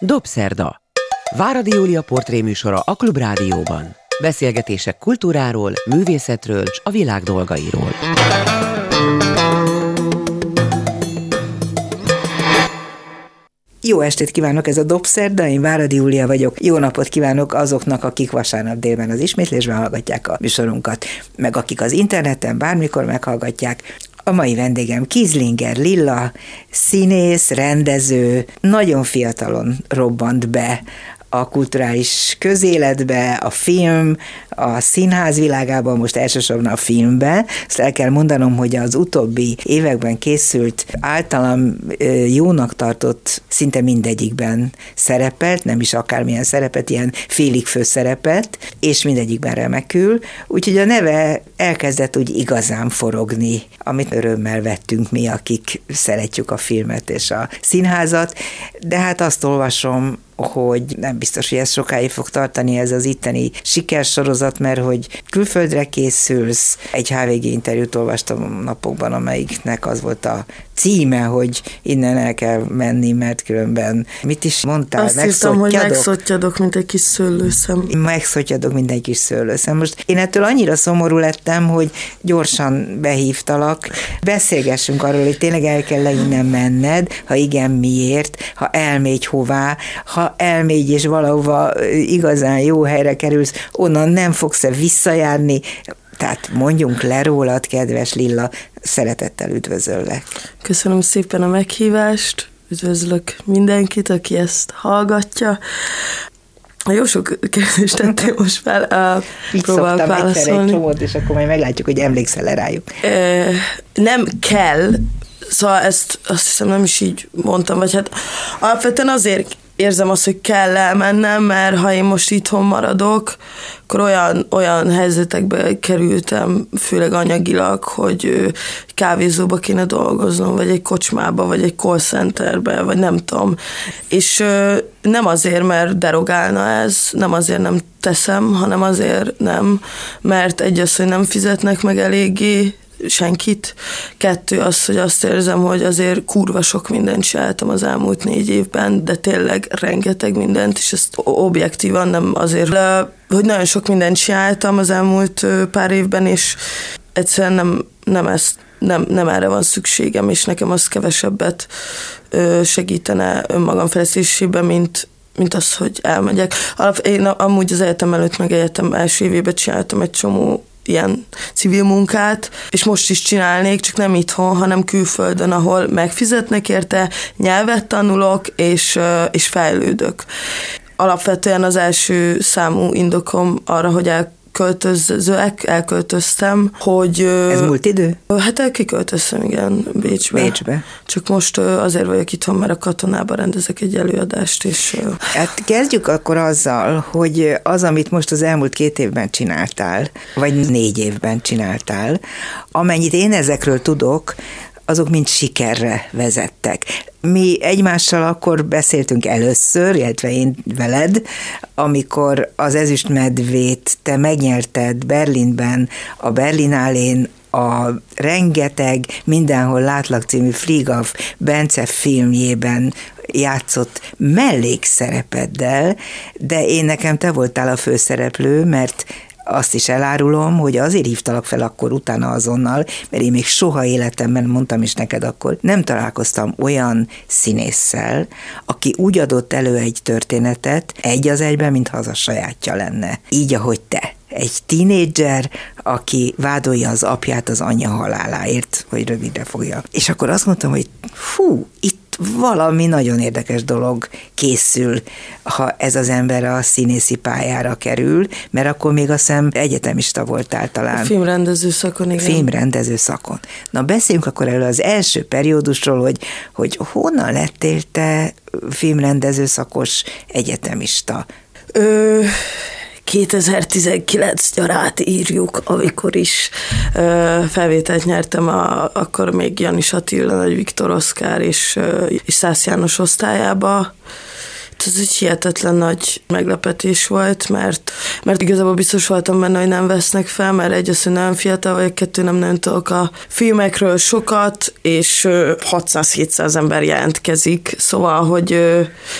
Dobszerda. 0.00 0.82
Váradi 1.36 1.70
Júlia 1.74 2.02
portréműsora 2.02 2.80
a 2.84 2.94
Klubrádióban. 2.94 3.96
Beszélgetések 4.22 4.98
kultúráról, 4.98 5.72
művészetről 5.90 6.62
és 6.62 6.80
a 6.84 6.90
világ 6.90 7.22
dolgairól. 7.22 7.90
Jó 13.80 14.00
estét 14.00 14.30
kívánok, 14.30 14.68
ez 14.68 14.78
a 14.78 14.82
Dobszerda, 14.82 15.46
én 15.46 15.60
Váradi 15.60 15.96
Júlia 15.96 16.26
vagyok. 16.26 16.64
Jó 16.64 16.78
napot 16.78 17.08
kívánok 17.08 17.54
azoknak, 17.54 18.04
akik 18.04 18.30
vasárnap 18.30 18.78
délben 18.78 19.10
az 19.10 19.20
ismétlésben 19.20 19.76
hallgatják 19.76 20.28
a 20.28 20.36
műsorunkat, 20.40 21.04
meg 21.36 21.56
akik 21.56 21.80
az 21.80 21.92
interneten 21.92 22.58
bármikor 22.58 23.04
meghallgatják. 23.04 23.82
A 24.28 24.32
mai 24.32 24.54
vendégem 24.54 25.06
Kizlinger 25.06 25.76
Lilla, 25.76 26.32
színész, 26.70 27.50
rendező, 27.50 28.46
nagyon 28.60 29.02
fiatalon 29.02 29.76
robbant 29.88 30.48
be 30.48 30.82
a 31.40 31.48
kulturális 31.48 32.36
közéletbe, 32.38 33.32
a 33.32 33.50
film, 33.50 34.16
a 34.48 34.80
színház 34.80 35.38
világában, 35.38 35.98
most 35.98 36.16
elsősorban 36.16 36.72
a 36.72 36.76
filmbe. 36.76 37.44
Ezt 37.68 37.78
el 37.78 37.92
kell 37.92 38.10
mondanom, 38.10 38.56
hogy 38.56 38.76
az 38.76 38.94
utóbbi 38.94 39.56
években 39.62 40.18
készült 40.18 40.86
általam 41.00 41.76
jónak 42.26 42.76
tartott 42.76 43.42
szinte 43.48 43.80
mindegyikben 43.80 44.72
szerepelt, 44.94 45.64
nem 45.64 45.80
is 45.80 45.94
akármilyen 45.94 46.44
szerepet, 46.44 46.90
ilyen 46.90 47.12
félig 47.28 47.66
főszerepet, 47.66 48.58
és 48.80 49.02
mindegyikben 49.02 49.54
remekül. 49.54 50.18
Úgyhogy 50.46 50.78
a 50.78 50.84
neve 50.84 51.42
elkezdett 51.56 52.16
úgy 52.16 52.36
igazán 52.36 52.88
forogni, 52.88 53.62
amit 53.78 54.14
örömmel 54.14 54.62
vettünk 54.62 55.10
mi, 55.10 55.26
akik 55.26 55.80
szeretjük 55.88 56.50
a 56.50 56.56
filmet 56.56 57.10
és 57.10 57.30
a 57.30 57.48
színházat, 57.60 58.38
de 58.80 58.98
hát 58.98 59.20
azt 59.20 59.44
olvasom 59.44 60.18
hogy 60.36 60.96
nem 60.96 61.18
biztos, 61.18 61.48
hogy 61.48 61.58
ez 61.58 61.70
sokáig 61.70 62.10
fog 62.10 62.28
tartani 62.28 62.78
ez 62.78 62.92
az 62.92 63.04
itteni 63.04 63.50
sikersorozat, 63.62 64.58
mert 64.58 64.80
hogy 64.80 65.22
külföldre 65.30 65.84
készülsz. 65.84 66.78
Egy 66.92 67.08
HVG 67.08 67.44
interjút 67.44 67.94
olvastam 67.94 68.62
napokban, 68.62 69.12
amelyiknek 69.12 69.86
az 69.86 70.00
volt 70.00 70.24
a 70.24 70.44
címe, 70.76 71.20
hogy 71.20 71.62
innen 71.82 72.16
el 72.16 72.34
kell 72.34 72.64
menni, 72.68 73.12
mert 73.12 73.42
különben 73.42 74.06
mit 74.22 74.44
is 74.44 74.64
mondtál? 74.64 75.04
Azt 75.04 75.20
hiszem, 75.20 75.58
hogy 75.58 75.72
megszottyadok, 75.72 76.58
mint 76.58 76.76
egy 76.76 76.86
kis 76.86 77.00
szőlőszem. 77.00 77.88
Megszottyadok, 77.96 78.72
mint 78.72 78.90
egy 78.90 79.00
kis 79.00 79.16
szőlőszem. 79.16 79.76
Most 79.76 80.02
én 80.06 80.18
ettől 80.18 80.44
annyira 80.44 80.76
szomorú 80.76 81.16
lettem, 81.16 81.68
hogy 81.68 81.90
gyorsan 82.20 82.98
behívtalak. 83.00 83.88
Beszélgessünk 84.24 85.02
arról, 85.02 85.24
hogy 85.24 85.38
tényleg 85.38 85.64
el 85.64 85.82
kell 85.82 86.10
innen 86.12 86.46
menned, 86.46 87.08
ha 87.24 87.34
igen, 87.34 87.70
miért, 87.70 88.36
ha 88.54 88.68
elmégy 88.68 89.26
hová, 89.26 89.76
ha 90.04 90.34
elmégy 90.36 90.90
és 90.90 91.06
valahova 91.06 91.72
igazán 91.90 92.58
jó 92.58 92.82
helyre 92.82 93.16
kerülsz, 93.16 93.52
onnan 93.72 94.08
nem 94.08 94.32
fogsz-e 94.32 94.70
visszajárni, 94.70 95.60
tehát 96.16 96.50
mondjunk 96.52 97.02
le 97.02 97.22
rólad, 97.22 97.66
kedves 97.66 98.14
Lilla, 98.14 98.50
szeretettel 98.82 99.50
üdvözöllek. 99.50 100.22
Köszönöm 100.62 101.00
szépen 101.00 101.42
a 101.42 101.46
meghívást, 101.46 102.48
üdvözlök 102.68 103.36
mindenkit, 103.44 104.08
aki 104.08 104.36
ezt 104.36 104.70
hallgatja. 104.74 105.58
Jó 106.90 107.04
sok 107.04 107.38
kérdést 107.50 107.96
tettél 107.96 108.34
most 108.38 108.56
fel, 108.56 108.82
uh, 109.54 109.60
próbálok 109.62 110.06
válaszolni. 110.06 110.62
egy 110.62 110.70
csomót, 110.70 111.00
és 111.00 111.14
akkor 111.14 111.34
majd 111.34 111.46
meglátjuk, 111.46 111.86
hogy 111.86 111.98
emlékszel-e 111.98 112.54
rájuk. 112.54 112.84
Uh, 113.02 113.54
nem 113.94 114.26
kell, 114.40 114.90
szóval 115.48 115.80
ezt 115.80 116.18
azt 116.26 116.46
hiszem 116.46 116.68
nem 116.68 116.82
is 116.82 117.00
így 117.00 117.28
mondtam, 117.30 117.78
vagy 117.78 117.92
hát 117.92 118.10
alapvetően 118.60 119.08
azért 119.08 119.56
érzem 119.76 120.10
azt, 120.10 120.24
hogy 120.24 120.40
kell 120.40 120.76
elmennem, 120.76 121.42
mert 121.42 121.76
ha 121.76 121.92
én 121.92 122.04
most 122.04 122.30
itthon 122.30 122.64
maradok, 122.64 123.36
akkor 123.82 124.00
olyan, 124.00 124.46
olyan 124.50 124.90
helyzetekbe 124.90 125.78
kerültem, 125.78 126.68
főleg 126.78 127.12
anyagilag, 127.12 127.84
hogy 127.84 128.52
kávézóba 128.94 129.56
kéne 129.56 129.84
dolgoznom, 129.84 130.54
vagy 130.54 130.68
egy 130.68 130.82
kocsmába, 130.82 131.46
vagy 131.46 131.62
egy 131.62 131.76
call 131.76 131.98
centerbe, 131.98 132.82
vagy 132.82 132.98
nem 132.98 133.16
tudom. 133.16 133.54
És 134.08 134.44
nem 135.02 135.26
azért, 135.26 135.66
mert 135.66 135.98
derogálna 135.98 136.68
ez, 136.68 137.08
nem 137.12 137.32
azért 137.32 137.60
nem 137.60 137.78
teszem, 138.00 138.54
hanem 138.54 138.82
azért 138.82 139.38
nem, 139.38 139.80
mert 140.20 140.60
egy 140.60 140.78
az, 140.78 140.96
hogy 140.96 141.06
nem 141.06 141.24
fizetnek 141.24 141.82
meg 141.82 141.98
eléggé, 141.98 142.74
senkit. 143.08 143.74
Kettő 144.16 144.60
az, 144.60 144.84
hogy 144.84 144.96
azt 144.96 145.24
érzem, 145.24 145.62
hogy 145.62 145.82
azért 145.82 146.24
kurva 146.24 146.62
sok 146.62 146.88
mindent 146.88 147.22
csináltam 147.22 147.68
az 147.68 147.82
elmúlt 147.82 148.24
négy 148.24 148.48
évben, 148.48 149.04
de 149.04 149.14
tényleg 149.14 149.66
rengeteg 149.80 150.36
mindent, 150.36 150.78
és 150.78 150.92
ezt 150.92 151.08
objektívan 151.24 152.08
nem 152.08 152.32
azért, 152.34 152.76
hogy 153.28 153.44
nagyon 153.44 153.64
sok 153.64 153.88
mindent 153.88 154.16
csináltam 154.16 154.78
az 154.78 154.90
elmúlt 154.90 155.46
pár 155.70 155.90
évben, 155.90 156.26
és 156.26 156.56
egyszerűen 157.12 157.52
nem, 157.52 157.84
nem 158.04 158.26
ezt 158.26 158.54
nem, 158.78 159.06
nem 159.08 159.28
erre 159.28 159.48
van 159.48 159.62
szükségem, 159.62 160.28
és 160.28 160.44
nekem 160.44 160.70
az 160.70 160.88
kevesebbet 160.88 161.66
segítene 162.64 163.44
önmagam 163.48 163.88
fejlesztésében, 163.88 164.64
mint, 164.64 165.08
mint 165.36 165.54
az, 165.54 165.74
hogy 165.74 165.98
elmegyek. 166.02 166.54
Alap, 166.76 166.96
én 166.98 167.26
amúgy 167.26 167.72
az 167.72 167.80
egyetem 167.80 168.14
előtt, 168.14 168.38
meg 168.38 168.52
egyetem 168.52 168.92
első 168.92 169.24
évében 169.24 169.54
csináltam 169.54 170.00
egy 170.00 170.10
csomó 170.10 170.64
ilyen 170.88 171.26
civil 171.54 171.84
munkát, 171.84 172.50
és 172.70 172.84
most 172.84 173.10
is 173.10 173.22
csinálnék, 173.22 173.80
csak 173.80 173.96
nem 173.96 174.14
itthon, 174.14 174.56
hanem 174.56 174.84
külföldön, 174.84 175.52
ahol 175.52 175.88
megfizetnek 175.88 176.68
érte, 176.68 177.10
nyelvet 177.36 177.86
tanulok, 177.86 178.46
és, 178.56 178.98
és 179.30 179.46
fejlődök. 179.46 180.24
Alapvetően 180.96 181.62
az 181.62 181.76
első 181.76 182.40
számú 182.40 182.94
indokom 182.94 183.58
arra, 183.64 183.90
hogy 183.90 184.08
el 184.08 184.35
költözőek, 184.56 185.64
elköltöztem, 185.64 186.70
hogy... 186.78 187.20
Ez 187.50 187.60
múlt 187.60 187.86
idő? 187.86 188.16
Hát 188.38 188.70
kiköltöztem, 188.70 189.42
igen, 189.42 189.86
Bécsbe. 189.92 190.42
Bécsbe. 190.42 190.84
Csak 191.06 191.28
most 191.28 191.58
azért 191.58 192.06
vagyok 192.06 192.32
itthon, 192.32 192.54
mert 192.54 192.70
a 192.70 192.78
katonában 192.78 193.36
rendezek 193.36 193.80
egy 193.80 193.96
előadást, 193.96 194.64
és... 194.64 195.00
Hát 195.18 195.64
kezdjük 195.64 196.08
akkor 196.08 196.36
azzal, 196.36 197.06
hogy 197.10 197.52
az, 197.62 197.82
amit 197.82 198.10
most 198.10 198.32
az 198.32 198.42
elmúlt 198.42 198.72
két 198.72 198.98
évben 198.98 199.30
csináltál, 199.30 200.10
vagy 200.34 200.68
négy 200.68 200.98
évben 200.98 201.40
csináltál, 201.40 202.20
amennyit 202.70 203.12
én 203.12 203.32
ezekről 203.32 203.82
tudok, 203.82 204.34
azok 204.86 205.08
mind 205.08 205.28
sikerre 205.28 206.08
vezettek. 206.12 206.84
Mi 207.20 207.58
egymással 207.62 208.26
akkor 208.26 208.64
beszéltünk 208.64 209.26
először, 209.26 209.96
illetve 209.96 210.30
én 210.30 210.56
veled, 210.76 211.22
amikor 211.74 212.52
az 212.56 212.74
ezüstmedvét 212.74 213.98
te 214.02 214.16
megnyerted 214.16 215.06
Berlinben, 215.06 215.88
a 216.16 216.30
Berlinálén 216.30 217.28
a 217.50 217.90
rengeteg 218.14 219.04
Mindenhol 219.24 219.80
látlak 219.80 220.22
című 220.22 220.50
Fliegaf 220.50 221.14
Bence 221.36 221.86
filmjében 221.86 222.94
játszott 223.32 224.14
mellékszerepeddel, 224.16 225.96
de 226.34 226.66
én 226.66 226.84
nekem 226.84 227.18
te 227.18 227.32
voltál 227.32 227.68
a 227.68 227.76
főszereplő, 227.76 228.64
mert 228.64 229.04
azt 229.48 229.74
is 229.74 229.88
elárulom, 229.88 230.58
hogy 230.58 230.76
azért 230.76 231.06
hívtalak 231.06 231.44
fel 231.44 231.60
akkor 231.60 231.92
utána 231.92 232.30
azonnal, 232.30 232.84
mert 233.10 233.22
én 233.22 233.30
még 233.30 233.44
soha 233.44 233.84
életemben, 233.84 234.44
mondtam 234.44 234.82
is 234.82 234.94
neked 234.94 235.24
akkor, 235.24 235.58
nem 235.60 235.82
találkoztam 235.82 236.54
olyan 236.58 237.08
színésszel, 237.26 238.26
aki 238.64 238.94
úgy 238.96 239.18
adott 239.18 239.52
elő 239.52 239.76
egy 239.76 239.98
történetet, 240.02 240.94
egy 241.02 241.28
az 241.28 241.40
egyben, 241.40 241.72
mintha 241.72 241.96
az 241.96 242.06
a 242.06 242.14
sajátja 242.14 242.74
lenne. 242.74 243.20
Így, 243.28 243.54
ahogy 243.54 243.80
te 243.80 244.14
egy 244.28 244.52
tínédzser, 244.66 245.50
aki 245.82 246.34
vádolja 246.36 246.90
az 246.90 247.02
apját 247.02 247.48
az 247.48 247.60
anyja 247.60 247.88
haláláért, 247.88 248.86
hogy 248.88 249.08
rövidre 249.08 249.44
fogja. 249.44 249.82
És 249.90 250.08
akkor 250.08 250.30
azt 250.30 250.46
mondtam, 250.46 250.70
hogy 250.70 250.88
fú, 251.12 251.66
itt 251.80 252.05
valami 252.18 252.86
nagyon 252.86 253.18
érdekes 253.18 253.64
dolog 253.64 254.08
készül, 254.34 255.02
ha 255.42 255.70
ez 255.70 255.94
az 255.94 256.08
ember 256.08 256.44
a 256.44 256.62
színészi 256.62 257.14
pályára 257.14 257.74
kerül, 257.74 258.26
mert 258.50 258.68
akkor 258.68 258.92
még 258.92 259.10
azt 259.10 259.26
hiszem 259.26 259.48
egyetemista 259.52 260.24
voltál 260.24 260.70
talán. 260.70 260.96
A 261.02 261.04
filmrendező 261.04 261.70
szakon, 261.70 262.10
igen. 262.10 262.24
Filmrendező 262.24 262.96
szakon. 262.96 263.40
Na 263.70 263.82
beszéljünk 263.82 264.26
akkor 264.26 264.48
erről 264.48 264.62
az 264.62 264.82
első 264.82 265.24
periódusról, 265.24 266.00
hogy, 266.00 266.18
hogy 266.54 266.78
honnan 266.92 267.32
lettél 267.32 267.80
te 267.92 268.34
filmrendező 268.70 269.46
szakos 269.46 270.02
egyetemista? 270.26 271.26
Ö, 271.72 272.20
2019 273.06 274.54
nyarát 274.54 275.00
írjuk, 275.00 275.60
amikor 275.64 276.16
is 276.16 276.50
felvételt 277.48 278.04
nyertem, 278.04 278.48
a, 278.48 278.90
akkor 278.92 279.30
még 279.30 279.60
Janis 279.60 279.92
Attila, 279.92 280.34
Nagy 280.34 280.54
Viktor 280.54 280.90
Oszkár 280.90 281.40
és, 281.40 281.78
és 282.24 282.34
Szász 282.34 282.66
János 282.66 282.98
osztályába. 282.98 283.94
Ez 284.84 284.96
egy 285.00 285.12
hihetetlen 285.12 285.74
nagy 285.74 286.22
meglepetés 286.28 287.06
volt, 287.06 287.48
mert, 287.48 287.92
mert 288.24 288.42
igazából 288.42 288.74
biztos 288.74 289.06
voltam 289.06 289.40
benne, 289.40 289.58
hogy 289.58 289.68
nem 289.68 289.86
vesznek 289.86 290.26
fel, 290.26 290.52
mert 290.52 290.72
egy 290.72 290.88
az, 290.88 291.02
hogy 291.02 291.12
nagyon 291.12 291.34
fiatal 291.34 291.74
vagyok, 291.74 291.94
kettő 291.94 292.22
nem 292.22 292.34
nagyon 292.34 292.60
tudok 292.60 292.90
a 292.90 293.10
filmekről 293.28 293.96
sokat, 293.96 294.72
és 294.82 295.26
600-700 295.70 296.54
ember 296.54 296.82
jelentkezik, 296.82 297.74
szóval, 297.78 298.24
hogy 298.24 298.50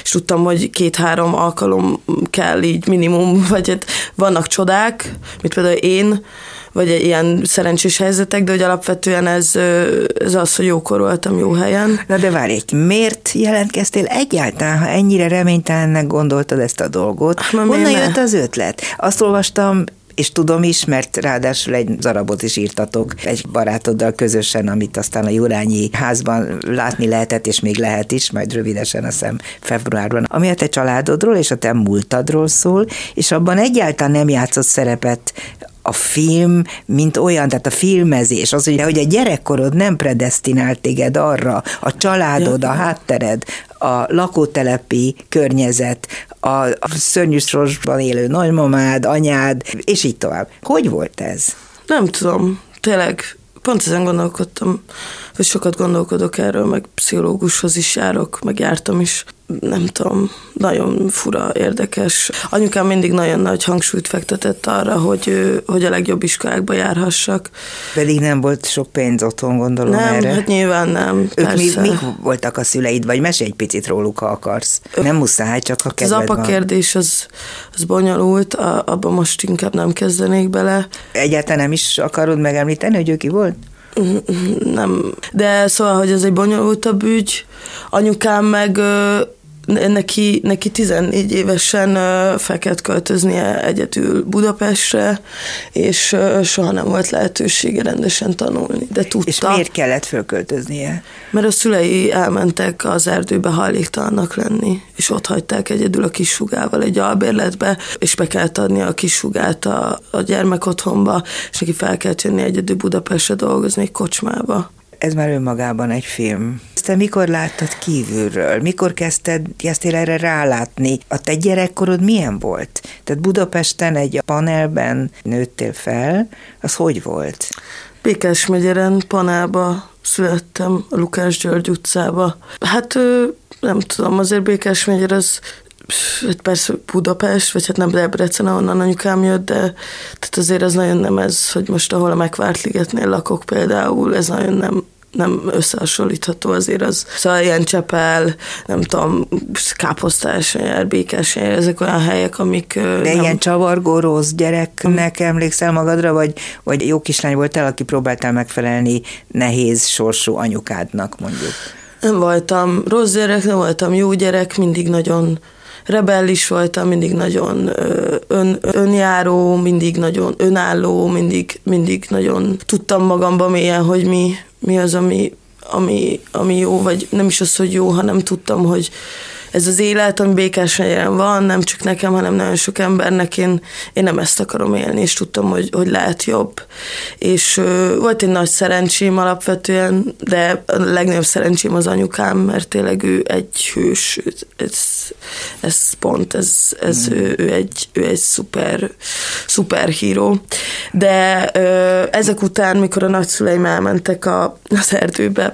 és 0.03 0.11
tudtam, 0.11 0.45
hogy 0.45 0.71
két-három 0.71 1.35
alkalom 1.35 2.03
kell 2.31 2.63
így 2.63 2.87
minimum, 2.87 3.47
vagy 3.49 3.69
hát 3.69 3.87
vannak 4.15 4.47
csodák, 4.47 5.13
mint 5.43 5.55
például 5.55 5.77
én, 5.77 6.25
vagy 6.77 6.89
ilyen 6.89 7.43
szerencsés 7.45 7.99
helyzetek, 7.99 8.45
de 8.45 8.51
hogy 8.51 8.63
alapvetően 8.63 9.27
ez, 9.27 9.57
ez 10.19 10.35
az, 10.35 10.57
hogy 10.57 10.65
jókor 10.65 11.01
voltam 11.01 11.39
jó 11.39 11.53
helyen. 11.53 12.01
Na 12.07 12.17
de 12.17 12.31
várj, 12.31 12.59
miért 12.73 13.31
jelentkeztél 13.33 14.05
egyáltalán, 14.05 14.79
ha 14.79 14.89
ennyire 14.89 15.29
reménytelennek 15.29 16.07
gondoltad 16.07 16.59
ezt 16.59 16.81
a 16.81 16.89
dolgot? 16.89 17.41
Hát, 17.41 17.51
Honnan 17.51 17.91
jött 17.91 18.17
az 18.17 18.33
ötlet? 18.33 18.83
Azt 18.97 19.21
olvastam 19.21 19.85
és 20.17 20.33
tudom 20.33 20.63
is, 20.63 20.85
mert 20.85 21.17
ráadásul 21.17 21.75
egy 21.75 21.97
darabot 21.97 22.43
is 22.43 22.57
írtatok 22.57 23.15
egy 23.25 23.45
barátoddal 23.53 24.13
közösen, 24.13 24.69
amit 24.69 24.97
aztán 24.97 25.25
a 25.25 25.29
Jurányi 25.29 25.89
házban 25.93 26.59
látni 26.67 27.09
lehetett, 27.09 27.47
és 27.47 27.61
még 27.61 27.79
lehet 27.79 28.13
is, 28.13 28.31
majd 28.31 28.53
rövidesen 28.53 29.05
a 29.05 29.11
szem 29.11 29.39
februárban, 29.61 30.25
ami 30.25 30.49
a 30.49 30.55
te 30.55 30.69
családodról 30.69 31.37
és 31.37 31.51
a 31.51 31.57
te 31.57 31.73
múltadról 31.73 32.49
szól, 32.49 32.87
és 33.15 33.33
abban 33.33 33.59
egyáltalán 33.59 34.13
nem 34.13 34.29
játszott 34.29 34.65
szerepet 34.65 35.33
a 35.87 35.93
film, 35.93 36.63
mint 36.87 37.17
olyan, 37.17 37.49
tehát 37.49 37.67
a 37.67 37.71
filmezés, 37.71 38.53
az, 38.53 38.65
hogy, 38.65 38.81
hogy 38.83 38.99
a 38.99 39.05
gyerekkorod 39.05 39.75
nem 39.75 39.97
predestinált 39.97 40.81
téged 40.81 41.17
arra, 41.17 41.63
a 41.81 41.97
családod, 41.97 42.65
a 42.65 42.73
háttered, 42.73 43.43
a 43.79 44.15
lakótelepi 44.15 45.17
környezet, 45.29 46.09
a, 46.41 46.67
szörnyű 46.89 47.39
sorsban 47.39 48.01
élő 48.01 48.27
nagymamád, 48.27 49.05
anyád, 49.05 49.63
és 49.85 50.05
így 50.05 50.17
tovább. 50.17 50.49
Hogy 50.63 50.91
volt 50.91 51.21
ez? 51.21 51.47
Nem 51.87 52.07
tudom, 52.07 52.61
tényleg 52.81 53.37
pont 53.63 53.83
ezen 53.87 54.05
gondolkodtam, 54.05 54.83
vagy 55.37 55.47
sokat 55.47 55.77
gondolkodok 55.77 56.39
erről, 56.39 56.65
meg 56.65 56.85
pszichológushoz 56.95 57.77
is 57.77 57.97
járok, 57.97 58.41
meg 58.45 58.59
jártam 58.59 59.01
is 59.01 59.25
nem 59.61 59.87
tudom, 59.87 60.31
nagyon 60.53 61.09
fura, 61.09 61.51
érdekes. 61.55 62.31
Anyukám 62.51 62.87
mindig 62.87 63.13
nagyon 63.13 63.41
nagy 63.41 63.65
hangsúlyt 63.65 64.09
fektetett 64.09 64.67
arra, 64.67 64.99
hogy, 64.99 65.63
hogy 65.67 65.85
a 65.85 65.91
legjobb 65.91 66.23
iskolákba 66.23 66.73
járhassak. 66.73 67.51
Pedig 67.95 68.21
nem 68.21 68.41
volt 68.41 68.67
sok 68.67 68.93
pénz 68.93 69.23
otthon, 69.23 69.59
gondolom 69.59 69.95
nem, 69.95 70.15
erre. 70.15 70.33
hát 70.33 70.47
nyilván 70.47 70.89
nem. 70.89 71.29
Ők 71.37 71.55
mi, 71.55 71.71
mik 71.81 71.99
voltak 72.23 72.57
a 72.57 72.65
szüleid, 72.65 73.07
vagy 73.07 73.21
mesélj 73.21 73.51
egy 73.51 73.57
picit 73.57 73.87
róluk, 73.87 74.19
ha 74.19 74.27
akarsz. 74.27 74.81
Nem 75.03 75.17
muszáj, 75.17 75.61
csak 75.61 75.81
ha 75.81 75.91
kedved 75.91 76.19
Az 76.19 76.23
apa 76.25 76.35
van. 76.35 76.45
kérdés 76.47 76.95
az, 76.95 77.27
az 77.75 77.85
bonyolult, 77.85 78.55
abban 78.85 79.13
most 79.13 79.43
inkább 79.43 79.75
nem 79.75 79.93
kezdenék 79.93 80.51
bele. 80.51 80.89
Egyáltalán 81.13 81.59
nem 81.59 81.73
is 81.73 81.99
akarod 81.99 82.39
megemlíteni, 82.39 82.95
hogy 82.95 83.09
ő 83.09 83.17
ki 83.17 83.29
volt? 83.29 83.55
Nem. 84.65 85.15
De 85.33 85.67
szóval, 85.67 85.97
hogy 85.97 86.11
ez 86.11 86.23
egy 86.23 86.33
bonyolultabb 86.33 87.03
ügy. 87.03 87.47
Anyukám 87.91 88.45
meg 88.45 88.81
neki, 89.67 90.41
neki 90.43 90.71
14 90.71 91.33
évesen 91.33 91.95
fel 92.39 92.59
kellett 92.59 92.81
költöznie 92.81 93.65
egyedül 93.65 94.25
Budapestre, 94.25 95.21
és 95.73 96.17
soha 96.43 96.73
nem 96.73 96.85
volt 96.85 97.11
lehetősége 97.11 97.83
rendesen 97.83 98.37
tanulni, 98.37 98.87
de 98.93 99.03
tudta. 99.03 99.29
És 99.29 99.41
miért 99.41 99.73
kellett 99.73 100.05
fölköltöznie? 100.05 101.03
Mert 101.31 101.47
a 101.47 101.51
szülei 101.51 102.13
elmentek 102.13 102.85
az 102.85 103.07
erdőbe 103.07 103.49
hajléktalannak 103.49 104.35
lenni, 104.35 104.83
és 104.97 105.11
ott 105.11 105.27
hagyták 105.27 105.69
egyedül 105.69 106.05
a 106.05 106.09
kisugával 106.09 106.83
egy 106.83 106.99
albérletbe, 106.99 107.79
és 107.99 108.15
be 108.15 108.27
kellett 108.27 108.59
adni 108.59 108.83
a 108.83 108.93
kisugát 108.93 109.65
a, 109.65 110.01
a 110.11 110.21
gyermekotthonba, 110.21 111.23
és 111.53 111.59
neki 111.59 111.73
fel 111.73 111.97
kellett 111.97 112.23
jönni 112.23 112.43
egyedül 112.43 112.77
Budapestre 112.77 113.35
dolgozni 113.35 113.83
egy 113.83 113.93
kocsmába. 113.93 114.71
Ez 114.99 115.15
már 115.15 115.29
önmagában 115.31 115.91
egy 115.91 116.05
film. 116.05 116.61
Te 116.83 116.97
mikor 116.97 117.29
láttad 117.29 117.79
kívülről? 117.79 118.61
Mikor 118.61 118.95
kezdted, 118.95 119.47
kezdtél 119.57 119.95
erre 119.95 120.17
rálátni? 120.17 120.99
A 121.09 121.21
te 121.21 121.35
gyerekkorod 121.35 122.01
milyen 122.01 122.39
volt? 122.39 122.83
Tehát 123.05 123.23
Budapesten 123.23 123.97
egy 123.97 124.23
panelben 124.25 125.11
nőttél 125.23 125.73
fel, 125.73 126.29
az 126.61 126.75
hogy 126.75 127.03
volt? 127.03 127.49
Békás 128.03 128.47
megyeren 128.47 129.03
panelba 129.09 129.91
születtem, 130.03 130.85
Lukás 130.91 131.39
György 131.39 131.71
utcába. 131.71 132.37
Hát 132.61 132.95
nem 133.61 133.81
tudom, 133.81 134.19
azért 134.19 134.43
Békás 134.43 134.85
megyer 134.85 135.13
az 135.13 135.41
hát 136.27 136.41
persze 136.41 136.75
Budapest, 136.93 137.53
vagy 137.53 137.67
hát 137.67 137.77
nem 137.77 137.91
Debrecen, 137.91 138.47
ahonnan 138.47 138.81
anyukám 138.81 139.25
jött, 139.25 139.45
de 139.45 139.55
tehát 140.19 140.37
azért 140.37 140.63
ez 140.63 140.73
nagyon 140.73 140.97
nem 140.97 141.19
ez, 141.19 141.53
hogy 141.53 141.69
most 141.69 141.93
ahol 141.93 142.11
a 142.11 142.15
Megvárt 142.15 142.63
ligetnél 142.63 143.09
lakok 143.09 143.43
például, 143.47 144.17
ez 144.17 144.29
nagyon 144.29 144.53
nem 144.53 144.85
nem 145.17 145.43
összehasonlítható 145.51 146.51
azért 146.51 146.83
az. 146.83 147.07
Szóval 147.17 147.43
ilyen 147.43 147.65
Csepel, 147.65 148.35
nem 148.67 148.83
tudom, 148.83 149.29
Káposztás, 149.77 150.57
Békás, 150.89 151.37
ezek 151.37 151.81
olyan 151.81 152.01
helyek, 152.01 152.39
amik... 152.39 152.75
De 152.75 153.13
nem... 153.13 153.21
ilyen 153.21 153.39
csavargó 153.39 153.99
rossz 153.99 154.31
gyereknek 154.31 155.17
hmm. 155.17 155.27
emlékszel 155.27 155.73
magadra, 155.73 156.13
vagy, 156.13 156.33
vagy 156.63 156.87
jó 156.87 157.01
kislány 157.01 157.35
voltál, 157.35 157.67
aki 157.67 157.85
próbáltál 157.85 158.33
megfelelni 158.33 159.01
nehéz 159.27 159.87
sorsú 159.87 160.37
anyukádnak, 160.37 161.21
mondjuk? 161.21 161.53
Nem 162.01 162.19
voltam 162.19 162.83
rossz 162.89 163.13
gyerek, 163.13 163.45
nem 163.45 163.57
voltam 163.57 163.95
jó 163.95 164.13
gyerek, 164.13 164.57
mindig 164.57 164.89
nagyon 164.89 165.39
rebellis 165.87 166.49
voltam, 166.49 166.89
mindig 166.89 167.13
nagyon 167.13 167.71
ön, 168.27 168.59
önjáró, 168.61 169.57
mindig 169.57 169.97
nagyon 169.97 170.35
önálló, 170.37 171.07
mindig, 171.07 171.61
mindig 171.63 172.07
nagyon 172.09 172.57
tudtam 172.67 173.03
magamban 173.03 173.51
mélyen, 173.51 173.85
hogy 173.85 174.05
mi, 174.05 174.35
mi 174.59 174.79
az, 174.79 174.95
ami, 174.95 175.33
ami, 175.71 176.21
ami 176.33 176.57
jó, 176.57 176.83
vagy 176.83 177.07
nem 177.11 177.27
is 177.27 177.41
az, 177.41 177.57
hogy 177.57 177.73
jó, 177.73 177.89
hanem 177.89 178.19
tudtam, 178.19 178.65
hogy 178.65 178.91
ez 179.51 179.67
az 179.67 179.79
élet, 179.79 180.21
ami 180.21 180.35
békés 180.35 180.81
van, 181.07 181.43
nem 181.43 181.63
csak 181.63 181.83
nekem, 181.83 182.13
hanem 182.13 182.35
nagyon 182.35 182.57
sok 182.57 182.79
embernek, 182.79 183.39
én, 183.39 183.61
én 183.93 184.03
nem 184.03 184.19
ezt 184.19 184.41
akarom 184.41 184.75
élni, 184.75 185.01
és 185.01 185.13
tudtam, 185.13 185.51
hogy, 185.51 185.69
hogy 185.73 185.89
lehet 185.89 186.25
jobb. 186.25 186.63
És 187.19 187.57
ö, 187.57 187.97
volt 187.99 188.23
egy 188.23 188.29
nagy 188.29 188.49
szerencsém 188.49 189.19
alapvetően, 189.19 190.15
de 190.21 190.63
a 190.67 190.77
legnagyobb 190.77 191.25
szerencsém 191.25 191.75
az 191.75 191.87
anyukám, 191.87 192.39
mert 192.39 192.69
tényleg 192.69 193.03
ő 193.03 193.25
egy 193.27 193.71
hős, 193.75 194.21
ez, 194.57 194.79
ez 195.61 195.93
pont, 195.99 196.35
ez, 196.35 196.51
ez 196.81 197.09
mm. 197.09 197.13
ő, 197.13 197.35
ő, 197.39 197.53
egy, 197.53 197.89
ő 197.93 198.05
egy 198.05 198.17
szuper, 198.17 198.91
szuper 199.47 199.89
híró. 199.89 200.41
De 200.93 201.51
ö, 201.55 202.03
ezek 202.11 202.43
után, 202.43 202.77
mikor 202.77 203.03
a 203.03 203.09
nagyszüleim 203.09 203.65
elmentek 203.65 204.25
a, 204.27 204.59
az 204.69 204.95
erdőbe, 204.95 205.53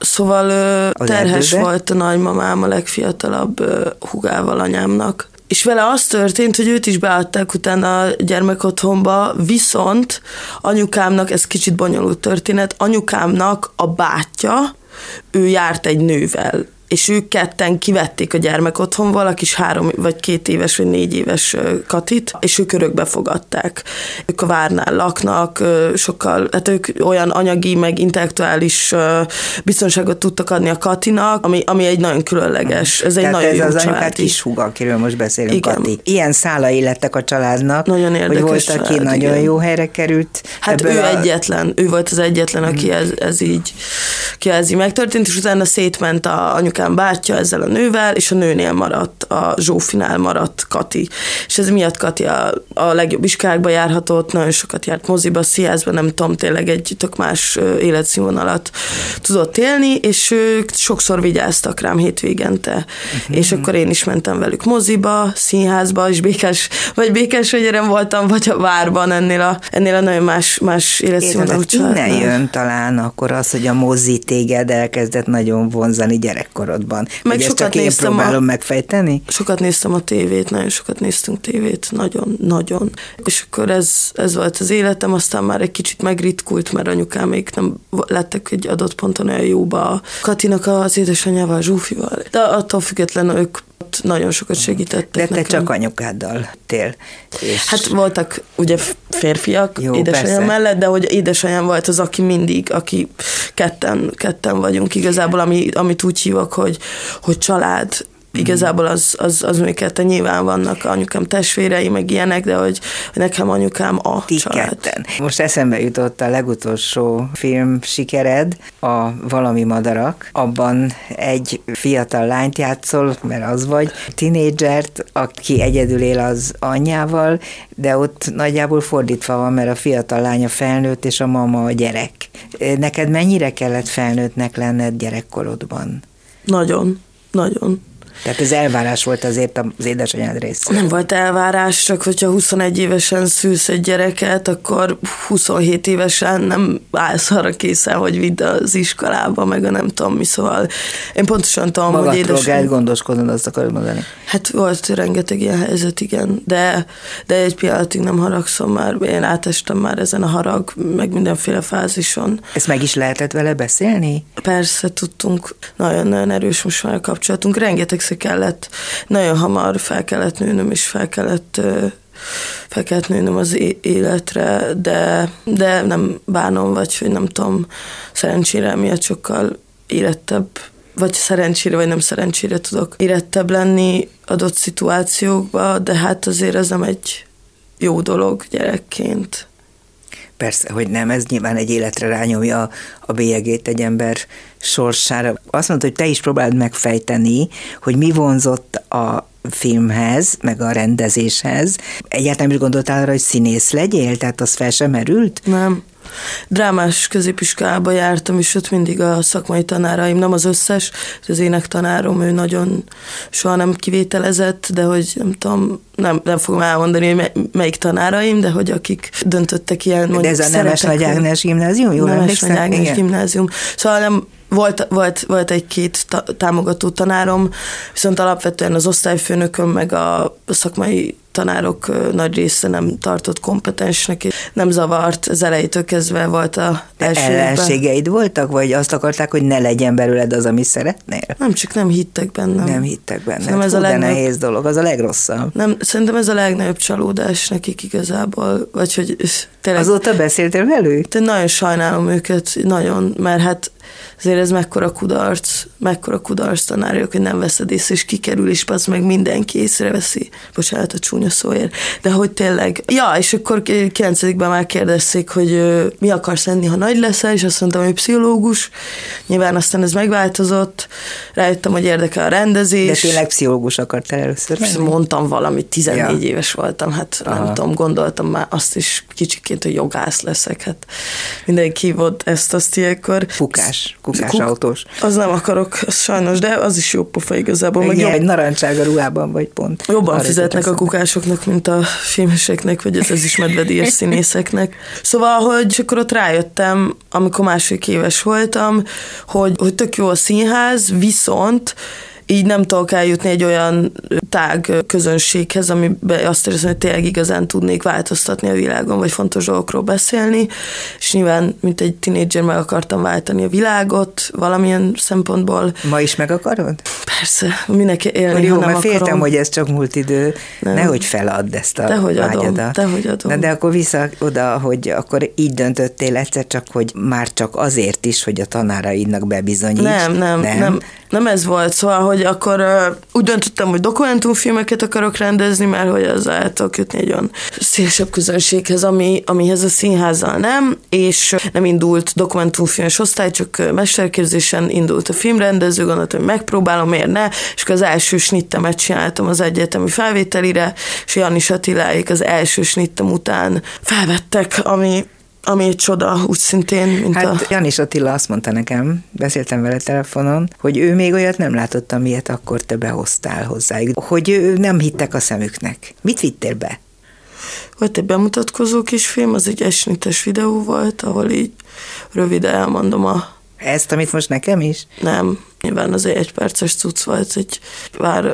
Szóval 0.00 0.50
az 0.94 1.06
terhes 1.06 1.52
erdőbe? 1.52 1.62
volt 1.62 1.90
a 1.90 1.94
nagymamám 1.94 2.62
a 2.62 2.66
legfiatalabb 2.66 3.62
hugával 4.00 4.60
anyámnak. 4.60 5.28
És 5.46 5.64
vele 5.64 5.86
az 5.86 6.04
történt, 6.04 6.56
hogy 6.56 6.68
őt 6.68 6.86
is 6.86 6.98
beadták 6.98 7.54
utána 7.54 8.00
a 8.00 8.08
gyermekotthonba, 8.18 9.34
viszont 9.46 10.22
anyukámnak, 10.60 11.30
ez 11.30 11.46
kicsit 11.46 11.74
bonyolult 11.74 12.18
történet, 12.18 12.74
anyukámnak 12.78 13.72
a 13.76 13.86
bátyja, 13.86 14.74
ő 15.30 15.46
járt 15.46 15.86
egy 15.86 15.98
nővel 15.98 16.66
és 16.90 17.08
ők 17.08 17.28
ketten 17.28 17.78
kivették 17.78 18.34
a 18.34 18.38
gyermek 18.38 18.78
otthon 18.78 19.12
valaki 19.12 19.42
is 19.42 19.54
három 19.54 19.90
vagy 19.96 20.20
két 20.20 20.48
éves 20.48 20.76
vagy 20.76 20.86
négy 20.86 21.14
éves 21.14 21.56
Katit, 21.86 22.32
és 22.40 22.58
ők 22.58 22.72
örökbe 22.72 23.04
fogadták. 23.04 23.82
Ők 24.26 24.42
a 24.42 24.46
várnál 24.46 24.94
laknak, 24.94 25.62
sokkal, 25.94 26.48
hát 26.52 26.68
ők 26.68 26.86
olyan 27.04 27.30
anyagi, 27.30 27.74
meg 27.74 27.98
intellektuális 27.98 28.94
biztonságot 29.64 30.16
tudtak 30.16 30.50
adni 30.50 30.68
a 30.68 30.78
Katinak, 30.78 31.44
ami, 31.44 31.62
ami 31.66 31.86
egy 31.86 32.00
nagyon 32.00 32.22
különleges, 32.22 33.00
ez 33.00 33.16
egy 33.16 33.22
Tehát 33.22 33.32
nagyon 33.32 33.50
ez 33.50 33.56
jó 33.56 33.64
az 33.64 33.74
anyukát 33.74 34.18
is 34.18 34.40
húga, 34.40 34.62
akiről 34.62 34.96
most 34.96 35.16
beszélünk, 35.16 35.54
igen. 35.54 35.74
Kati. 35.74 36.00
Ilyen 36.04 36.32
szálai 36.32 36.82
lettek 36.82 37.16
a 37.16 37.24
családnak, 37.24 37.86
nagyon 37.86 38.14
érdekes 38.14 38.40
hogy 38.40 38.48
volt, 38.50 38.64
család, 38.64 38.84
aki 38.84 38.98
nagyon 38.98 39.30
igen. 39.30 39.40
jó 39.40 39.56
helyre 39.56 39.90
került. 39.90 40.42
Hát 40.60 40.84
ő 40.84 40.98
a... 40.98 41.18
egyetlen, 41.18 41.72
ő 41.76 41.88
volt 41.88 42.08
az 42.08 42.18
egyetlen, 42.18 42.62
aki 42.62 42.86
mm. 42.86 42.90
ez, 42.90 43.12
ez 43.18 43.40
így, 43.40 43.74
ki 44.38 44.50
ez 44.50 44.70
így 44.70 44.76
megtörtént, 44.90 45.26
és 45.26 45.36
utána 45.36 45.64
szétment 45.64 46.26
a 46.26 46.54
anyukám 46.54 46.94
bátyja 46.94 47.36
ezzel 47.36 47.62
a 47.62 47.66
nővel, 47.66 48.14
és 48.14 48.30
a 48.30 48.34
nőnél 48.34 48.72
maradt, 48.72 49.22
a 49.22 49.54
Zsófinál 49.58 50.18
maradt 50.18 50.66
Kati. 50.68 51.08
És 51.46 51.58
ez 51.58 51.68
miatt 51.68 51.96
Kati 51.96 52.24
a, 52.24 52.52
a 52.74 52.92
legjobb 52.92 53.24
iskolákba 53.24 53.68
járhatott, 53.68 54.32
nagyon 54.32 54.50
sokat 54.50 54.86
járt 54.86 55.06
moziba, 55.06 55.42
szíjászba, 55.42 55.90
nem 55.90 56.08
tudom, 56.08 56.36
tényleg 56.36 56.68
egy 56.68 56.94
tök 56.98 57.16
más 57.16 57.58
életszínvonalat 57.80 58.70
tudott 59.20 59.58
élni, 59.58 59.94
és 59.94 60.30
ők 60.30 60.70
sokszor 60.74 61.20
vigyáztak 61.20 61.80
rám 61.80 61.98
hétvégente. 61.98 62.84
Uh-huh. 63.20 63.36
És 63.36 63.52
akkor 63.52 63.74
én 63.74 63.90
is 63.90 64.04
mentem 64.04 64.38
velük 64.38 64.64
moziba, 64.64 65.32
színházba, 65.34 66.08
és 66.08 66.20
békés, 66.20 66.68
vagy 66.94 67.12
békés 67.12 67.52
megyeren 67.52 67.88
voltam, 67.88 68.26
vagy 68.26 68.48
a 68.48 68.58
várban 68.58 69.12
ennél 69.12 69.40
a, 69.40 69.58
ennél 69.70 69.94
a 69.94 70.00
nagyon 70.00 70.22
más, 70.22 70.58
más 70.58 71.00
életszínvonalú. 71.00 71.62
Innen 71.72 72.08
jön 72.08 72.50
talán 72.50 72.98
akkor 72.98 73.32
az, 73.32 73.50
hogy 73.50 73.66
a 73.66 73.72
mozi 73.72 74.18
téged 74.18 74.69
hozzád 74.70 74.82
elkezdett 74.82 75.26
nagyon 75.26 75.68
vonzani 75.68 76.18
gyerekkorodban? 76.18 77.02
Meg 77.02 77.20
Vagy 77.22 77.32
ezt 77.40 77.42
sokat 77.48 77.58
csak 77.58 77.74
én 77.74 77.82
néztem 77.82 78.12
a- 78.12 78.16
próbálom 78.16 78.44
megfejteni? 78.44 79.22
Sokat 79.28 79.60
néztem 79.60 79.94
a 79.94 80.00
tévét, 80.00 80.50
nagyon 80.50 80.68
sokat 80.68 81.00
néztünk 81.00 81.40
tévét, 81.40 81.88
nagyon, 81.90 82.36
nagyon. 82.40 82.90
És 83.24 83.44
akkor 83.46 83.70
ez, 83.70 84.10
ez 84.14 84.34
volt 84.34 84.56
az 84.56 84.70
életem, 84.70 85.12
aztán 85.12 85.44
már 85.44 85.60
egy 85.60 85.70
kicsit 85.70 86.02
megritkult, 86.02 86.72
mert 86.72 86.88
anyukám 86.88 87.28
még 87.28 87.48
nem 87.54 87.74
lettek 88.06 88.50
egy 88.50 88.66
adott 88.66 88.94
ponton 88.94 89.28
olyan 89.28 89.40
jóba 89.46 89.88
a 89.90 90.02
Katinak 90.22 90.66
az 90.66 90.96
édesanyjával, 90.96 91.60
Zsófival. 91.60 92.22
De 92.30 92.38
attól 92.38 92.80
függetlenül 92.80 93.36
ők 93.36 93.58
ott 93.96 94.02
nagyon 94.02 94.30
sokat 94.30 94.56
segítettek 94.60 95.10
De 95.10 95.26
te 95.26 95.34
nekem. 95.34 95.58
csak 95.58 95.70
anyukáddal 95.70 96.50
tél. 96.66 96.94
És 97.40 97.66
Hát 97.66 97.86
voltak 97.86 98.40
ugye 98.56 98.76
férfiak 99.08 99.78
Jó, 99.80 99.94
édesanyám 99.94 100.26
persze. 100.26 100.44
mellett, 100.44 100.78
de 100.78 100.86
hogy 100.86 101.12
édesanyám 101.12 101.64
volt 101.64 101.88
az, 101.88 101.98
aki 101.98 102.22
mindig, 102.22 102.72
aki 102.72 103.08
ketten, 103.54 104.12
ketten 104.14 104.60
vagyunk 104.60 104.94
igazából, 104.94 105.40
ami, 105.40 105.68
amit 105.72 106.02
úgy 106.02 106.20
hívok, 106.20 106.52
hogy, 106.52 106.78
hogy 107.22 107.38
család. 107.38 108.06
Igazából 108.32 108.86
az, 108.86 109.14
az, 109.18 109.42
az 109.42 109.58
még 109.58 109.74
ketten 109.74 110.06
nyilván 110.06 110.44
vannak 110.44 110.84
anyukám 110.84 111.24
testvérei, 111.24 111.88
meg 111.88 112.10
ilyenek, 112.10 112.44
de 112.44 112.56
hogy, 112.56 112.80
nekem 113.14 113.50
anyukám 113.50 113.98
a 114.02 114.24
ti 114.24 114.36
család. 114.36 114.68
ketten. 114.68 115.06
Most 115.18 115.40
eszembe 115.40 115.80
jutott 115.80 116.20
a 116.20 116.28
legutolsó 116.28 117.28
film 117.32 117.78
sikered, 117.82 118.56
a 118.80 119.28
Valami 119.28 119.64
Madarak. 119.64 120.28
Abban 120.32 120.92
egy 121.16 121.60
fiatal 121.66 122.26
lányt 122.26 122.58
játszol, 122.58 123.16
mert 123.22 123.52
az 123.52 123.66
vagy, 123.66 123.90
tinédzsert, 124.14 125.04
aki 125.12 125.60
egyedül 125.60 126.00
él 126.00 126.18
az 126.18 126.52
anyjával, 126.58 127.40
de 127.76 127.96
ott 127.96 128.30
nagyjából 128.34 128.80
fordítva 128.80 129.36
van, 129.36 129.52
mert 129.52 129.70
a 129.70 129.74
fiatal 129.74 130.20
lánya 130.20 130.48
felnőtt, 130.48 131.04
és 131.04 131.20
a 131.20 131.26
mama 131.26 131.64
a 131.64 131.72
gyerek. 131.72 132.12
Neked 132.78 133.10
mennyire 133.10 133.52
kellett 133.52 133.88
felnőttnek 133.88 134.56
lenned 134.56 134.96
gyerekkorodban? 134.96 136.02
Nagyon, 136.44 137.00
nagyon. 137.30 137.82
Tehát 138.22 138.40
ez 138.40 138.52
elvárás 138.52 139.04
volt 139.04 139.24
azért 139.24 139.60
az 139.78 139.84
édesanyád 139.84 140.38
részéről. 140.38 140.80
Nem 140.80 140.88
volt 140.88 141.12
elvárás, 141.12 141.82
csak 141.82 142.02
hogyha 142.02 142.30
21 142.30 142.78
évesen 142.78 143.26
szülsz 143.26 143.68
egy 143.68 143.80
gyereket, 143.80 144.48
akkor 144.48 144.98
27 145.26 145.86
évesen 145.86 146.40
nem 146.40 146.80
állsz 146.90 147.30
arra 147.30 147.50
készen, 147.50 147.94
hogy 147.94 148.18
vidd 148.18 148.42
az 148.42 148.74
iskolába, 148.74 149.44
meg 149.44 149.64
a 149.64 149.70
nem 149.70 149.88
tudom 149.88 150.14
mi, 150.14 150.24
szóval 150.24 150.66
én 151.14 151.24
pontosan 151.24 151.72
tudom, 151.72 151.92
hogy 151.92 152.04
Magadról 152.04 152.24
édesanyám... 152.24 152.58
kell 152.58 152.68
gondoskodnod, 152.68 153.28
azt 153.28 153.46
akarod 153.46 153.72
mondani. 153.72 154.04
Hát 154.24 154.48
volt 154.48 154.86
rengeteg 154.86 155.40
ilyen 155.40 155.58
helyzet, 155.58 156.00
igen, 156.00 156.42
de, 156.46 156.86
de 157.26 157.34
egy 157.34 157.54
pillanatig 157.54 158.00
nem 158.00 158.18
haragszom 158.18 158.72
már, 158.72 158.96
én 159.02 159.22
átestem 159.22 159.76
már 159.76 159.98
ezen 159.98 160.22
a 160.22 160.26
harag, 160.26 160.72
meg 160.96 161.12
mindenféle 161.12 161.60
fázison. 161.60 162.40
Ezt 162.54 162.66
meg 162.66 162.82
is 162.82 162.94
lehetett 162.94 163.32
vele 163.32 163.54
beszélni? 163.54 164.24
Persze 164.42 164.92
tudtunk, 164.92 165.54
nagyon-nagyon 165.76 166.30
erős 166.30 166.62
most 166.62 166.82
már 166.82 166.94
a 166.94 167.00
kapcsolatunk, 167.00 167.56
rengetegszer 168.10 168.16
kellett, 168.16 168.68
nagyon 169.06 169.36
hamar 169.36 169.78
fel 169.78 170.04
kellett 170.04 170.38
nőnöm, 170.38 170.70
és 170.70 170.86
fel 170.86 171.08
kellett 171.08 171.60
fel 172.68 172.82
kellett 172.82 173.08
nőnöm 173.08 173.36
az 173.36 173.58
életre, 173.80 174.72
de, 174.76 175.30
de 175.44 175.82
nem 175.82 176.20
bánom, 176.24 176.74
vagy 176.74 176.98
hogy 176.98 177.10
nem 177.10 177.26
tudom, 177.26 177.66
szerencsére 178.12 178.74
miatt 178.74 179.02
sokkal 179.02 179.58
érettebb, 179.86 180.48
vagy 180.94 181.12
szerencsére, 181.12 181.76
vagy 181.76 181.88
nem 181.88 181.98
szerencsére 181.98 182.58
tudok 182.58 182.94
érettebb 182.98 183.50
lenni 183.50 184.08
adott 184.26 184.54
szituációkba, 184.54 185.78
de 185.78 185.94
hát 185.94 186.26
azért 186.26 186.54
ez 186.54 186.68
nem 186.68 186.82
egy 186.82 187.26
jó 187.78 188.00
dolog 188.00 188.44
gyerekként. 188.50 189.48
Persze, 190.40 190.72
hogy 190.72 190.90
nem, 190.90 191.10
ez 191.10 191.24
nyilván 191.24 191.56
egy 191.56 191.70
életre 191.70 192.08
rányomja 192.08 192.70
a 193.00 193.12
bélyegét 193.12 193.68
egy 193.68 193.80
ember 193.80 194.16
sorsára. 194.60 195.34
Azt 195.50 195.68
mondta, 195.68 195.86
hogy 195.86 195.96
te 195.96 196.06
is 196.06 196.20
próbáld 196.20 196.54
megfejteni, 196.54 197.48
hogy 197.82 197.96
mi 197.96 198.10
vonzott 198.10 198.76
a 198.76 199.28
filmhez, 199.50 200.36
meg 200.42 200.60
a 200.60 200.70
rendezéshez. 200.70 201.76
Egyáltalán 202.08 202.50
is 202.50 202.58
gondoltál 202.58 203.02
arra, 203.02 203.10
hogy 203.10 203.20
színész 203.20 203.70
legyél? 203.70 204.16
Tehát 204.16 204.40
az 204.40 204.54
fel 204.54 204.70
sem 204.70 204.90
merült? 204.90 205.40
Nem. 205.44 205.82
Drámás 206.48 207.08
középiskolába 207.08 207.90
jártam, 207.90 208.38
és 208.38 208.54
ott 208.54 208.70
mindig 208.70 209.00
a 209.00 209.22
szakmai 209.22 209.64
tanáraim, 209.64 210.16
nem 210.16 210.32
az 210.32 210.44
összes, 210.44 210.90
az 211.28 211.38
énektanárom, 211.38 212.22
ő 212.22 212.30
nagyon 212.30 212.84
soha 213.30 213.56
nem 213.56 213.74
kivételezett, 213.74 214.68
de 214.74 214.82
hogy 214.82 215.12
nem 215.14 215.32
tudom, 215.32 215.80
nem, 215.94 216.20
nem 216.24 216.38
fogom 216.38 216.60
elmondani, 216.60 217.06
hogy 217.06 217.16
me- 217.16 217.32
melyik 217.52 217.76
tanáraim, 217.76 218.40
de 218.40 218.50
hogy 218.50 218.70
akik 218.70 219.10
döntöttek 219.26 219.84
ilyen, 219.84 220.06
De 220.06 220.12
mondjuk 220.12 220.38
ez 220.38 220.54
a 220.54 220.56
Nemes 220.56 220.80
Nagy 220.80 221.02
Ágnes 221.02 221.42
gimnázium, 221.42 221.92
jól 221.92 222.08
Nemes? 222.08 222.40
Nagy 222.40 222.56
Ágnes 222.56 222.92
gimnázium. 222.92 223.46
Szóval 223.76 223.98
nem, 223.98 224.26
volt, 224.48 224.86
volt, 224.90 225.20
volt 225.20 225.50
egy-két 225.50 226.04
ta- 226.08 226.34
támogató 226.36 226.88
tanárom, 226.88 227.50
viszont 227.92 228.18
alapvetően 228.18 228.74
az 228.74 228.86
osztályfőnököm 228.86 229.68
meg 229.68 229.92
a 229.92 230.36
szakmai 230.46 231.16
tanárok 231.32 232.12
nagy 232.12 232.34
része 232.34 232.68
nem 232.68 232.98
tartott 232.98 233.40
kompetensnek, 233.40 234.26
nem 234.52 234.70
zavart, 234.70 235.26
az 235.26 235.42
elejétől 235.42 235.84
kezdve 235.84 236.26
volt 236.26 236.56
a 236.56 236.82
első 236.98 237.20
ellenségeid 237.20 238.08
voltak, 238.08 238.50
vagy 238.50 238.72
azt 238.72 238.92
akarták, 238.92 239.30
hogy 239.30 239.42
ne 239.42 239.58
legyen 239.58 239.94
belőled 239.94 240.32
az, 240.32 240.46
amit 240.46 240.64
szeretnél? 240.64 241.20
Nem, 241.38 241.52
csak 241.52 241.74
nem 241.74 241.88
hittek 241.88 242.30
bennem. 242.30 242.64
Nem 242.64 242.82
hittek 242.82 243.24
benne. 243.24 243.38
Szerintem 243.40 243.60
ez 243.66 243.72
Hú, 243.72 243.76
a 243.78 243.80
legnagyobb- 243.80 244.16
nehéz 244.16 244.36
dolog, 244.36 244.66
az 244.66 244.76
a 244.76 244.82
legrosszabb. 244.82 245.54
Nem, 245.54 245.76
szerintem 245.80 246.16
ez 246.16 246.28
a 246.28 246.34
legnagyobb 246.34 246.76
csalódás 246.76 247.48
nekik 247.48 247.82
igazából, 247.82 248.68
vagy 248.72 248.94
hogy 248.94 249.16
tényleg 249.60 249.82
Azóta 249.82 250.16
beszéltél 250.16 250.66
velük? 250.66 251.06
De 251.06 251.20
nagyon 251.20 251.46
sajnálom 251.46 252.08
őket, 252.08 252.56
nagyon, 252.62 253.14
mert 253.18 253.40
hát 253.40 253.70
azért 254.18 254.38
ez 254.38 254.50
mekkora 254.50 254.92
kudarc, 254.92 255.62
mekkora 255.78 256.18
kudarc 256.18 256.64
tanárok, 256.64 257.12
hogy 257.12 257.20
nem 257.20 257.38
veszed 257.38 257.70
észre, 257.70 257.94
és 257.94 258.04
kikerül, 258.04 258.50
és 258.50 258.64
az 258.66 258.84
meg 258.86 259.02
mindenki 259.02 259.58
észreveszi. 259.58 260.28
Bocsánat 260.54 260.92
a 260.92 260.98
csúnya 260.98 261.30
szóért. 261.30 261.74
De 262.02 262.10
hogy 262.10 262.30
tényleg, 262.30 262.82
ja, 262.86 263.12
és 263.18 263.32
akkor 263.32 263.62
9 263.92 264.22
már 264.36 264.66
kérdezték, 264.66 265.28
hogy 265.30 265.52
ö, 265.52 265.86
mi 265.98 266.10
akarsz 266.10 266.46
lenni, 266.46 266.66
ha 266.66 266.76
nagy 266.76 266.98
leszel, 266.98 267.32
és 267.32 267.44
azt 267.44 267.60
mondtam, 267.60 267.84
hogy 267.84 267.94
pszichológus. 267.94 268.70
Nyilván 269.26 269.56
aztán 269.56 269.82
ez 269.82 269.92
megváltozott, 269.92 270.88
rájöttem, 271.34 271.72
hogy 271.72 271.84
érdekel 271.84 272.26
a 272.26 272.28
De 272.28 272.36
rendezés. 272.36 273.00
tényleg 273.00 273.26
pszichológus 273.26 273.78
akartál 273.78 274.18
először 274.20 274.58
lenni? 274.60 274.78
mondtam 274.88 275.28
valamit, 275.28 275.66
14 275.66 276.22
Ja. 276.22 276.28
éves 276.28 276.52
voltam, 276.52 276.92
hát 276.92 277.22
Aha. 277.24 277.44
nem 277.44 277.54
tudom, 277.54 277.74
gondoltam 277.74 278.26
már 278.26 278.46
azt 278.50 278.76
is 278.76 279.04
kicsiként, 279.50 279.64
hogy 279.64 279.74
jogász 279.74 280.20
leszek, 280.20 280.62
hát 280.62 280.86
mindenki 281.46 281.92
volt 281.92 282.22
ezt, 282.26 282.54
azt 282.54 282.76
ilyenkor. 282.76 283.26
Kukás, 283.36 283.98
kukás 284.02 284.30
Kuk- 284.30 284.42
autós. 284.42 284.84
Az 285.00 285.14
nem 285.14 285.30
akarok, 285.30 285.78
sajnos, 285.88 286.38
de 286.38 286.54
az 286.54 286.76
is 286.76 286.92
jó 286.92 287.04
pofa 287.04 287.36
igazából, 287.36 287.86
meg 287.86 287.96
Meg 287.96 288.04
jobb, 288.04 288.12
egy 288.12 288.22
narancsága 288.22 288.82
ruhában 288.82 289.32
vagy 289.32 289.48
pont. 289.48 289.84
jobban 289.88 290.14
Arra 290.14 290.24
fizetnek 290.24 290.66
a 290.66 290.74
kukásoknak, 290.74 291.46
mint 291.46 291.68
a 291.68 291.82
filmeseknek, 292.02 292.82
vagy 292.82 292.96
az, 292.96 293.10
az 293.10 293.24
is 293.24 293.36
medvedíjas 293.36 293.88
színészeknek. 293.88 294.76
Szóval, 295.02 295.40
hogy 295.40 295.76
akkor 295.78 295.98
ott 295.98 296.12
rájöttem, 296.12 296.96
amikor 297.10 297.44
másik 297.44 297.88
éves 297.88 298.22
voltam, 298.22 298.82
hogy, 299.26 299.54
hogy 299.58 299.74
tök 299.74 299.96
jó 299.96 300.08
a 300.08 300.14
színház, 300.14 300.92
viszont 300.98 301.74
így 302.30 302.46
nem 302.46 302.62
tudok 302.62 302.92
eljutni 302.92 303.28
egy 303.30 303.44
olyan 303.44 303.92
tág 304.28 304.72
közönséghez, 304.86 305.70
amiben 305.70 306.26
azt 306.26 306.46
érzem, 306.46 306.68
hogy 306.70 306.78
tényleg 306.78 307.04
igazán 307.04 307.46
tudnék 307.46 307.82
változtatni 307.82 308.48
a 308.48 308.52
világon, 308.52 308.98
vagy 308.98 309.10
fontos 309.10 309.44
dolgokról 309.44 309.82
beszélni, 309.82 310.48
és 310.98 311.12
nyilván, 311.12 311.56
mint 311.60 311.80
egy 311.80 311.94
tinédzser 311.94 312.42
meg 312.42 312.56
akartam 312.56 313.02
váltani 313.02 313.44
a 313.44 313.48
világot 313.48 314.30
valamilyen 314.32 314.92
szempontból. 314.96 315.72
Ma 315.90 316.00
is 316.00 316.16
meg 316.16 316.30
akarod? 316.30 316.74
Persze, 317.18 317.46
minek 317.66 318.04
élni, 318.04 318.32
Hogy 318.32 318.42
jó, 318.44 318.54
ha 318.54 318.60
nem 318.60 318.68
mert 318.68 318.80
féltem, 318.80 319.00
akarom. 319.02 319.20
hogy 319.20 319.34
ez 319.34 319.48
csak 319.48 319.68
múlt 319.68 319.96
idő. 319.96 320.34
Nem. 320.60 320.74
Nehogy 320.74 321.04
feladd 321.04 321.54
ezt 321.54 321.78
a 321.78 321.86
Dehogy 321.86 322.16
adom, 322.18 322.30
vágyadat. 322.40 322.72
dehogy 322.74 323.06
adom. 323.06 323.32
Na 323.32 323.36
de 323.36 323.48
akkor 323.50 323.70
vissza 323.70 324.08
oda, 324.18 324.58
hogy 324.58 324.88
akkor 324.88 325.30
így 325.34 325.54
döntöttél 325.54 326.16
egyszer 326.16 326.46
csak, 326.46 326.66
hogy 326.72 326.92
már 326.94 327.28
csak 327.32 327.56
azért 327.56 328.06
is, 328.06 328.24
hogy 328.24 328.40
a 328.40 328.44
tanáraidnak 328.44 329.26
bebizonyíts. 329.26 329.82
Nem, 329.82 330.12
nem, 330.12 330.40
nem, 330.40 330.58
nem, 330.58 330.78
nem 331.08 331.26
ez 331.26 331.44
volt. 331.44 331.72
Szóval, 331.72 332.00
hogy 332.00 332.19
akkor 332.26 332.60
uh, 332.60 332.96
úgy 333.12 333.24
döntöttem, 333.24 333.68
hogy 333.68 333.80
dokumentumfilmeket 333.80 334.82
akarok 334.82 335.16
rendezni, 335.16 335.66
mert 335.66 335.90
hogy 335.90 336.04
az 336.04 336.26
el 336.26 336.52
tudok 336.52 336.76
jutni 336.76 336.98
egy 336.98 337.10
olyan 337.10 337.30
szélesebb 337.60 338.10
közönséghez, 338.10 338.84
ami, 338.84 339.22
amihez 339.26 339.62
a 339.62 339.68
színházzal 339.68 340.36
nem, 340.36 340.76
és 340.88 341.36
nem 341.52 341.64
indult 341.64 342.12
dokumentumfilmes 342.14 342.98
osztály, 342.98 343.30
csak 343.30 343.72
mesterképzésen 343.74 344.70
indult 344.70 345.08
a 345.08 345.12
filmrendező, 345.12 345.84
gondoltam, 345.84 346.18
hogy 346.18 346.28
megpróbálom, 346.28 346.88
miért 346.88 347.12
ne, 347.12 347.28
és 347.54 347.62
akkor 347.62 347.74
az 347.74 347.82
első 347.82 348.16
snittemet 348.16 348.78
csináltam 348.78 349.26
az 349.26 349.40
egyetemi 349.40 349.88
felvételire, 349.88 350.74
és 351.06 351.16
Janis 351.16 351.50
Attiláék 351.50 352.10
az 352.10 352.24
első 352.24 352.62
snittem 352.62 353.12
után 353.12 353.62
felvettek, 353.80 354.60
ami 354.62 355.04
ami 355.42 355.64
egy 355.64 355.76
csoda, 355.76 356.24
úgy 356.26 356.38
szintén, 356.38 356.88
mint 356.88 357.16
a... 357.16 357.18
Hát 357.18 357.50
Janis 357.50 357.78
Attila 357.78 358.12
azt 358.12 358.28
mondta 358.28 358.52
nekem, 358.52 359.04
beszéltem 359.10 359.62
vele 359.62 359.76
telefonon, 359.76 360.48
hogy 360.58 360.78
ő 360.78 360.94
még 360.94 361.12
olyat 361.12 361.38
nem 361.38 361.54
látott, 361.54 361.92
amilyet 361.92 362.28
akkor 362.28 362.60
te 362.60 362.76
behoztál 362.76 363.44
hozzájuk. 363.44 363.98
Hogy 363.98 364.28
ő 364.28 364.56
nem 364.56 364.78
hittek 364.78 365.14
a 365.14 365.20
szemüknek. 365.20 365.94
Mit 366.00 366.20
vittél 366.20 366.54
be? 366.54 366.80
Volt 367.78 367.98
egy 367.98 368.04
bemutatkozó 368.04 368.82
kis 368.82 369.06
film, 369.06 369.34
az 369.34 369.48
egy 369.48 369.62
esnites 369.62 370.24
videó 370.24 370.62
volt, 370.62 371.02
ahol 371.02 371.30
így 371.30 371.52
röviden 372.12 372.54
elmondom 372.54 373.04
a 373.04 373.28
Ezt, 373.56 373.92
amit 373.92 374.12
most 374.12 374.28
nekem 374.28 374.60
is? 374.60 374.86
Nem, 375.00 375.38
nyilván 375.60 375.92
az 375.92 376.06
egy 376.06 376.32
perces 376.32 376.74
cucc 376.74 377.02
volt, 377.02 377.32
egy 377.36 377.60
pár 377.98 378.32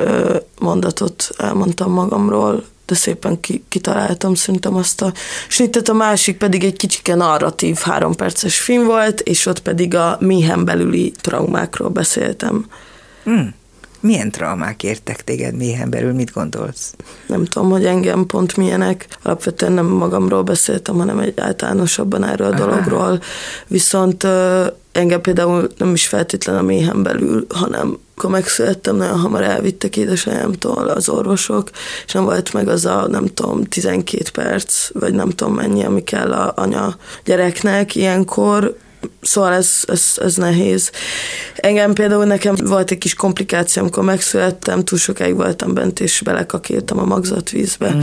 mondatot 0.61 1.29
elmondtam 1.39 1.93
magamról, 1.93 2.65
de 2.87 2.95
szépen 2.95 3.41
ki, 3.41 3.65
kitaláltam 3.69 4.35
szerintem 4.35 4.75
azt 4.75 5.03
a 5.03 5.13
snittet, 5.49 5.89
a 5.89 5.93
másik 5.93 6.39
pedig 6.39 6.65
egy 6.65 6.77
kicsike 6.77 7.15
narratív 7.15 7.77
három 7.77 8.15
perces 8.15 8.59
film 8.61 8.85
volt, 8.85 9.21
és 9.21 9.47
ott 9.47 9.61
pedig 9.61 9.95
a 9.95 10.17
méhen 10.21 10.65
belüli 10.65 11.13
traumákról 11.21 11.89
beszéltem. 11.89 12.67
Hmm. 13.25 13.55
Milyen 14.01 14.31
traumák 14.31 14.83
értek 14.83 15.25
téged 15.25 15.57
méhen 15.57 15.91
belül, 15.91 16.13
mit 16.13 16.33
gondolsz? 16.33 16.95
Nem 17.27 17.45
tudom, 17.45 17.71
hogy 17.71 17.85
engem 17.85 18.27
pont 18.27 18.57
milyenek. 18.57 19.07
Alapvetően 19.23 19.73
nem 19.73 19.87
magamról 19.87 20.43
beszéltem, 20.43 20.97
hanem 20.97 21.19
egy 21.19 21.41
általánosabban 21.41 22.25
erről 22.25 22.53
a 22.53 22.55
Aha. 22.55 22.65
dologról. 22.65 23.21
Viszont 23.67 24.27
engem 24.97 25.21
például 25.21 25.69
nem 25.79 25.93
is 25.93 26.07
feltétlen 26.07 26.57
a 26.57 26.63
méhen 26.63 27.03
belül, 27.03 27.47
hanem 27.49 27.99
akkor 28.17 28.31
megszülettem, 28.31 28.97
nagyon 28.97 29.19
hamar 29.19 29.43
elvittek 29.43 29.97
édesanyámtól 29.97 30.89
az 30.89 31.09
orvosok, 31.09 31.71
és 32.07 32.13
nem 32.13 32.25
volt 32.25 32.53
meg 32.53 32.69
az 32.69 32.85
a, 32.85 33.07
nem 33.09 33.27
tudom, 33.27 33.65
12 33.65 34.23
perc, 34.33 34.89
vagy 34.93 35.15
nem 35.15 35.31
tudom 35.31 35.55
mennyi, 35.55 35.85
ami 35.85 36.05
kell 36.05 36.33
a 36.33 36.53
anya 36.57 36.97
gyereknek 37.25 37.95
ilyenkor, 37.95 38.77
Szóval 39.21 39.53
ez, 39.53 39.71
ez, 39.87 40.13
ez 40.17 40.35
nehéz. 40.37 40.91
Engem 41.57 41.93
például 41.93 42.25
nekem 42.25 42.55
volt 42.55 42.91
egy 42.91 42.99
kis 42.99 43.15
komplikáció, 43.15 43.83
amikor 43.83 44.05
megszülettem, 44.05 44.85
túl 44.85 44.99
sokáig 44.99 45.35
voltam 45.35 45.75
bent, 45.75 46.01
és 46.01 46.21
belekakéltam 46.25 46.99
a 46.99 47.05
magzatvízbe, 47.05 47.95
mm. 47.95 48.01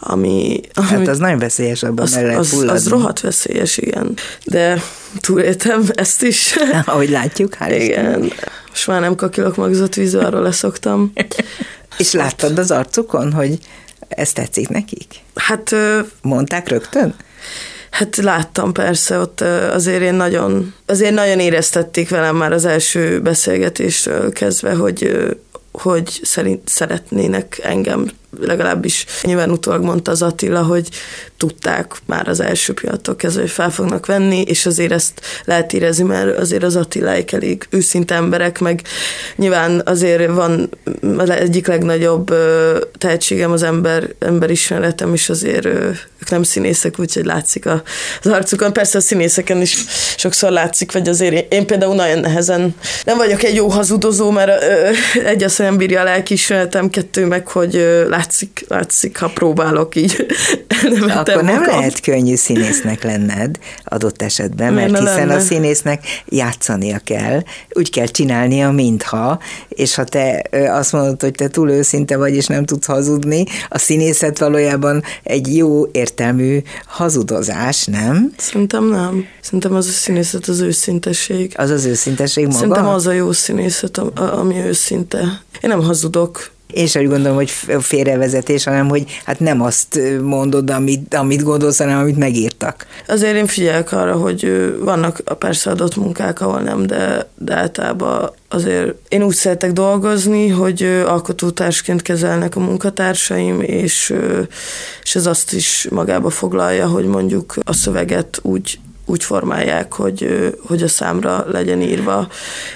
ami, 0.00 0.60
ami... 0.74 0.86
Hát 0.86 1.08
az 1.08 1.18
nagyon 1.18 1.38
veszélyes, 1.38 1.82
abban 1.82 2.04
az, 2.04 2.14
az, 2.14 2.52
az, 2.52 2.62
az 2.68 2.88
rohadt 2.88 3.20
veszélyes, 3.20 3.76
igen. 3.76 4.16
De 4.44 4.82
túléltem 5.20 5.84
ezt 5.92 6.22
is. 6.22 6.54
Ahogy 6.84 7.10
látjuk, 7.10 7.56
hál' 7.60 7.76
Igen. 7.80 8.32
Most 8.68 8.86
már 8.86 9.00
nem 9.00 9.14
kakilok 9.14 9.56
magzatvízbe, 9.56 10.24
arról 10.24 10.42
leszoktam. 10.42 11.12
és 11.98 12.12
láttad 12.12 12.58
az 12.58 12.70
arcukon, 12.70 13.32
hogy 13.32 13.58
ez 14.08 14.32
tetszik 14.32 14.68
nekik? 14.68 15.14
Hát... 15.34 15.74
Mondták 16.22 16.68
rögtön? 16.68 17.14
Hát 17.90 18.16
láttam 18.16 18.72
persze, 18.72 19.18
ott 19.18 19.40
azért 19.70 20.02
én 20.02 20.14
nagyon, 20.14 20.74
azért 20.86 21.14
nagyon 21.14 21.38
éreztették 21.38 22.08
velem 22.08 22.36
már 22.36 22.52
az 22.52 22.64
első 22.64 23.20
beszélgetéstől 23.20 24.32
kezdve, 24.32 24.74
hogy, 24.74 25.28
hogy 25.72 26.20
szerint 26.22 26.68
szeretnének 26.68 27.60
engem 27.62 28.08
legalábbis 28.40 29.06
nyilván 29.22 29.50
utólag 29.50 29.82
mondta 29.82 30.10
az 30.10 30.22
Attila, 30.22 30.62
hogy 30.62 30.88
tudták 31.36 31.94
már 32.06 32.28
az 32.28 32.40
első 32.40 32.72
pillanattól 32.72 33.16
kezdve, 33.16 33.40
hogy 33.40 33.50
fel 33.50 33.70
fognak 33.70 34.06
venni, 34.06 34.40
és 34.40 34.66
azért 34.66 34.92
ezt 34.92 35.20
lehet 35.44 35.72
érezni, 35.72 36.04
mert 36.04 36.38
azért 36.38 36.62
az 36.62 36.76
Attiláik 36.76 37.32
elég 37.32 37.66
őszinte 37.70 38.14
emberek, 38.14 38.58
meg 38.58 38.82
nyilván 39.36 39.82
azért 39.84 40.32
van 40.32 40.70
az 41.16 41.30
egyik 41.30 41.66
legnagyobb 41.66 42.34
tehetségem 42.98 43.52
az 43.52 43.62
ember, 43.62 44.14
emberismeretem, 44.18 45.14
és 45.14 45.28
azért 45.28 45.68
ők 46.22 46.30
nem 46.30 46.42
színészek, 46.42 46.98
úgyhogy 46.98 47.24
látszik 47.24 47.66
az 47.66 48.30
arcukon. 48.30 48.72
Persze 48.72 48.98
a 48.98 49.00
színészeken 49.00 49.60
is 49.60 49.84
sokszor 50.16 50.50
látszik, 50.50 50.92
vagy 50.92 51.08
azért 51.08 51.52
én 51.52 51.66
például 51.66 51.94
nagyon 51.94 52.18
nehezen 52.18 52.74
nem 53.04 53.16
vagyok 53.16 53.42
egy 53.42 53.54
jó 53.54 53.68
hazudozó, 53.68 54.30
mert 54.30 54.62
egy 55.24 55.42
azt 55.42 55.58
nem 55.58 55.76
bírja 55.76 56.00
a 56.00 56.04
lelkiismeretem, 56.04 56.90
kettő 56.90 57.26
meg, 57.26 57.48
hogy 57.48 58.04
látszik, 58.08 58.64
látszik, 58.68 59.18
ha 59.18 59.28
próbálok 59.28 59.96
így. 59.96 60.26
Akkor 61.16 61.42
nem 61.42 61.54
magam. 61.54 61.78
lehet 61.78 62.00
könnyű 62.00 62.34
színésznek 62.34 63.02
lenned 63.02 63.58
adott 63.84 64.22
esetben, 64.22 64.72
mert 64.72 64.98
hiszen 64.98 65.14
lenne? 65.14 65.34
a 65.34 65.40
színésznek 65.40 66.04
játszania 66.28 66.98
kell, 67.04 67.42
úgy 67.70 67.90
kell 67.90 68.06
csinálnia, 68.06 68.70
mintha, 68.70 69.38
és 69.68 69.94
ha 69.94 70.04
te 70.04 70.42
azt 70.70 70.92
mondod, 70.92 71.20
hogy 71.20 71.32
te 71.32 71.48
túl 71.48 71.70
őszinte 71.70 72.16
vagy, 72.16 72.34
és 72.34 72.46
nem 72.46 72.64
tudsz 72.64 72.86
hazudni, 72.86 73.44
a 73.68 73.78
színészet 73.78 74.38
valójában 74.38 75.02
egy 75.22 75.56
jó 75.56 75.86
értelmű 76.12 76.62
hazudozás, 76.86 77.84
nem? 77.84 78.32
Szerintem 78.36 78.84
nem. 78.84 79.26
Szerintem 79.40 79.74
az 79.74 79.86
a 79.86 79.90
színészet 79.90 80.46
az 80.46 80.60
őszintesség. 80.60 81.52
Az 81.56 81.70
az 81.70 81.84
őszintesség 81.84 82.44
maga? 82.44 82.58
Szerintem 82.58 82.86
az 82.86 83.06
a 83.06 83.12
jó 83.12 83.32
színészet, 83.32 83.98
ami 84.18 84.56
őszinte. 84.56 85.18
Én 85.60 85.70
nem 85.70 85.82
hazudok, 85.82 86.50
én 86.72 86.86
sem 86.86 87.02
úgy 87.02 87.08
gondolom, 87.08 87.36
hogy 87.36 87.50
félrevezetés, 87.80 88.64
hanem 88.64 88.88
hogy 88.88 89.04
hát 89.24 89.40
nem 89.40 89.62
azt 89.62 90.00
mondod, 90.22 90.70
amit, 90.70 91.14
amit 91.14 91.42
gondolsz, 91.42 91.78
hanem 91.78 91.98
amit 91.98 92.16
megírtak. 92.16 92.86
Azért 93.08 93.36
én 93.36 93.46
figyelek 93.46 93.92
arra, 93.92 94.16
hogy 94.16 94.72
vannak 94.80 95.22
persze 95.38 95.70
adott 95.70 95.96
munkák, 95.96 96.40
ahol 96.40 96.60
nem, 96.60 96.86
de, 96.86 97.26
de 97.38 97.54
általában 97.54 98.30
azért 98.48 98.94
én 99.08 99.22
úgy 99.22 99.34
szeretek 99.34 99.72
dolgozni, 99.72 100.48
hogy 100.48 100.82
alkotótársként 101.06 102.02
kezelnek 102.02 102.56
a 102.56 102.60
munkatársaim, 102.60 103.60
és, 103.60 104.14
és 105.02 105.14
ez 105.14 105.26
azt 105.26 105.52
is 105.52 105.86
magába 105.90 106.30
foglalja, 106.30 106.86
hogy 106.86 107.04
mondjuk 107.04 107.54
a 107.64 107.72
szöveget 107.72 108.38
úgy 108.42 108.78
úgy 109.06 109.24
formálják, 109.24 109.92
hogy, 109.92 110.52
hogy 110.66 110.82
a 110.82 110.88
számra 110.88 111.44
legyen 111.50 111.80
írva, 111.80 112.28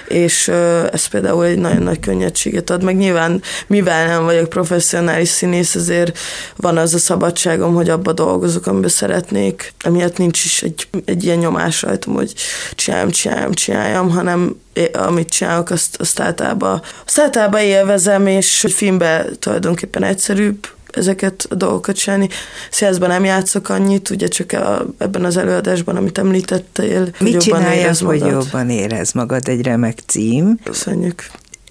és 0.07 0.47
ez 0.91 1.05
például 1.05 1.45
egy 1.45 1.57
nagyon 1.57 1.81
nagy 1.81 1.99
könnyedséget 1.99 2.69
ad, 2.69 2.83
meg 2.83 2.97
nyilván 2.97 3.41
mivel 3.67 4.07
nem 4.07 4.23
vagyok 4.23 4.49
professzionális 4.49 5.29
színész, 5.29 5.75
azért 5.75 6.17
van 6.55 6.77
az 6.77 6.93
a 6.93 6.97
szabadságom, 6.97 7.73
hogy 7.73 7.89
abba 7.89 8.13
dolgozok, 8.13 8.67
amiben 8.67 8.89
szeretnék, 8.89 9.73
emiatt 9.79 10.17
nincs 10.17 10.45
is 10.45 10.61
egy, 10.63 10.87
egy 11.05 11.23
ilyen 11.23 11.37
nyomás 11.37 11.81
rajtam, 11.81 12.13
hogy 12.13 12.33
csináljam, 12.75 13.09
csináljam, 13.09 13.53
csináljam, 13.53 14.09
hanem 14.09 14.59
amit 14.93 15.29
csinálok, 15.29 15.69
azt, 15.69 15.95
azt 15.99 16.19
általában, 16.19 16.81
azt 17.05 17.19
általában 17.19 17.61
élvezem, 17.61 18.27
és 18.27 18.65
filmben 18.69 19.39
tulajdonképpen 19.39 20.03
egyszerűbb, 20.03 20.67
ezeket 20.97 21.45
a 21.49 21.55
dolgokat 21.55 21.95
csinálni. 21.95 22.29
Színházban 22.71 23.09
nem 23.09 23.23
játszok 23.23 23.69
annyit, 23.69 24.09
ugye 24.09 24.27
csak 24.27 24.51
a, 24.51 24.85
ebben 24.97 25.25
az 25.25 25.37
előadásban, 25.37 25.95
amit 25.95 26.17
említettél. 26.17 27.07
Mit 27.19 27.39
csinálják, 27.39 27.97
hogy 27.97 28.19
jobban 28.19 28.69
érez 28.69 29.11
magad? 29.11 29.47
Egy 29.47 29.61
remek 29.61 29.99
cím. 30.05 30.59
Köszönjük 30.63 31.29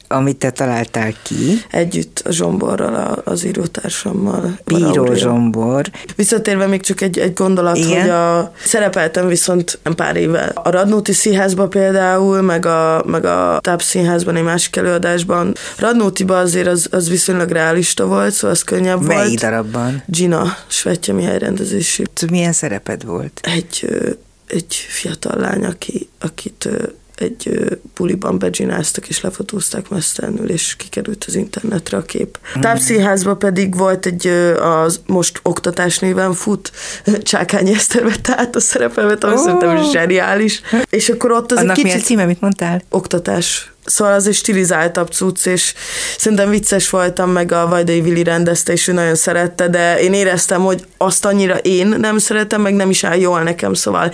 amit 0.08 0.36
te 0.36 0.50
találtál 0.50 1.12
ki. 1.22 1.62
Együtt 1.70 2.22
a 2.24 2.32
Zsomborral, 2.32 3.22
az 3.24 3.44
írótársammal. 3.44 4.58
Bíró 4.64 5.14
Zsombor. 5.14 5.90
Visszatérve 6.16 6.66
még 6.66 6.80
csak 6.80 7.00
egy, 7.00 7.18
egy 7.18 7.32
gondolat, 7.32 7.76
Igen? 7.76 8.00
hogy 8.00 8.10
a, 8.10 8.52
szerepeltem 8.64 9.26
viszont 9.26 9.78
pár 9.96 10.16
éve 10.16 10.52
a 10.54 10.70
Radnóti 10.70 11.12
Színházban 11.12 11.70
például, 11.70 12.40
meg 12.40 12.66
a, 12.66 13.02
meg 13.06 13.24
a 13.24 13.58
Táp 13.60 13.82
Színházban 13.82 14.36
egy 14.36 14.42
másik 14.42 14.76
előadásban. 14.76 15.54
Radnótiban 15.78 16.38
azért 16.38 16.66
az, 16.66 16.88
az 16.90 17.08
viszonylag 17.08 17.50
realista 17.50 18.06
volt, 18.06 18.32
szóval 18.32 18.50
az 18.50 18.62
könnyebb 18.62 19.02
Mely 19.02 19.16
volt. 19.16 19.40
darabban? 19.40 20.02
Gina, 20.06 20.56
Svetje 20.66 21.14
Mihály 21.14 21.38
rendezésű. 21.38 22.02
Milyen 22.30 22.52
szereped 22.52 23.04
volt? 23.04 23.40
Egy, 23.42 23.88
egy 24.46 24.74
fiatal 24.74 25.40
lány, 25.40 25.64
aki, 25.64 26.08
akit 26.20 26.68
egy 27.20 27.68
buliban 27.94 28.38
beggináztak 28.38 29.08
és 29.08 29.20
lefotózták 29.20 29.88
mesztelenül, 29.88 30.50
és 30.50 30.76
kikerült 30.76 31.24
az 31.26 31.34
internetre 31.34 31.96
a 31.96 32.02
kép. 32.02 32.38
Mm. 32.58 32.60
Tápszínházban 32.60 33.38
pedig 33.38 33.76
volt 33.76 34.06
egy, 34.06 34.26
az 34.60 35.00
most 35.06 35.40
oktatás 35.42 35.98
néven 35.98 36.32
fut, 36.32 36.72
Csákányi 37.22 37.74
Eszter 37.74 38.04
vette 38.04 38.34
át 38.36 38.56
a 38.56 38.60
szerepemet, 38.60 39.24
ami 39.24 39.34
oh. 39.34 39.40
szerintem 39.40 39.90
zseniális. 39.90 40.60
És 40.90 41.08
akkor 41.08 41.32
ott 41.32 41.52
az 41.52 41.58
Annak 41.58 41.76
egy 41.76 41.82
kicsit... 41.82 41.96
mi 41.96 42.02
a 42.02 42.04
címe, 42.04 42.24
mit 42.24 42.40
mondtál? 42.40 42.82
Oktatás. 42.88 43.70
Szóval 43.86 44.14
az 44.14 44.26
egy 44.26 44.34
stilizáltabb 44.34 45.08
cucc, 45.08 45.46
és 45.46 45.74
szerintem 46.18 46.50
vicces 46.50 46.90
voltam, 46.90 47.30
meg 47.30 47.52
a 47.52 47.68
Vajdai 47.68 48.00
Vili 48.00 48.22
rendezte, 48.22 48.72
és 48.72 48.88
ő 48.88 48.92
nagyon 48.92 49.14
szerette, 49.14 49.68
de 49.68 50.00
én 50.00 50.12
éreztem, 50.12 50.62
hogy 50.64 50.84
azt 50.96 51.24
annyira 51.24 51.56
én 51.56 51.86
nem 51.86 52.18
szeretem, 52.18 52.60
meg 52.60 52.74
nem 52.74 52.90
is 52.90 53.04
áll 53.04 53.18
jól 53.18 53.42
nekem, 53.42 53.74
szóval 53.74 54.04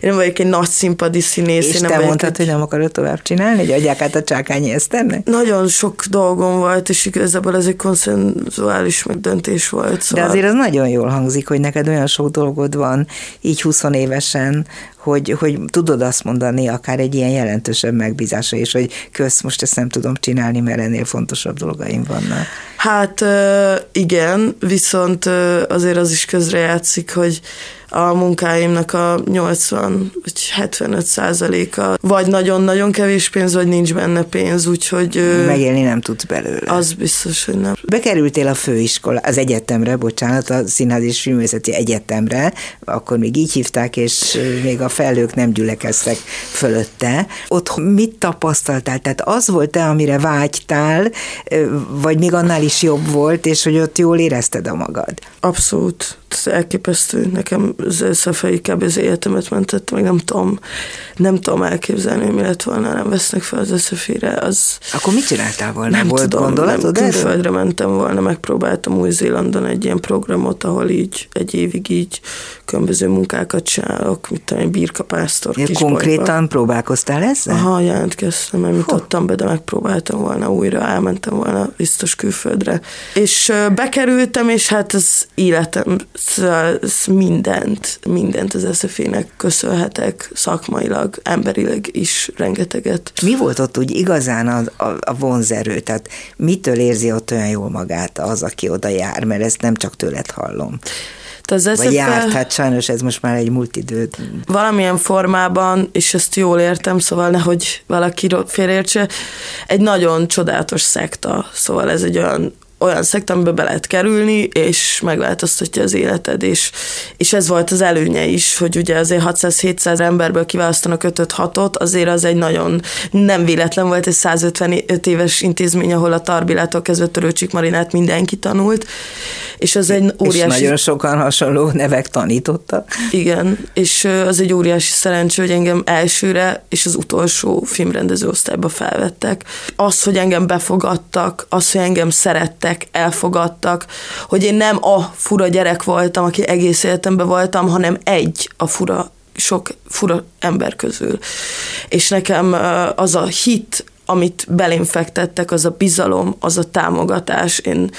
én 0.00 0.08
nem 0.08 0.16
vagyok 0.16 0.38
egy 0.38 0.46
nagy 0.46 0.68
színpadi 0.68 1.20
színész. 1.20 1.68
És 1.68 1.74
én 1.74 1.80
te 1.80 1.88
nem 1.88 2.04
mondtad, 2.04 2.30
egy... 2.30 2.36
hogy 2.36 2.46
nem 2.46 2.62
akarod 2.62 2.92
tovább 2.92 3.22
csinálni, 3.22 3.58
hogy 3.58 3.70
adják 3.70 4.00
át 4.00 4.14
a 4.14 4.22
csákányi 4.22 4.72
eszternek? 4.72 5.24
Nagyon 5.24 5.68
sok 5.68 6.04
dolgom 6.04 6.58
volt, 6.58 6.88
és 6.88 7.06
igazából 7.06 7.56
ez 7.56 7.66
egy 7.66 7.76
konszenzuális 7.76 9.02
megdöntés 9.02 9.68
volt. 9.68 10.02
Szóval... 10.02 10.24
De 10.24 10.30
azért 10.30 10.46
az 10.46 10.54
nagyon 10.54 10.88
jól 10.88 11.08
hangzik, 11.08 11.48
hogy 11.48 11.60
neked 11.60 11.88
olyan 11.88 12.06
sok 12.06 12.28
dolgod 12.28 12.76
van, 12.76 13.06
így 13.40 13.62
20 13.62 13.82
évesen, 13.92 14.66
hogy, 15.02 15.34
hogy 15.38 15.58
tudod 15.66 16.02
azt 16.02 16.24
mondani, 16.24 16.68
akár 16.68 16.98
egy 16.98 17.14
ilyen 17.14 17.30
jelentősebb 17.30 17.94
megbízása 17.94 18.56
is, 18.56 18.72
hogy 18.72 18.92
kösz, 19.12 19.40
most 19.40 19.62
ezt 19.62 19.76
nem 19.76 19.88
tudom 19.88 20.14
csinálni, 20.14 20.60
mert 20.60 20.80
ennél 20.80 21.04
fontosabb 21.04 21.56
dolgaim 21.58 22.04
vannak. 22.04 22.46
Hát 22.76 23.24
igen, 23.92 24.56
viszont 24.60 25.24
azért 25.68 25.96
az 25.96 26.10
is 26.10 26.24
közrejátszik, 26.24 27.14
hogy 27.14 27.40
a 27.92 28.14
munkáimnak 28.14 28.92
a 28.92 29.20
80 29.24 30.12
vagy 30.22 30.48
75 30.50 31.06
százaléka, 31.06 31.98
vagy 32.00 32.26
nagyon-nagyon 32.26 32.92
kevés 32.92 33.30
pénz, 33.30 33.54
vagy 33.54 33.66
nincs 33.66 33.94
benne 33.94 34.22
pénz, 34.22 34.66
úgyhogy... 34.66 35.42
Megélni 35.46 35.82
nem 35.82 36.00
tudsz 36.00 36.24
belőle. 36.24 36.72
Az 36.72 36.92
biztos, 36.92 37.44
hogy 37.44 37.58
nem. 37.58 37.74
Bekerültél 37.88 38.46
a 38.46 38.54
főiskola, 38.54 39.20
az 39.22 39.38
egyetemre, 39.38 39.96
bocsánat, 39.96 40.50
a 40.50 40.66
Színház 40.66 41.02
és 41.02 41.20
Filmvészeti 41.20 41.74
Egyetemre, 41.74 42.52
akkor 42.84 43.18
még 43.18 43.36
így 43.36 43.52
hívták, 43.52 43.96
és 43.96 44.38
még 44.62 44.80
a 44.80 44.88
felhők 44.88 45.34
nem 45.34 45.52
gyülekeztek 45.52 46.16
fölötte. 46.50 47.26
Ott 47.48 47.76
mit 47.76 48.14
tapasztaltál? 48.18 48.98
Tehát 48.98 49.20
az 49.20 49.48
volt-e, 49.48 49.88
amire 49.88 50.18
vágytál, 50.18 51.10
vagy 51.88 52.18
még 52.18 52.32
annál 52.32 52.62
is 52.62 52.82
jobb 52.82 53.10
volt, 53.10 53.46
és 53.46 53.62
hogy 53.62 53.78
ott 53.78 53.98
jól 53.98 54.18
érezted 54.18 54.66
a 54.66 54.74
magad? 54.74 55.12
Abszolút 55.40 56.16
elképesztő. 56.44 57.30
Nekem 57.32 57.74
az 57.86 58.04
Szefei 58.12 58.60
kb. 58.60 58.82
az 58.82 58.96
életemet 58.96 59.50
mentett, 59.50 59.90
meg 59.90 60.02
nem 60.02 60.18
tudom, 60.18 60.58
nem 61.16 61.40
tudom 61.40 61.62
elképzelni, 61.62 62.24
hogy 62.24 62.34
mi 62.34 62.42
lett 62.42 62.62
volna, 62.62 62.92
nem 62.94 63.08
vesznek 63.08 63.42
fel 63.42 63.58
az 63.58 63.72
eszefére. 63.72 64.30
Az... 64.30 64.78
Akkor 64.92 65.14
mit 65.14 65.26
csináltál 65.26 65.72
volna? 65.72 65.96
Nem 65.96 66.08
Volt 66.08 66.22
tudom, 66.22 66.44
gondolatod 66.44 66.94
nem, 66.94 67.10
külföldre 67.10 67.50
mentem 67.50 67.90
volna, 67.90 68.20
megpróbáltam 68.20 68.98
Új-Zélandon 68.98 69.66
egy 69.66 69.84
ilyen 69.84 70.00
programot, 70.00 70.64
ahol 70.64 70.88
így 70.90 71.28
egy 71.32 71.54
évig 71.54 71.90
így 71.90 72.20
különböző 72.64 73.08
munkákat 73.08 73.62
csinálok, 73.62 74.30
mit 74.30 74.42
tudom, 74.42 74.70
birkapásztor, 74.70 75.58
Ja. 75.58 75.66
Konkrétan 75.74 76.48
próbálkoztál 76.48 77.22
ezzel? 77.22 77.54
Aha, 77.54 77.80
jelentkeztem, 77.80 78.60
nem 78.60 78.74
jutottam 78.74 79.26
be, 79.26 79.34
de 79.34 79.44
megpróbáltam 79.44 80.20
volna 80.20 80.52
újra, 80.52 80.80
elmentem 80.80 81.36
volna 81.36 81.72
biztos 81.76 82.14
külföldre. 82.14 82.80
És 83.14 83.52
bekerültem, 83.74 84.48
és 84.48 84.68
hát 84.68 84.92
az 84.92 85.26
életem 85.34 85.96
szóval 86.26 86.78
ez 86.82 87.04
mindent, 87.06 88.00
mindent 88.06 88.54
az 88.54 88.66
SZF-nek 88.72 89.28
köszönhetek, 89.36 90.30
szakmailag, 90.34 91.18
emberileg 91.22 91.88
is 91.90 92.30
rengeteget. 92.36 93.12
Mi 93.22 93.36
volt 93.36 93.58
ott 93.58 93.78
úgy 93.78 93.90
igazán 93.90 94.48
a, 94.48 94.84
a, 94.84 94.96
a 95.00 95.14
vonzerő? 95.14 95.80
Tehát 95.80 96.08
mitől 96.36 96.78
érzi 96.78 97.12
ott 97.12 97.30
olyan 97.30 97.48
jól 97.48 97.70
magát 97.70 98.18
az, 98.18 98.42
aki 98.42 98.68
oda 98.68 98.88
jár? 98.88 99.24
Mert 99.24 99.42
ezt 99.42 99.60
nem 99.60 99.76
csak 99.76 99.96
tőled 99.96 100.30
hallom. 100.30 100.78
Az 101.52 101.64
Vagy 101.64 101.76
SZF 101.76 101.92
járt, 101.92 102.32
hát 102.32 102.50
sajnos 102.50 102.88
ez 102.88 103.00
most 103.00 103.22
már 103.22 103.36
egy 103.36 103.50
múlt 103.50 103.76
idő. 103.76 104.08
valamilyen 104.46 104.96
formában, 104.96 105.88
és 105.92 106.14
ezt 106.14 106.34
jól 106.34 106.60
értem, 106.60 106.98
szóval 106.98 107.30
nehogy 107.30 107.82
valaki 107.86 108.28
félreértse, 108.46 109.08
egy 109.66 109.80
nagyon 109.80 110.28
csodálatos 110.28 110.80
szekta, 110.80 111.46
szóval 111.52 111.90
ez 111.90 112.02
egy 112.02 112.18
olyan 112.18 112.54
olyan 112.82 113.02
szekta, 113.02 113.32
amiben 113.32 113.54
be 113.54 113.62
lehet 113.62 113.86
kerülni, 113.86 114.40
és 114.42 115.00
megváltoztatja 115.00 115.82
az 115.82 115.94
életed, 115.94 116.42
és, 116.42 116.70
és 117.16 117.32
ez 117.32 117.48
volt 117.48 117.70
az 117.70 117.80
előnye 117.80 118.24
is, 118.24 118.58
hogy 118.58 118.76
ugye 118.76 118.98
azért 118.98 119.22
600-700 119.26 120.00
emberből 120.00 120.46
kiválasztanak 120.46 121.02
5-6-ot, 121.04 121.72
azért 121.72 122.08
az 122.08 122.24
egy 122.24 122.36
nagyon 122.36 122.82
nem 123.10 123.44
véletlen 123.44 123.86
volt, 123.86 124.06
egy 124.06 124.12
155 124.12 125.06
éves 125.06 125.40
intézmény, 125.40 125.92
ahol 125.92 126.12
a 126.12 126.20
Tarbilától 126.20 126.82
kezdve 126.82 127.06
Törőcsik 127.06 127.52
Marinát 127.52 127.92
mindenki 127.92 128.36
tanult, 128.36 128.86
és 129.58 129.76
az 129.76 129.90
egy 129.90 130.14
óriási... 130.20 130.54
És 130.54 130.60
nagyon 130.60 130.76
sokan 130.76 131.20
hasonló 131.20 131.70
nevek 131.70 132.08
tanítottak. 132.08 132.90
Igen, 133.10 133.58
és 133.74 134.04
az 134.26 134.40
egy 134.40 134.52
óriási 134.52 134.92
szerencsé, 134.92 135.40
hogy 135.42 135.50
engem 135.50 135.82
elsőre 135.84 136.64
és 136.68 136.86
az 136.86 136.94
utolsó 136.94 137.62
filmrendező 137.66 138.28
osztályba 138.28 138.68
felvettek. 138.68 139.44
Az, 139.76 140.02
hogy 140.02 140.16
engem 140.16 140.46
befogadtak, 140.46 141.46
az, 141.48 141.72
hogy 141.72 141.80
engem 141.80 142.10
szerettek, 142.10 142.71
elfogadtak, 142.90 143.86
hogy 144.28 144.42
én 144.42 144.54
nem 144.54 144.84
a 144.84 145.00
fura 145.14 145.48
gyerek 145.48 145.82
voltam, 145.84 146.24
aki 146.24 146.48
egész 146.48 146.82
életemben 146.82 147.26
voltam, 147.26 147.68
hanem 147.68 147.98
egy 148.04 148.50
a 148.56 148.66
fura, 148.66 149.10
sok 149.34 149.68
fura 149.88 150.24
ember 150.38 150.76
közül. 150.76 151.18
És 151.88 152.08
nekem 152.08 152.56
az 152.96 153.14
a 153.14 153.24
hit, 153.24 153.84
amit 154.06 154.46
belém 154.48 154.84
fektettek, 154.84 155.50
az 155.50 155.64
a 155.64 155.74
bizalom, 155.78 156.36
az 156.40 156.58
a 156.58 156.70
támogatás, 156.70 157.58
én 157.58 157.90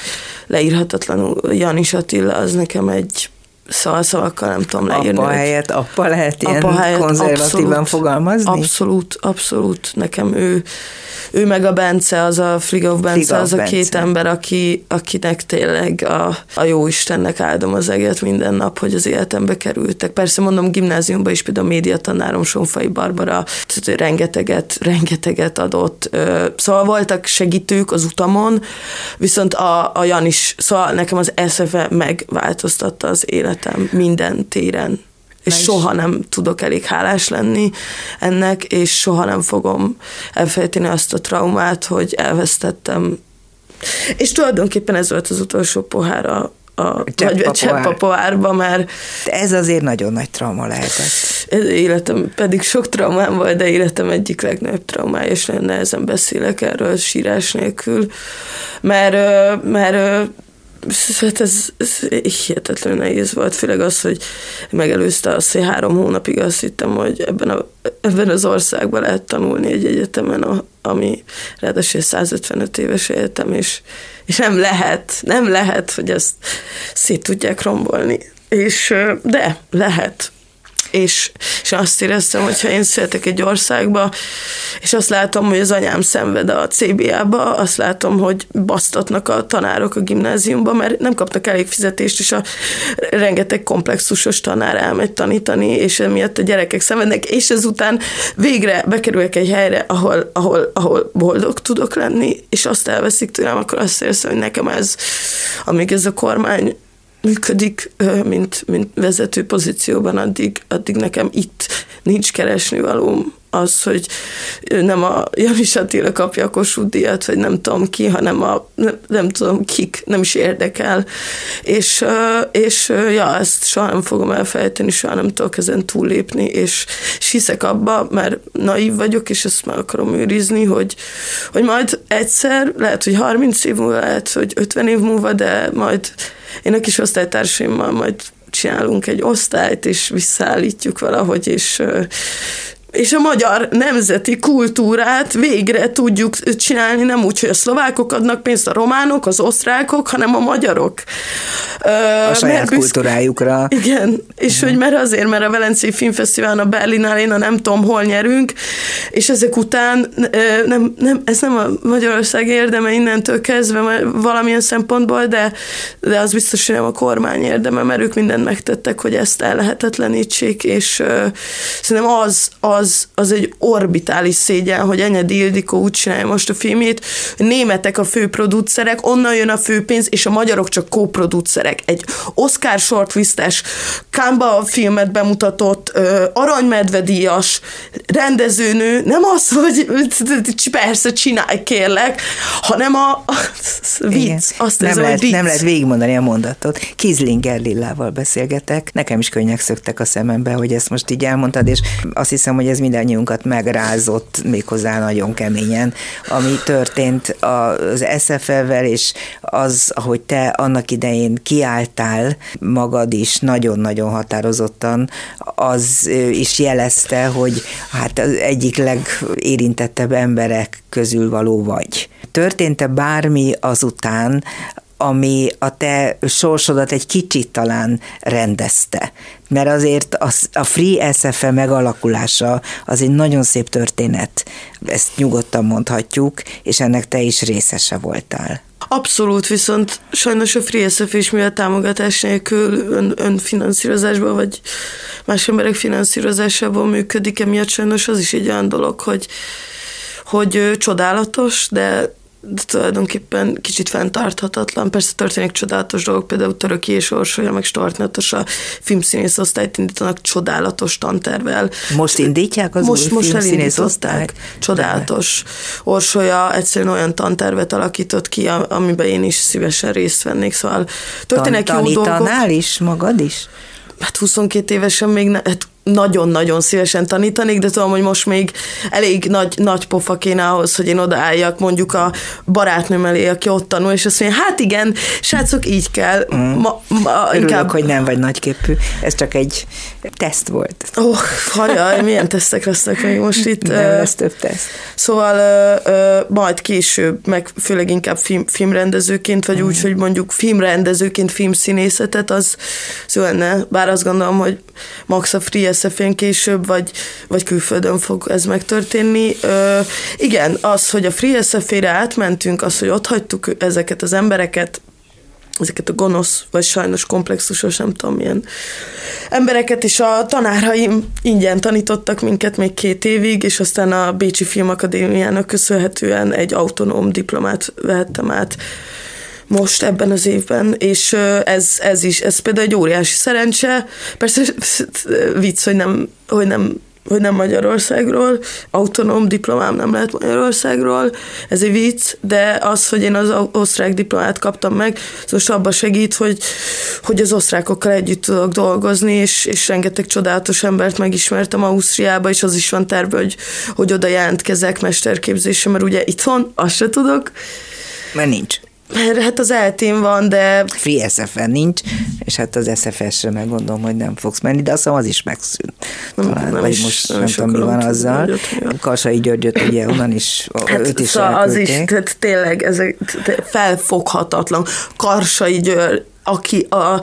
leírhatatlanul 0.48 1.54
Janis 1.54 1.94
Attila, 1.94 2.34
az 2.34 2.54
nekem 2.54 2.90
egy 2.90 3.30
szóval 3.68 4.04
szavakkal 4.04 4.50
nem 4.50 4.62
tudom 4.62 4.88
leírni. 4.88 5.20
Apa 5.20 5.28
helyett 5.28 5.72
apa 5.72 6.08
lehet 6.08 6.44
ilyen 6.44 6.64
apa 6.64 6.76
helyett 6.76 7.00
konzervatívan 7.00 7.64
abszolút, 7.64 7.88
fogalmazni? 7.88 8.50
Abszolút, 8.52 9.18
abszolút. 9.22 9.92
Nekem 9.94 10.34
ő, 10.34 10.64
ő 11.32 11.46
meg 11.46 11.66
a 11.66 11.74
Bence, 11.74 12.22
az 12.24 12.40
a 12.40 12.60
Frigov 12.60 13.00
Bence, 13.00 13.26
Frigov 13.26 13.42
az 13.42 13.54
a 13.54 13.56
Bence. 13.56 13.76
két 13.76 13.96
ember, 13.96 14.26
aki, 14.26 14.86
akinek 14.88 15.46
tényleg 15.46 16.06
a, 16.08 16.38
a 16.56 16.64
jó 16.64 16.88
Istennek 16.88 17.40
áldom 17.40 17.74
az 17.74 17.90
eget 17.90 18.22
minden 18.22 18.54
nap, 18.54 18.80
hogy 18.80 18.94
az 18.94 19.06
életembe 19.06 19.58
kerültek. 19.58 20.12
Persze 20.12 20.42
mondom, 20.42 20.72
gimnáziumban 20.72 21.32
is 21.32 21.42
például 21.42 21.66
a 21.66 21.70
médiatanárom 21.70 22.44
Sonfai 22.44 22.88
Barbara 22.88 23.46
rengeteget, 23.96 24.78
rengeteget 24.82 25.60
adott. 25.60 26.10
Szóval 26.56 26.84
voltak 26.84 27.26
segítők 27.26 27.92
az 27.92 28.04
utamon, 28.04 28.62
viszont 29.18 29.54
a, 29.54 29.92
a 29.94 30.04
Jan 30.04 30.26
is, 30.26 30.56
szóval 30.58 30.92
nekem 30.92 31.18
az 31.18 31.32
eszefe 31.36 31.88
megváltoztatta 31.90 33.08
az 33.08 33.26
életem 33.54 33.90
minden 33.92 34.48
téren 34.48 35.00
és 35.44 35.58
is- 35.58 35.64
soha 35.64 35.94
nem 35.94 36.22
tudok 36.30 36.62
elég 36.62 36.84
hálás 36.86 37.28
lenni 37.28 37.72
ennek, 38.20 38.64
és 38.64 39.00
soha 39.00 39.26
nem 39.26 39.42
fogom 39.42 39.98
elfelejteni 40.34 40.88
azt 40.88 41.14
a 41.14 41.22
traumát, 41.22 41.86
hogy 41.86 42.14
elvesztettem. 42.14 43.18
És 44.18 44.32
tulajdonképpen 44.32 44.96
ez 44.96 45.10
volt 45.10 45.28
az 45.28 45.40
utolsó 45.40 45.82
pohár 45.82 46.26
a, 46.26 46.54
a, 46.76 47.04
Csepp 47.52 47.86
a 47.86 47.94
pohárba, 47.94 48.54
mert 48.54 48.92
Ez 49.26 49.52
azért 49.52 49.82
nagyon 49.82 50.14
nagy 50.14 50.30
trauma 50.30 50.68
lehetett. 50.68 51.54
életem 51.70 52.32
pedig 52.36 52.62
sok 52.62 52.90
traumám 52.90 53.36
volt, 53.36 53.58
de 53.58 53.68
életem 53.68 54.10
egyik 54.10 54.42
legnagyobb 54.42 54.86
traumája, 54.86 55.30
és 55.30 55.46
nagyon 55.46 55.64
nehezen 55.66 56.06
beszélek 56.06 56.62
erről 56.62 56.96
sírás 56.98 57.52
nélkül, 57.52 58.08
mert, 58.82 59.16
mert 59.64 60.30
Hát 61.20 61.42
ez, 61.42 61.70
ez 61.78 62.00
hihetetlenül 62.46 63.00
nehéz 63.00 63.34
volt, 63.34 63.56
főleg 63.56 63.80
az, 63.80 64.02
hogy 64.02 64.18
megelőzte 64.70 65.36
azt, 65.36 65.52
hogy 65.52 65.64
három 65.64 65.96
hónapig 65.96 66.40
azt 66.40 66.60
hittem, 66.60 66.96
hogy 66.96 67.22
ebben, 67.22 67.50
a, 67.50 67.68
ebben 68.02 68.30
az 68.30 68.46
országban 68.46 69.02
lehet 69.02 69.22
tanulni 69.22 69.72
egy 69.72 69.86
egyetemen, 69.86 70.42
a- 70.42 70.66
ami 70.82 71.24
ráadásul 71.60 72.00
egy 72.00 72.06
155 72.06 72.78
éves 72.78 73.10
egyetem, 73.10 73.54
és, 73.54 73.82
és 74.26 74.38
nem 74.38 74.60
lehet, 74.60 75.14
nem 75.22 75.50
lehet, 75.50 75.92
hogy 75.92 76.10
ezt 76.10 76.34
szét 76.94 77.24
tudják 77.24 77.62
rombolni. 77.62 78.32
És, 78.50 78.94
de 79.24 79.58
lehet, 79.72 80.32
és, 80.94 81.32
és 81.64 81.72
azt 81.72 82.02
éreztem, 82.02 82.44
hogy 82.44 82.62
ha 82.62 82.70
én 82.70 82.84
születek 82.84 83.26
egy 83.26 83.42
országba, 83.42 84.12
és 84.82 84.94
azt 84.94 85.10
látom, 85.10 85.46
hogy 85.46 85.60
az 85.60 85.72
anyám 85.72 86.02
szenved 86.02 86.50
a 86.50 86.68
CBA-ba, 86.68 87.56
azt 87.56 87.78
látom, 87.78 88.20
hogy 88.20 88.48
basztatnak 88.52 89.30
a 89.30 89.46
tanárok 89.46 89.96
a 89.96 90.00
gimnáziumba, 90.00 90.74
mert 90.74 91.00
nem 91.00 91.14
kapnak 91.14 91.48
elég 91.48 91.68
fizetést, 91.68 92.20
és 92.20 92.32
a 92.32 92.44
rengeteg 93.10 93.64
komplexusos 93.64 94.42
tanár 94.42 94.76
elmegy 94.76 95.12
tanítani, 95.12 95.70
és 95.70 96.00
emiatt 96.00 96.38
a 96.38 96.42
gyerekek 96.42 96.82
szenvednek, 96.82 97.26
és 97.26 97.50
ezután 97.50 98.00
végre 98.36 98.84
bekerülök 98.88 99.36
egy 99.36 99.50
helyre, 99.50 99.86
ahol, 99.88 100.30
ahol, 100.34 100.72
ahol 100.74 101.10
boldog 101.14 101.60
tudok 101.60 101.96
lenni, 101.96 102.44
és 102.50 102.66
azt 102.66 102.88
elveszik 102.88 103.32
tőlem, 103.32 103.58
akkor 103.58 103.80
azt 103.80 104.02
érzem, 104.02 104.32
hogy 104.32 104.40
nekem 104.40 104.68
ez, 104.68 104.96
amíg 105.66 105.92
ez 105.92 106.06
a 106.06 106.14
kormány 106.14 106.76
működik, 107.24 107.92
mint, 108.24 108.64
mint 108.68 108.90
vezető 108.96 109.46
pozícióban, 109.46 110.18
addig, 110.18 110.62
addig 110.68 110.96
nekem 110.96 111.30
itt 111.32 111.68
nincs 112.04 112.32
keresni 112.32 112.80
valóm 112.80 113.34
az, 113.54 113.84
hogy 113.84 114.08
nem 114.62 115.04
a 115.04 115.24
Javis 115.36 115.76
Attila 115.76 116.12
kapja 116.12 116.46
a 116.46 116.50
Kossuth 116.50 116.90
díjat, 116.90 117.26
vagy 117.26 117.38
nem 117.38 117.62
tudom 117.62 117.90
ki, 117.90 118.08
hanem 118.08 118.42
a 118.42 118.70
nem, 118.76 119.00
nem 119.08 119.30
tudom 119.30 119.66
kik, 119.66 120.02
nem 120.06 120.22
is 120.22 120.36
érdekel. 120.36 121.06
És, 121.62 122.06
és 122.52 122.90
ja, 122.90 123.38
ezt 123.38 123.66
soha 123.66 123.88
nem 123.88 124.02
fogom 124.02 124.32
elfelejteni, 124.32 124.92
soha 124.92 125.16
nem 125.16 125.28
tudok 125.28 125.58
ezen 125.58 125.86
túllépni, 125.86 126.46
és, 126.46 126.86
és 127.18 127.32
hiszek 127.32 127.64
abba, 127.64 128.08
mert 128.12 128.38
naív 128.52 128.96
vagyok, 128.96 129.30
és 129.30 129.46
ezt 129.46 129.66
meg 129.66 129.78
akarom 129.78 130.14
őrizni, 130.14 130.64
hogy, 130.64 130.96
hogy 131.52 131.64
majd 131.64 132.00
egyszer, 132.08 132.74
lehet, 132.78 133.04
hogy 133.04 133.16
30 133.16 133.64
év 133.64 133.76
múlva, 133.76 134.00
lehet, 134.00 134.30
hogy 134.30 134.54
50 134.56 134.88
év 134.88 135.00
múlva, 135.00 135.34
de 135.34 135.70
majd 135.74 136.14
én 136.64 136.74
a 136.74 136.80
kis 136.80 136.98
osztálytársaimmal 136.98 137.92
majd 137.92 138.16
csinálunk 138.50 139.08
egy 139.08 139.22
osztályt, 139.22 139.86
és 139.86 140.10
visszaállítjuk 140.10 141.00
valahogy, 141.00 141.48
és 141.48 141.82
és 142.94 143.14
a 143.14 143.20
magyar 143.20 143.68
nemzeti 143.72 144.40
kultúrát 144.40 145.34
végre 145.34 145.92
tudjuk 145.92 146.36
csinálni, 146.56 147.04
nem 147.04 147.24
úgy, 147.24 147.40
hogy 147.40 147.50
a 147.50 147.54
szlovákok 147.54 148.14
adnak 148.14 148.44
pénzt, 148.44 148.68
a 148.68 148.74
románok, 148.74 149.26
az 149.26 149.40
osztrákok, 149.40 150.08
hanem 150.08 150.36
a 150.36 150.40
magyarok. 150.40 151.04
A 152.30 152.34
saját 152.34 152.70
büszk... 152.70 152.80
kultúrájukra. 152.80 153.68
Igen, 153.70 154.24
és 154.38 154.54
uh-huh. 154.54 154.70
hogy 154.70 154.78
mert 154.78 154.96
azért, 154.96 155.28
mert 155.28 155.44
a 155.44 155.50
Velencei 155.50 155.92
Filmfesztiválon, 155.92 156.60
a 156.60 156.66
Berlinálén, 156.66 157.32
a 157.32 157.38
nem 157.38 157.58
tudom 157.58 157.84
hol 157.84 158.04
nyerünk, 158.04 158.54
és 159.10 159.30
ezek 159.30 159.58
után 159.58 160.14
nem, 160.66 160.94
nem, 160.98 161.22
ez 161.26 161.42
nem 161.42 161.58
a 161.58 161.88
Magyarország 161.88 162.48
érdeme 162.48 162.92
innentől 162.94 163.42
kezdve 163.42 164.02
valamilyen 164.06 164.62
szempontból, 164.62 165.26
de, 165.26 165.54
de 166.00 166.20
az 166.20 166.34
biztos, 166.34 166.66
hogy 166.66 166.76
nem 166.76 166.86
a 166.86 166.92
kormány 166.92 167.44
érdeme, 167.44 167.84
mert 167.84 168.02
ők 168.02 168.14
mindent 168.14 168.44
megtettek, 168.44 169.02
hogy 169.02 169.16
ezt 169.16 169.42
ellehetetlenítsék, 169.42 170.64
és 170.64 171.00
uh, 171.00 171.26
szerintem 171.82 172.12
az, 172.12 172.50
az, 172.60 172.83
az 173.16 173.32
egy 173.32 173.54
orbitális 173.58 174.36
szégyen, 174.36 174.86
hogy 174.86 175.00
Enyedi 175.00 175.38
Ildikó 175.38 175.82
úgy 175.82 175.92
csinálja 175.92 176.28
most 176.28 176.50
a 176.50 176.54
filmét, 176.54 177.06
németek 177.38 177.98
a 177.98 178.04
főproducerek, 178.04 179.08
onnan 179.08 179.36
jön 179.36 179.50
a 179.50 179.58
főpénz, 179.58 180.08
és 180.10 180.26
a 180.26 180.30
magyarok 180.30 180.70
csak 180.70 180.90
kóproducerek. 180.90 181.80
Egy 181.86 182.06
Oscar 182.34 182.80
shortlistes, 182.80 183.64
Kamba 184.12 184.64
filmet 184.66 185.12
bemutatott, 185.12 185.92
uh, 185.96 186.24
aranymedvedíjas 186.34 187.62
rendezőnő, 188.06 189.02
nem 189.06 189.22
az, 189.36 189.50
hogy 189.50 189.88
persze 190.72 191.14
csinálj 191.14 191.64
kérlek, 191.64 192.22
hanem 192.62 192.96
a, 192.96 193.24
a 193.26 193.36
vicc. 194.08 194.52
Azt 194.58 194.80
nem, 194.80 194.90
érzem, 194.90 195.04
lehet, 195.04 195.20
vicc. 195.20 195.32
nem 195.32 195.46
lehet 195.46 195.62
végigmondani 195.62 196.18
a 196.18 196.22
mondatot. 196.22 196.80
Kizlinger 196.96 197.60
Lillával 197.60 198.10
beszélgetek. 198.10 198.94
Nekem 198.94 199.20
is 199.20 199.30
könnyek 199.30 199.60
szöktek 199.60 200.00
a 200.00 200.06
szemembe, 200.06 200.54
hogy 200.54 200.74
ezt 200.74 200.90
most 200.90 201.12
így 201.12 201.26
elmondtad, 201.26 201.68
és 201.68 201.80
azt 202.14 202.30
hiszem, 202.30 202.56
hogy 202.56 202.68
ez 202.74 202.80
mindannyiunkat 202.80 203.44
megrázott 203.44 204.42
méghozzá 204.46 205.00
nagyon 205.00 205.34
keményen, 205.34 205.94
ami 206.28 206.54
történt 206.66 207.36
az 207.40 208.06
SFL-vel, 208.18 208.86
és 208.86 209.14
az, 209.42 209.92
ahogy 209.96 210.22
te 210.22 210.48
annak 210.48 210.92
idején 210.92 211.40
kiálltál 211.44 212.38
magad 212.60 213.14
is 213.14 213.40
nagyon-nagyon 213.40 214.10
határozottan, 214.10 215.10
az 215.56 216.10
is 216.32 216.60
jelezte, 216.60 217.26
hogy 217.26 217.62
hát 217.92 218.20
az 218.20 218.32
egyik 218.32 218.78
legérintettebb 218.78 220.12
emberek 220.12 220.84
közül 220.90 221.30
való 221.30 221.64
vagy. 221.64 222.10
Történt-e 222.32 222.88
bármi 222.88 223.52
azután, 223.60 224.44
ami 224.98 225.50
a 225.60 225.78
te 225.78 226.18
sorsodat 226.28 226.92
egy 226.92 227.06
kicsit 227.06 227.48
talán 227.48 228.00
rendezte. 228.20 229.12
Mert 229.50 229.68
azért 229.68 230.16
a 230.54 230.64
Free 230.64 231.12
SFE 231.12 231.52
megalakulása 231.52 232.62
az 232.86 233.02
egy 233.02 233.10
nagyon 233.10 233.44
szép 233.44 233.70
történet, 233.70 234.46
ezt 234.86 235.10
nyugodtan 235.16 235.66
mondhatjuk, 235.66 236.42
és 236.64 236.80
ennek 236.80 237.08
te 237.08 237.22
is 237.22 237.42
részese 237.42 237.98
voltál. 237.98 238.62
Abszolút, 238.88 239.48
viszont 239.48 240.00
sajnos 240.12 240.56
a 240.56 240.62
Free 240.62 240.90
SF 240.90 241.14
is 241.14 241.30
mivel 241.30 241.54
támogatás 241.54 242.22
nélkül 242.22 242.92
ön, 242.92 243.14
önfinanszírozásban, 243.16 244.36
vagy 244.36 244.62
más 245.26 245.48
emberek 245.48 245.76
finanszírozásában 245.76 246.88
működik, 246.88 247.40
emiatt 247.40 247.70
sajnos 247.70 248.08
az 248.08 248.20
is 248.20 248.34
egy 248.34 248.48
olyan 248.48 248.70
dolog, 248.70 249.00
hogy, 249.00 249.28
hogy 250.26 250.72
csodálatos, 250.78 251.68
de 251.72 252.14
de 252.46 252.62
tulajdonképpen 252.66 253.58
kicsit 253.62 253.90
fenntarthatatlan. 253.90 254.92
Persze 254.92 255.14
történik 255.16 255.52
csodálatos 255.52 256.04
dolgok, 256.04 256.28
például 256.28 256.58
Töröki 256.58 256.92
és 256.92 257.12
Orsolya, 257.12 257.52
meg 257.52 257.64
Stortnatos 257.64 258.34
a 258.34 258.46
filmszínész 258.82 259.38
osztályt 259.38 259.78
indítanak 259.78 260.22
csodálatos 260.22 260.98
tantervel. 260.98 261.70
Most 261.96 262.18
indítják 262.18 262.76
az 262.76 262.86
most, 262.86 263.04
új 263.04 263.10
most 263.12 263.30
filmszínész 263.30 263.78
osztályt? 263.78 264.34
Csodálatos. 264.60 265.44
Orsolya 265.84 266.56
egyszerűen 266.56 266.94
olyan 266.94 267.16
tantervet 267.16 267.74
alakított 267.74 268.30
ki, 268.30 268.48
amiben 268.70 269.08
én 269.08 269.24
is 269.24 269.36
szívesen 269.36 269.92
részt 269.92 270.24
vennék, 270.24 270.54
szóval 270.54 270.88
történnek 271.28 271.64
Tan- 271.64 271.88
jó 271.88 272.04
dolgok. 272.04 272.30
is, 272.48 272.78
magad 272.80 273.20
is? 273.20 273.48
Hát 274.00 274.18
22 274.18 274.74
évesen 274.74 275.10
még 275.10 275.28
ne, 275.28 275.42
hát 275.44 275.68
nagyon-nagyon 275.84 276.62
szívesen 276.62 277.06
tanítanék, 277.06 277.60
de 277.60 277.70
tudom, 277.70 277.90
hogy 277.90 278.02
most 278.02 278.26
még 278.26 278.52
elég 278.90 279.26
nagy, 279.26 279.54
nagy 279.58 279.88
pofa 279.88 280.18
kéne 280.18 280.48
ahhoz, 280.48 280.76
hogy 280.76 280.88
én 280.88 280.98
odaálljak 280.98 281.60
mondjuk 281.60 281.94
a 281.94 282.14
barátnőm 282.46 283.06
elé, 283.06 283.28
aki 283.28 283.50
ott 283.50 283.68
tanul, 283.68 283.92
és 283.92 284.06
azt 284.06 284.20
mondja, 284.20 284.40
hát 284.42 284.60
igen, 284.60 284.96
srácok, 285.22 285.66
így 285.66 285.92
kell. 285.92 286.28
Mm. 286.36 286.40
Ma, 286.40 286.82
ma, 286.88 287.28
Örülök, 287.30 287.50
inkább... 287.50 287.72
hogy 287.72 287.84
nem 287.84 288.06
vagy 288.06 288.18
nagyképű. 288.18 288.74
Ez 289.02 289.16
csak 289.16 289.34
egy 289.34 289.68
teszt 290.18 290.48
volt. 290.48 290.92
Ó, 290.98 291.10
oh, 291.10 291.18
hajaj, 291.52 292.02
milyen 292.02 292.28
tesztek 292.28 292.66
lesznek 292.66 293.04
még 293.04 293.20
most 293.20 293.46
itt. 293.46 293.68
Nem 293.68 293.90
lesz 293.90 294.16
több 294.16 294.36
teszt. 294.36 294.68
Szóval 294.96 295.82
majd 296.28 296.62
később, 296.62 297.28
meg 297.28 297.50
főleg 297.62 297.90
inkább 297.90 298.18
film, 298.18 298.46
filmrendezőként, 298.48 299.46
vagy 299.46 299.62
mm. 299.62 299.66
úgy, 299.66 299.82
hogy 299.82 299.96
mondjuk 299.96 300.32
filmrendezőként 300.32 301.32
filmszínészetet, 301.32 302.32
az, 302.32 302.56
az 303.08 303.16
jó 303.16 303.22
lenne. 303.22 303.66
Bár 303.70 303.90
azt 303.90 304.04
gondolom, 304.04 304.40
hogy 304.40 304.60
max 305.06 305.34
a 305.34 305.40
free 305.40 305.68
SF-én 305.74 306.16
később, 306.16 306.66
vagy, 306.66 306.92
vagy 307.28 307.44
külföldön 307.44 308.00
fog 308.00 308.28
ez 308.30 308.46
megtörténni. 308.46 309.36
Ö, 309.42 309.80
igen, 310.18 310.58
az, 310.62 310.90
hogy 310.90 311.06
a 311.06 311.12
Free 311.12 311.42
SF-ére 311.42 311.90
átmentünk, 311.90 312.62
az, 312.62 312.80
hogy 312.80 312.90
ott 312.90 313.08
hagytuk 313.08 313.50
ezeket 313.58 314.02
az 314.02 314.14
embereket, 314.14 314.82
ezeket 315.60 315.90
a 315.90 315.94
gonosz, 315.94 316.44
vagy 316.52 316.64
sajnos 316.64 317.06
komplexusos, 317.06 317.78
nem 317.78 317.94
tudom 317.94 318.16
milyen 318.16 318.46
embereket, 319.30 319.84
és 319.84 320.00
a 320.00 320.26
tanáraim 320.26 321.06
ingyen 321.22 321.62
tanítottak 321.62 322.22
minket 322.22 322.58
még 322.58 322.74
két 322.74 323.06
évig, 323.06 323.44
és 323.44 323.60
aztán 323.60 323.92
a 323.92 324.12
Bécsi 324.12 324.44
Filmakadémiának 324.44 325.48
köszönhetően 325.48 326.34
egy 326.34 326.54
autonóm 326.54 327.12
diplomát 327.12 327.74
vehettem 327.82 328.32
át 328.32 328.58
most 329.54 329.84
ebben 329.84 330.12
az 330.12 330.26
évben, 330.26 330.76
és 330.78 331.14
ez, 331.44 331.78
ez 331.80 332.04
is, 332.04 332.22
ez 332.22 332.40
például 332.40 332.68
egy 332.68 332.76
óriási 332.76 333.14
szerencse, 333.14 333.88
persze 334.18 334.42
vicc, 335.40 335.64
hogy 335.64 335.76
nem, 335.76 336.10
hogy 336.28 336.48
nem 336.48 336.82
hogy 337.08 337.22
nem 337.22 337.36
Magyarországról, 337.36 338.40
autonóm 338.72 339.28
diplomám 339.28 339.76
nem 339.76 339.94
lehet 339.94 340.12
Magyarországról, 340.12 341.12
ez 341.50 341.62
egy 341.62 341.72
vicc, 341.72 342.14
de 342.22 342.60
az, 342.62 342.90
hogy 342.90 343.02
én 343.02 343.16
az 343.16 343.34
osztrák 343.52 343.94
diplomát 343.94 344.40
kaptam 344.40 344.74
meg, 344.74 345.00
az 345.26 345.32
most 345.32 345.50
abban 345.50 345.72
segít, 345.72 346.14
hogy, 346.14 346.38
hogy 347.04 347.22
az 347.22 347.34
osztrákokkal 347.34 347.92
együtt 347.92 348.22
tudok 348.22 348.52
dolgozni, 348.52 349.14
és, 349.14 349.46
és 349.46 349.68
rengeteg 349.68 350.06
csodálatos 350.06 350.64
embert 350.64 350.98
megismertem 350.98 351.64
Ausztriába, 351.64 352.30
és 352.30 352.44
az 352.44 352.56
is 352.56 352.70
van 352.70 352.88
terve, 352.88 353.18
hogy, 353.18 353.38
hogy 353.76 353.94
oda 353.94 354.08
jelentkezek 354.08 354.82
mesterképzésre, 354.82 355.72
mert 355.72 355.84
ugye 355.84 356.04
itthon 356.06 356.52
azt 356.56 356.76
se 356.76 356.90
tudok. 356.90 357.32
Mert 358.14 358.30
nincs. 358.30 358.60
Mert 358.94 359.22
hát 359.22 359.40
az 359.40 359.52
eltén 359.52 360.02
van, 360.02 360.30
de... 360.30 360.64
Free 360.68 361.10
SFN 361.10 361.50
nincs, 361.50 361.82
és 362.20 362.36
hát 362.36 362.56
az 362.56 362.72
SFS-re 362.76 363.32
meg 363.32 363.50
gondolom, 363.50 363.82
hogy 363.82 363.96
nem 363.96 364.16
fogsz 364.16 364.40
menni, 364.40 364.62
de 364.62 364.72
azt 364.72 364.88
az 364.88 365.06
is 365.06 365.24
megszűnt. 365.24 365.74
Talán, 366.16 366.52
nem, 366.52 366.62
vagy 366.62 366.70
is, 366.70 366.82
most 366.82 367.10
nem, 367.10 367.18
nem 367.18 367.28
tudom, 367.28 367.50
mi 367.50 367.60
van 367.60 367.80
azzal. 367.82 368.30
Karsai 368.80 369.20
Györgyöt 369.20 369.62
ugye 369.62 369.88
onnan 369.88 370.12
is, 370.12 370.50
hát, 370.66 370.80
őt 370.80 371.00
is 371.00 371.08
szóval 371.08 371.34
az 371.34 371.56
is, 371.56 371.70
tehát 371.86 372.16
tényleg 372.20 372.64
ez 372.64 372.82
felfoghatatlan. 373.44 374.66
Karsai 374.96 375.60
György, 375.60 376.06
aki 376.24 376.68
a 376.70 377.02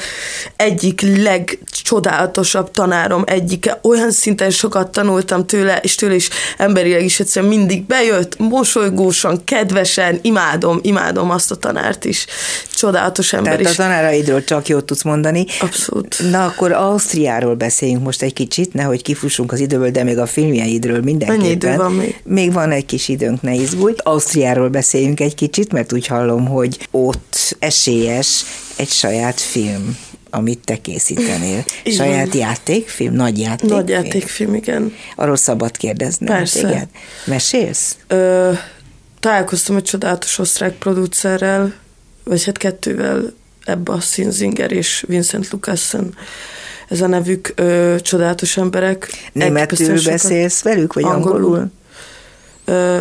egyik 0.56 1.00
legcsodálatosabb 1.22 2.70
tanárom 2.70 3.22
egyike, 3.26 3.78
olyan 3.82 4.10
szinten 4.10 4.50
sokat 4.50 4.90
tanultam 4.90 5.46
tőle, 5.46 5.78
és 5.82 5.94
tőle 5.94 6.14
is 6.14 6.28
emberileg 6.56 7.04
is 7.04 7.20
egyszerűen 7.20 7.52
mindig 7.52 7.84
bejött, 7.86 8.38
mosolygósan, 8.38 9.44
kedvesen, 9.44 10.18
imádom, 10.22 10.78
imádom 10.82 11.30
azt 11.30 11.50
a 11.50 11.56
tanárt 11.56 12.04
is. 12.04 12.26
Csodálatos 12.74 13.32
ember 13.32 13.56
Tehát 13.56 13.72
is. 13.72 13.78
a 13.78 13.82
tanáraidról 13.82 14.44
csak 14.44 14.68
jót 14.68 14.84
tudsz 14.84 15.02
mondani. 15.02 15.46
Abszolút. 15.60 16.30
Na 16.30 16.44
akkor 16.44 16.72
Ausztriáról 16.72 17.54
beszéljünk 17.54 18.02
most 18.02 18.22
egy 18.22 18.32
kicsit, 18.32 18.74
nehogy 18.74 19.02
kifussunk 19.02 19.52
az 19.52 19.60
időből, 19.60 19.90
de 19.90 20.04
még 20.04 20.18
a 20.18 20.26
filmjeidről 20.26 21.00
mindenképpen. 21.00 21.38
Mennyi 21.38 21.50
idő 21.50 21.76
van 21.76 21.92
még? 21.92 22.20
Még 22.24 22.52
van 22.52 22.70
egy 22.70 22.86
kis 22.86 23.08
időnk, 23.08 23.42
ne 23.42 23.54
izgulj. 23.54 23.94
Ausztriáról 23.96 24.68
beszéljünk 24.68 25.20
egy 25.20 25.34
kicsit, 25.34 25.72
mert 25.72 25.92
úgy 25.92 26.06
hallom, 26.06 26.46
hogy 26.46 26.88
ott 26.90 27.56
esélyes 27.58 28.44
egy 28.80 28.88
saját 28.88 29.40
film, 29.40 29.98
amit 30.30 30.58
te 30.64 30.80
készítenél. 30.80 31.64
Igen. 31.82 31.98
Saját 31.98 32.34
játékfilm? 32.34 33.14
Nagy 33.14 33.38
játékfilm? 33.38 33.74
Nagy 33.74 33.88
játékfilm, 33.88 34.54
igen. 34.54 34.94
Arról 35.16 35.36
szabad 35.36 35.76
kérdezni. 35.76 36.26
Persze. 36.26 36.60
Téged? 36.60 36.88
Mesélsz? 37.24 37.96
Ö, 38.06 38.52
találkoztam 39.20 39.76
egy 39.76 39.82
csodálatos 39.82 40.38
osztrák 40.38 40.72
producerrel, 40.72 41.74
vagy 42.24 42.44
hát 42.44 42.58
kettővel, 42.58 43.32
Ebba 43.64 44.00
Sinzinger 44.00 44.72
és 44.72 45.04
Vincent 45.08 45.50
Lucassen. 45.50 46.14
Ez 46.88 47.00
a 47.00 47.06
nevük 47.06 47.52
ö, 47.54 47.96
csodálatos 48.02 48.56
emberek. 48.56 49.08
Németül 49.32 50.02
beszélsz 50.02 50.62
velük, 50.62 50.92
vagy 50.92 51.04
angolul? 51.04 51.34
angolul? 51.34 51.70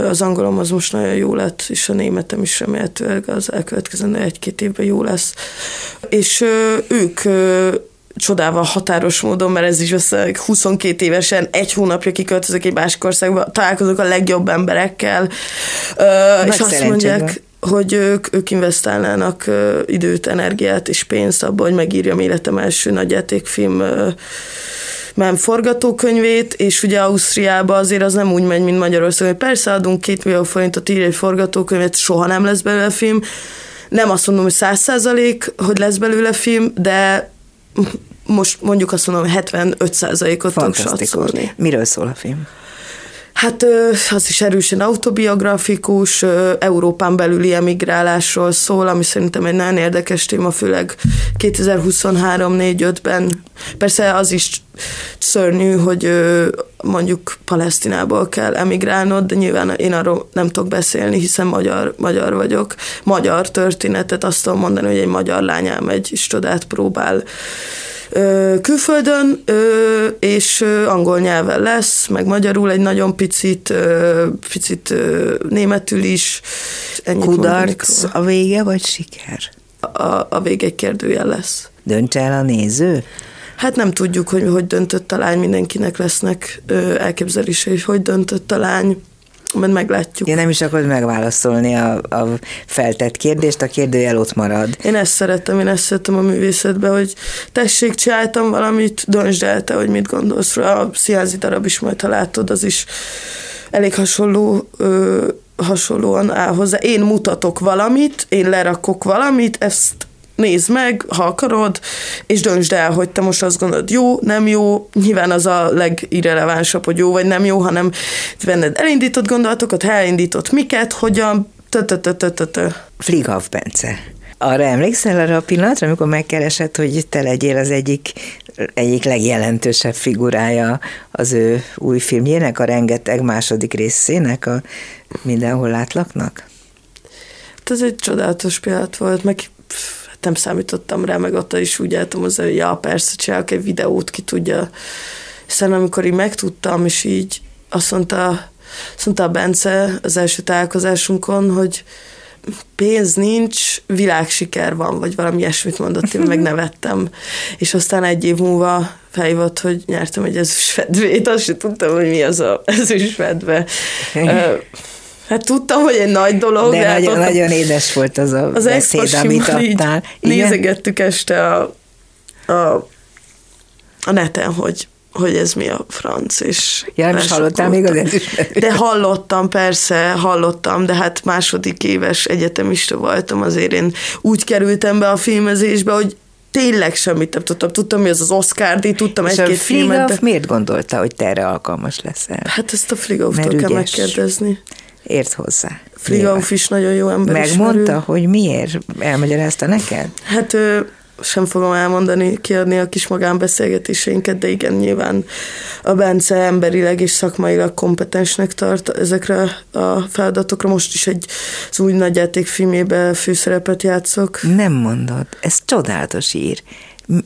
Az 0.09 0.21
angolom 0.21 0.57
az 0.57 0.69
most 0.69 0.91
nagyon 0.91 1.15
jó 1.15 1.35
lett, 1.35 1.65
és 1.67 1.89
a 1.89 1.93
németem 1.93 2.41
is 2.41 2.59
remélhetőleg 2.59 3.29
az 3.29 3.51
elkövetkező 3.53 4.15
egy-két 4.15 4.61
évben 4.61 4.85
jó 4.85 5.03
lesz. 5.03 5.33
És 6.09 6.43
ők 6.87 7.21
csodával 8.15 8.63
határos 8.63 9.21
módon, 9.21 9.51
mert 9.51 9.65
ez 9.65 9.81
is 9.81 9.91
össze 9.91 10.31
22 10.45 11.05
évesen, 11.05 11.47
egy 11.51 11.73
hónapja 11.73 12.11
kiköltözök 12.11 12.65
egy 12.65 12.73
másik 12.73 13.03
országba, 13.03 13.51
találkozok 13.51 13.99
a 13.99 14.03
legjobb 14.03 14.49
emberekkel, 14.49 15.29
Nagy 16.37 16.47
és 16.47 16.59
azt 16.59 16.83
mondják, 16.83 17.41
hogy 17.59 17.93
ők, 17.93 18.35
ők 18.35 18.51
investálnának 18.51 19.49
időt, 19.85 20.27
energiát 20.27 20.87
és 20.87 21.03
pénzt 21.03 21.43
abba, 21.43 21.63
hogy 21.63 21.73
megírjam 21.73 22.19
életem 22.19 22.57
első 22.57 22.91
nagyjátékfilm 22.91 23.83
nem 25.13 25.35
forgatókönyvét, 25.35 26.53
és 26.53 26.83
ugye 26.83 26.99
Ausztriába 26.99 27.75
azért 27.75 28.03
az 28.03 28.13
nem 28.13 28.31
úgy 28.31 28.43
megy, 28.43 28.61
mint 28.61 28.79
Magyarországon, 28.79 29.33
hogy 29.33 29.41
persze 29.41 29.73
adunk 29.73 30.01
két 30.01 30.23
millió 30.25 30.43
forintot, 30.43 30.89
írja 30.89 31.05
egy 31.05 31.15
forgatókönyvet, 31.15 31.95
soha 31.95 32.27
nem 32.27 32.43
lesz 32.43 32.61
belőle 32.61 32.89
film. 32.89 33.21
Nem 33.89 34.09
azt 34.09 34.27
mondom, 34.27 34.45
hogy 34.45 34.53
száz 34.53 34.79
százalék, 34.79 35.53
hogy 35.57 35.77
lesz 35.77 35.97
belőle 35.97 36.33
film, 36.33 36.71
de 36.75 37.31
most 38.25 38.61
mondjuk 38.61 38.91
azt 38.91 39.07
mondom, 39.07 39.25
hogy 39.25 39.33
75 39.33 39.93
százalékot 39.93 40.53
tudok. 40.53 41.55
Miről 41.55 41.85
szól 41.85 42.07
a 42.07 42.15
film? 42.15 42.47
Hát 43.39 43.65
az 44.09 44.25
is 44.29 44.41
erősen 44.41 44.81
autobiografikus, 44.81 46.25
Európán 46.59 47.15
belüli 47.15 47.53
emigrálásról 47.53 48.51
szól, 48.51 48.87
ami 48.87 49.03
szerintem 49.03 49.45
egy 49.45 49.53
nagyon 49.53 49.77
érdekes 49.77 50.25
téma, 50.25 50.51
főleg 50.51 50.95
2023-4-5-ben. 51.37 53.43
Persze 53.77 54.13
az 54.13 54.31
is 54.31 54.61
szörnyű, 55.17 55.71
hogy 55.71 56.11
mondjuk 56.83 57.37
Palesztinából 57.45 58.29
kell 58.29 58.55
emigrálnod, 58.55 59.25
de 59.25 59.35
nyilván 59.35 59.69
én 59.69 59.93
arról 59.93 60.29
nem 60.33 60.47
tudok 60.47 60.69
beszélni, 60.69 61.19
hiszen 61.19 61.47
magyar, 61.47 61.93
magyar 61.97 62.33
vagyok. 62.33 62.75
Magyar 63.03 63.51
történetet 63.51 64.23
azt 64.23 64.43
tudom 64.43 64.59
mondani, 64.59 64.87
hogy 64.87 64.97
egy 64.97 65.07
magyar 65.07 65.41
lány 65.41 65.67
elmegy, 65.67 66.07
és 66.11 66.27
csodát 66.27 66.65
próbál 66.65 67.23
külföldön, 68.61 69.43
és 70.19 70.61
angol 70.87 71.19
nyelven 71.19 71.61
lesz, 71.61 72.07
meg 72.07 72.25
magyarul 72.25 72.71
egy 72.71 72.79
nagyon 72.79 73.15
picit, 73.15 73.73
picit 74.51 74.93
németül 75.49 76.03
is. 76.03 76.41
Ennyit 77.03 77.25
Kudarc 77.25 78.03
a 78.13 78.21
vége, 78.21 78.63
vagy 78.63 78.85
siker? 78.85 79.39
A, 79.79 80.25
a 80.29 80.41
vége 80.43 80.65
egy 80.65 80.75
kérdőjel 80.75 81.25
lesz. 81.25 81.69
Dönt 81.83 82.15
el 82.15 82.39
a 82.39 82.41
néző? 82.41 83.03
Hát 83.55 83.75
nem 83.75 83.91
tudjuk, 83.91 84.29
hogy 84.29 84.47
hogy 84.47 84.67
döntött 84.67 85.11
a 85.11 85.17
lány, 85.17 85.39
mindenkinek 85.39 85.97
lesznek 85.97 86.61
elképzelései, 86.97 87.79
hogy 87.79 88.01
döntött 88.01 88.51
a 88.51 88.57
lány 88.57 89.01
majd 89.53 89.71
meglátjuk. 89.71 90.29
Én 90.29 90.35
nem 90.35 90.49
is 90.49 90.61
akarod 90.61 90.85
megválaszolni 90.85 91.75
a, 91.75 91.93
a 91.95 92.27
feltett 92.65 93.17
kérdést, 93.17 93.61
a 93.61 93.67
kérdőjel 93.67 94.17
ott 94.17 94.33
marad. 94.33 94.77
Én 94.83 94.95
ezt 94.95 95.11
szerettem, 95.13 95.59
én 95.59 95.67
ezt 95.67 95.83
szerettem 95.83 96.17
a 96.17 96.21
művészetben, 96.21 96.91
hogy 96.91 97.15
tessék, 97.51 97.93
csináltam 97.93 98.49
valamit, 98.49 99.03
döntsd 99.07 99.43
el 99.43 99.63
te, 99.63 99.73
hogy 99.73 99.89
mit 99.89 100.07
gondolsz 100.07 100.55
rá. 100.55 100.73
A 100.73 100.89
sziázi 100.93 101.37
darab 101.37 101.65
is 101.65 101.79
majd, 101.79 102.01
ha 102.01 102.07
látod, 102.07 102.49
az 102.49 102.63
is 102.63 102.85
elég 103.69 103.95
hasonló 103.95 104.69
ö, 104.77 105.27
hasonlóan 105.55 106.31
áll 106.31 106.53
hozzá. 106.53 106.77
Én 106.77 107.01
mutatok 107.01 107.59
valamit, 107.59 108.25
én 108.29 108.49
lerakok 108.49 109.03
valamit, 109.03 109.57
ezt 109.59 110.07
nézd 110.39 110.69
meg, 110.69 111.05
ha 111.07 111.23
akarod, 111.23 111.79
és 112.25 112.41
döntsd 112.41 112.73
el, 112.73 112.91
hogy 112.91 113.09
te 113.09 113.21
most 113.21 113.43
azt 113.43 113.59
gondolod, 113.59 113.89
jó, 113.89 114.19
nem 114.21 114.47
jó, 114.47 114.89
nyilván 114.93 115.31
az 115.31 115.45
a 115.45 115.69
legirrelevánsabb, 115.71 116.85
hogy 116.85 116.97
jó 116.97 117.11
vagy 117.11 117.25
nem 117.25 117.45
jó, 117.45 117.59
hanem 117.59 117.91
venned 118.43 118.77
elindított 118.79 119.27
gondolatokat, 119.27 119.83
ha 119.83 119.91
elindított 119.91 120.51
miket, 120.51 120.93
hogyan, 120.93 121.51
Flighav 122.97 123.49
Bence. 123.49 123.99
Arra 124.37 124.63
emlékszel 124.63 125.19
arra 125.19 125.35
a 125.35 125.41
pillanatra, 125.41 125.87
amikor 125.87 126.07
megkeresett, 126.07 126.75
hogy 126.75 127.07
te 127.09 127.21
legyél 127.21 127.57
az 127.57 127.71
egyik, 127.71 128.11
egyik 128.73 129.03
legjelentősebb 129.03 129.93
figurája 129.93 130.79
az 131.11 131.31
ő 131.31 131.63
új 131.75 131.99
filmjének, 131.99 132.59
a 132.59 132.63
rengeteg 132.63 133.21
második 133.21 133.73
részének, 133.73 134.45
a 134.45 134.61
Mindenhol 135.21 135.69
látlaknak? 135.69 136.47
Hát 137.57 137.71
ez 137.71 137.81
egy 137.81 137.95
csodálatos 137.95 138.59
pillanat 138.59 138.97
volt, 138.97 139.23
meg 139.23 139.39
nem 140.21 140.33
számítottam 140.33 141.05
rá, 141.05 141.17
meg 141.17 141.33
ott 141.33 141.53
is 141.53 141.79
úgy 141.79 141.95
álltam 141.95 142.21
hozzá, 142.21 142.43
hogy 142.43 142.55
ja, 142.55 142.75
persze, 142.75 143.15
csinálok 143.15 143.51
egy 143.51 143.63
videót, 143.63 144.09
ki 144.09 144.21
tudja. 144.21 144.69
Hiszen 145.45 145.73
amikor 145.73 146.05
így 146.05 146.13
megtudtam, 146.13 146.85
és 146.85 147.03
így 147.03 147.41
azt 147.69 147.91
mondta, 147.91 148.49
azt 148.95 149.05
mondta 149.05 149.23
a 149.23 149.29
Bence 149.29 149.99
az 150.01 150.17
első 150.17 150.41
találkozásunkon, 150.41 151.51
hogy 151.51 151.83
pénz 152.75 153.13
nincs, 153.13 153.81
világsiker 153.85 154.75
van, 154.75 154.99
vagy 154.99 155.15
valami 155.15 155.37
ilyesmit 155.37 155.79
mondott, 155.79 156.13
én 156.13 156.21
meg 156.21 156.39
nevettem. 156.39 157.09
És 157.57 157.73
aztán 157.73 158.03
egy 158.03 158.23
év 158.23 158.37
múlva 158.37 158.91
felhívott, 159.09 159.59
hogy 159.59 159.83
nyertem 159.85 160.23
egy 160.23 160.37
ezüstfedvét, 160.37 161.27
azt 161.27 161.43
sem 161.43 161.57
tudtam, 161.57 161.93
hogy 161.93 162.09
mi 162.09 162.23
az 162.23 162.39
a 162.39 162.61
ezüstfedve. 162.65 163.65
Hát 165.29 165.45
tudtam, 165.45 165.81
hogy 165.81 165.95
egy 165.95 166.11
nagy 166.11 166.37
dolog. 166.37 166.71
De, 166.71 166.79
de 166.79 166.87
hát 166.87 166.99
nagyon, 166.99 167.21
hát 167.21 167.33
nagyon 167.33 167.51
édes 167.51 167.93
volt 167.93 168.17
az 168.17 168.31
a 168.31 168.51
az 168.53 168.63
beszéd, 168.63 169.13
amit 169.13 169.47
adtál. 169.47 170.03
Nézegettük 170.19 170.99
este 170.99 171.45
a, 171.45 171.75
a, 172.45 172.87
a 174.05 174.11
neten, 174.11 174.53
hogy 174.53 174.87
hogy 175.13 175.35
ez 175.35 175.53
mi 175.53 175.69
a 175.69 175.85
franc, 175.87 176.39
és... 176.39 176.85
Ja, 176.95 177.05
nem 177.05 177.17
is 177.17 177.31
hallottál 177.31 177.69
még 177.69 177.85
az 177.85 178.21
De 178.53 178.73
hallottam, 178.73 179.49
persze, 179.49 180.11
hallottam, 180.11 180.85
de 180.85 180.93
hát 180.93 181.23
második 181.23 181.83
éves 181.83 182.25
egyetemista 182.25 182.97
voltam, 182.97 183.41
azért 183.41 183.73
én 183.73 183.93
úgy 184.21 184.43
kerültem 184.43 184.99
be 184.99 185.09
a 185.09 185.17
filmezésbe, 185.17 185.93
hogy 185.93 186.17
tényleg 186.51 186.95
semmit 186.95 187.33
nem 187.33 187.43
tudtam. 187.43 187.69
Tudtam, 187.71 188.01
hogy 188.01 188.09
ez 188.09 188.21
az 188.21 188.31
Oscar 188.31 188.79
díj, 188.79 188.91
tudtam 188.91 189.25
egy-két 189.25 189.57
filmet. 189.57 190.07
De... 190.07 190.17
miért 190.21 190.45
gondolta, 190.45 190.97
hogy 190.97 191.15
te 191.15 191.25
erre 191.25 191.47
alkalmas 191.47 191.99
leszel? 192.03 192.43
Hát 192.45 192.73
ezt 192.73 192.91
a 192.91 192.95
Fligovtól 192.95 193.55
kell 193.55 193.73
megkérdezni 193.73 194.59
ért 195.03 195.33
hozzá. 195.33 195.79
Frigauf 195.95 196.51
is 196.51 196.67
nagyon 196.67 196.93
jó 196.93 197.09
ember 197.09 197.33
Megmondta, 197.33 197.79
ismerő. 197.81 198.01
hogy 198.05 198.27
miért? 198.27 198.77
Elmagyarázta 198.99 199.67
neked? 199.67 200.07
Hát 200.23 200.57
sem 201.21 201.45
fogom 201.45 201.71
elmondani, 201.73 202.41
kiadni 202.41 202.79
a 202.79 202.89
kis 202.89 203.07
magánbeszélgetéseinket, 203.07 204.37
de 204.37 204.47
igen, 204.47 204.73
nyilván 204.73 205.25
a 205.83 205.93
Bence 205.93 206.35
emberileg 206.35 207.01
és 207.01 207.11
szakmailag 207.11 207.73
kompetensnek 207.73 208.53
tart 208.53 208.89
ezekre 208.89 209.41
a 209.71 209.99
feladatokra. 209.99 210.69
Most 210.69 210.93
is 210.93 211.07
egy 211.07 211.25
az 211.71 211.79
új 211.79 211.93
nagyjátékfilmébe 211.93 213.13
főszerepet 213.13 213.83
játszok. 213.83 214.39
Nem 214.55 214.71
mondod, 214.73 215.27
ez 215.41 215.57
csodálatos 215.65 216.33
ír. 216.33 216.61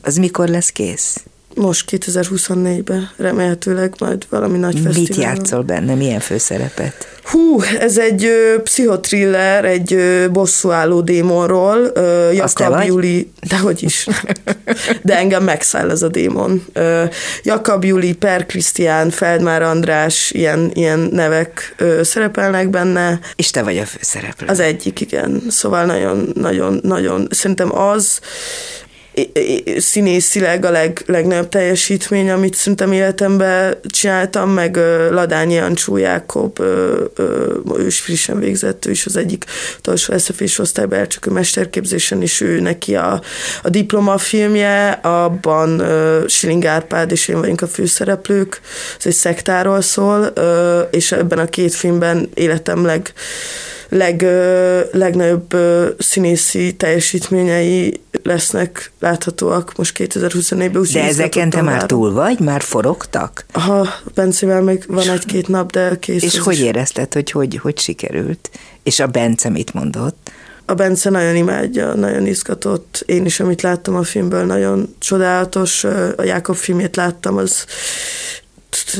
Az 0.02 0.16
mikor 0.16 0.48
lesz 0.48 0.70
kész? 0.70 1.24
Most 1.54 1.88
2024-ben 1.90 3.10
remélhetőleg 3.16 3.94
majd 3.98 4.26
valami 4.28 4.58
nagy 4.58 4.74
Mit 4.74 4.82
fesztivál. 4.82 5.08
Mit 5.08 5.38
játszol 5.38 5.62
benne? 5.62 5.94
Milyen 5.94 6.20
főszerepet? 6.20 7.08
Hú, 7.24 7.62
ez 7.62 7.98
egy 7.98 8.24
ö, 8.24 8.62
pszichotriller, 8.62 9.64
egy 9.64 9.92
ö, 9.92 10.28
bosszúálló 10.30 11.00
démonról. 11.00 11.90
Ö, 11.94 12.30
Jakab 12.32 12.82
Juli, 12.82 13.30
dehogy 13.48 13.82
is. 13.82 14.06
De 15.02 15.16
engem 15.16 15.44
megszáll 15.44 15.90
ez 15.90 16.02
a 16.02 16.08
démon. 16.08 16.64
Ö, 16.72 17.04
Jakab 17.42 17.84
Juli, 17.84 18.12
Per 18.12 18.46
Krisztián, 18.46 19.10
Feldmár 19.10 19.62
András, 19.62 20.30
ilyen, 20.30 20.70
ilyen 20.74 20.98
nevek 20.98 21.74
ö, 21.78 22.02
szerepelnek 22.02 22.70
benne. 22.70 23.20
És 23.36 23.50
te 23.50 23.62
vagy 23.62 23.78
a 23.78 23.84
főszereplő. 23.84 24.46
Az 24.46 24.60
egyik, 24.60 25.00
igen. 25.00 25.42
Szóval 25.48 25.84
nagyon, 25.84 26.30
nagyon, 26.34 26.80
nagyon, 26.82 27.26
szerintem 27.30 27.78
az, 27.78 28.20
színészileg 29.76 30.64
a 30.64 30.70
leg, 30.70 31.02
legnagyobb 31.06 31.48
teljesítmény, 31.48 32.30
amit 32.30 32.54
szerintem 32.54 32.92
életemben 32.92 33.76
csináltam, 33.82 34.50
meg 34.50 34.76
Ladányi 35.10 35.54
Jancsó 35.54 35.96
Jákob, 35.96 36.60
ő 37.78 37.86
is 37.86 38.00
frissen 38.00 38.38
végzett, 38.38 38.86
ő 38.86 38.90
is 38.90 39.06
az 39.06 39.16
egyik 39.16 39.44
utolsó 39.78 40.18
SZF-és 40.18 40.58
osztályban 40.58 41.08
csak 41.08 41.24
mesterképzésen 41.24 42.22
is 42.22 42.40
ő 42.40 42.60
neki 42.60 42.96
a, 42.96 43.22
a 43.62 43.68
diplomafilmje, 43.68 44.90
abban 44.90 45.82
Siling 46.28 46.64
Árpád 46.64 47.10
és 47.10 47.28
én 47.28 47.40
vagyunk 47.40 47.60
a 47.60 47.66
főszereplők, 47.66 48.60
ez 48.98 49.06
egy 49.06 49.12
szektáról 49.12 49.80
szól, 49.80 50.32
és 50.90 51.12
ebben 51.12 51.38
a 51.38 51.46
két 51.46 51.74
filmben 51.74 52.28
életem 52.34 52.84
leg 52.84 53.12
leg, 53.88 54.26
legnagyobb 54.92 55.56
színészi 55.98 56.72
teljesítményei 56.76 58.00
lesznek 58.24 58.92
láthatóak 59.00 59.76
most 59.76 59.96
2024-ben. 59.98 60.82
De 60.92 61.02
ezeken 61.02 61.50
te 61.50 61.62
már 61.62 61.86
túl 61.86 62.12
vagy? 62.12 62.38
Már 62.38 62.62
forogtak? 62.62 63.46
Ha 63.52 63.88
Bencével 64.14 64.62
még 64.62 64.84
van 64.88 65.08
egy-két 65.08 65.48
nap, 65.48 65.72
de 65.72 65.98
kész. 65.98 66.22
És 66.22 66.38
hogy 66.38 66.54
is. 66.54 66.60
érezted, 66.60 67.12
hogy, 67.12 67.30
hogy 67.30 67.56
hogy 67.56 67.78
sikerült? 67.78 68.50
És 68.82 69.00
a 69.00 69.06
Bence 69.06 69.48
mit 69.48 69.74
mondott? 69.74 70.30
A 70.66 70.74
Bence 70.74 71.10
nagyon 71.10 71.36
imádja, 71.36 71.94
nagyon 71.94 72.26
izgatott. 72.26 73.02
Én 73.06 73.24
is, 73.24 73.40
amit 73.40 73.62
láttam 73.62 73.94
a 73.94 74.02
filmből, 74.02 74.44
nagyon 74.44 74.94
csodálatos. 74.98 75.84
A 76.16 76.22
Jákob 76.22 76.56
filmjét 76.56 76.96
láttam, 76.96 77.36
az 77.36 77.64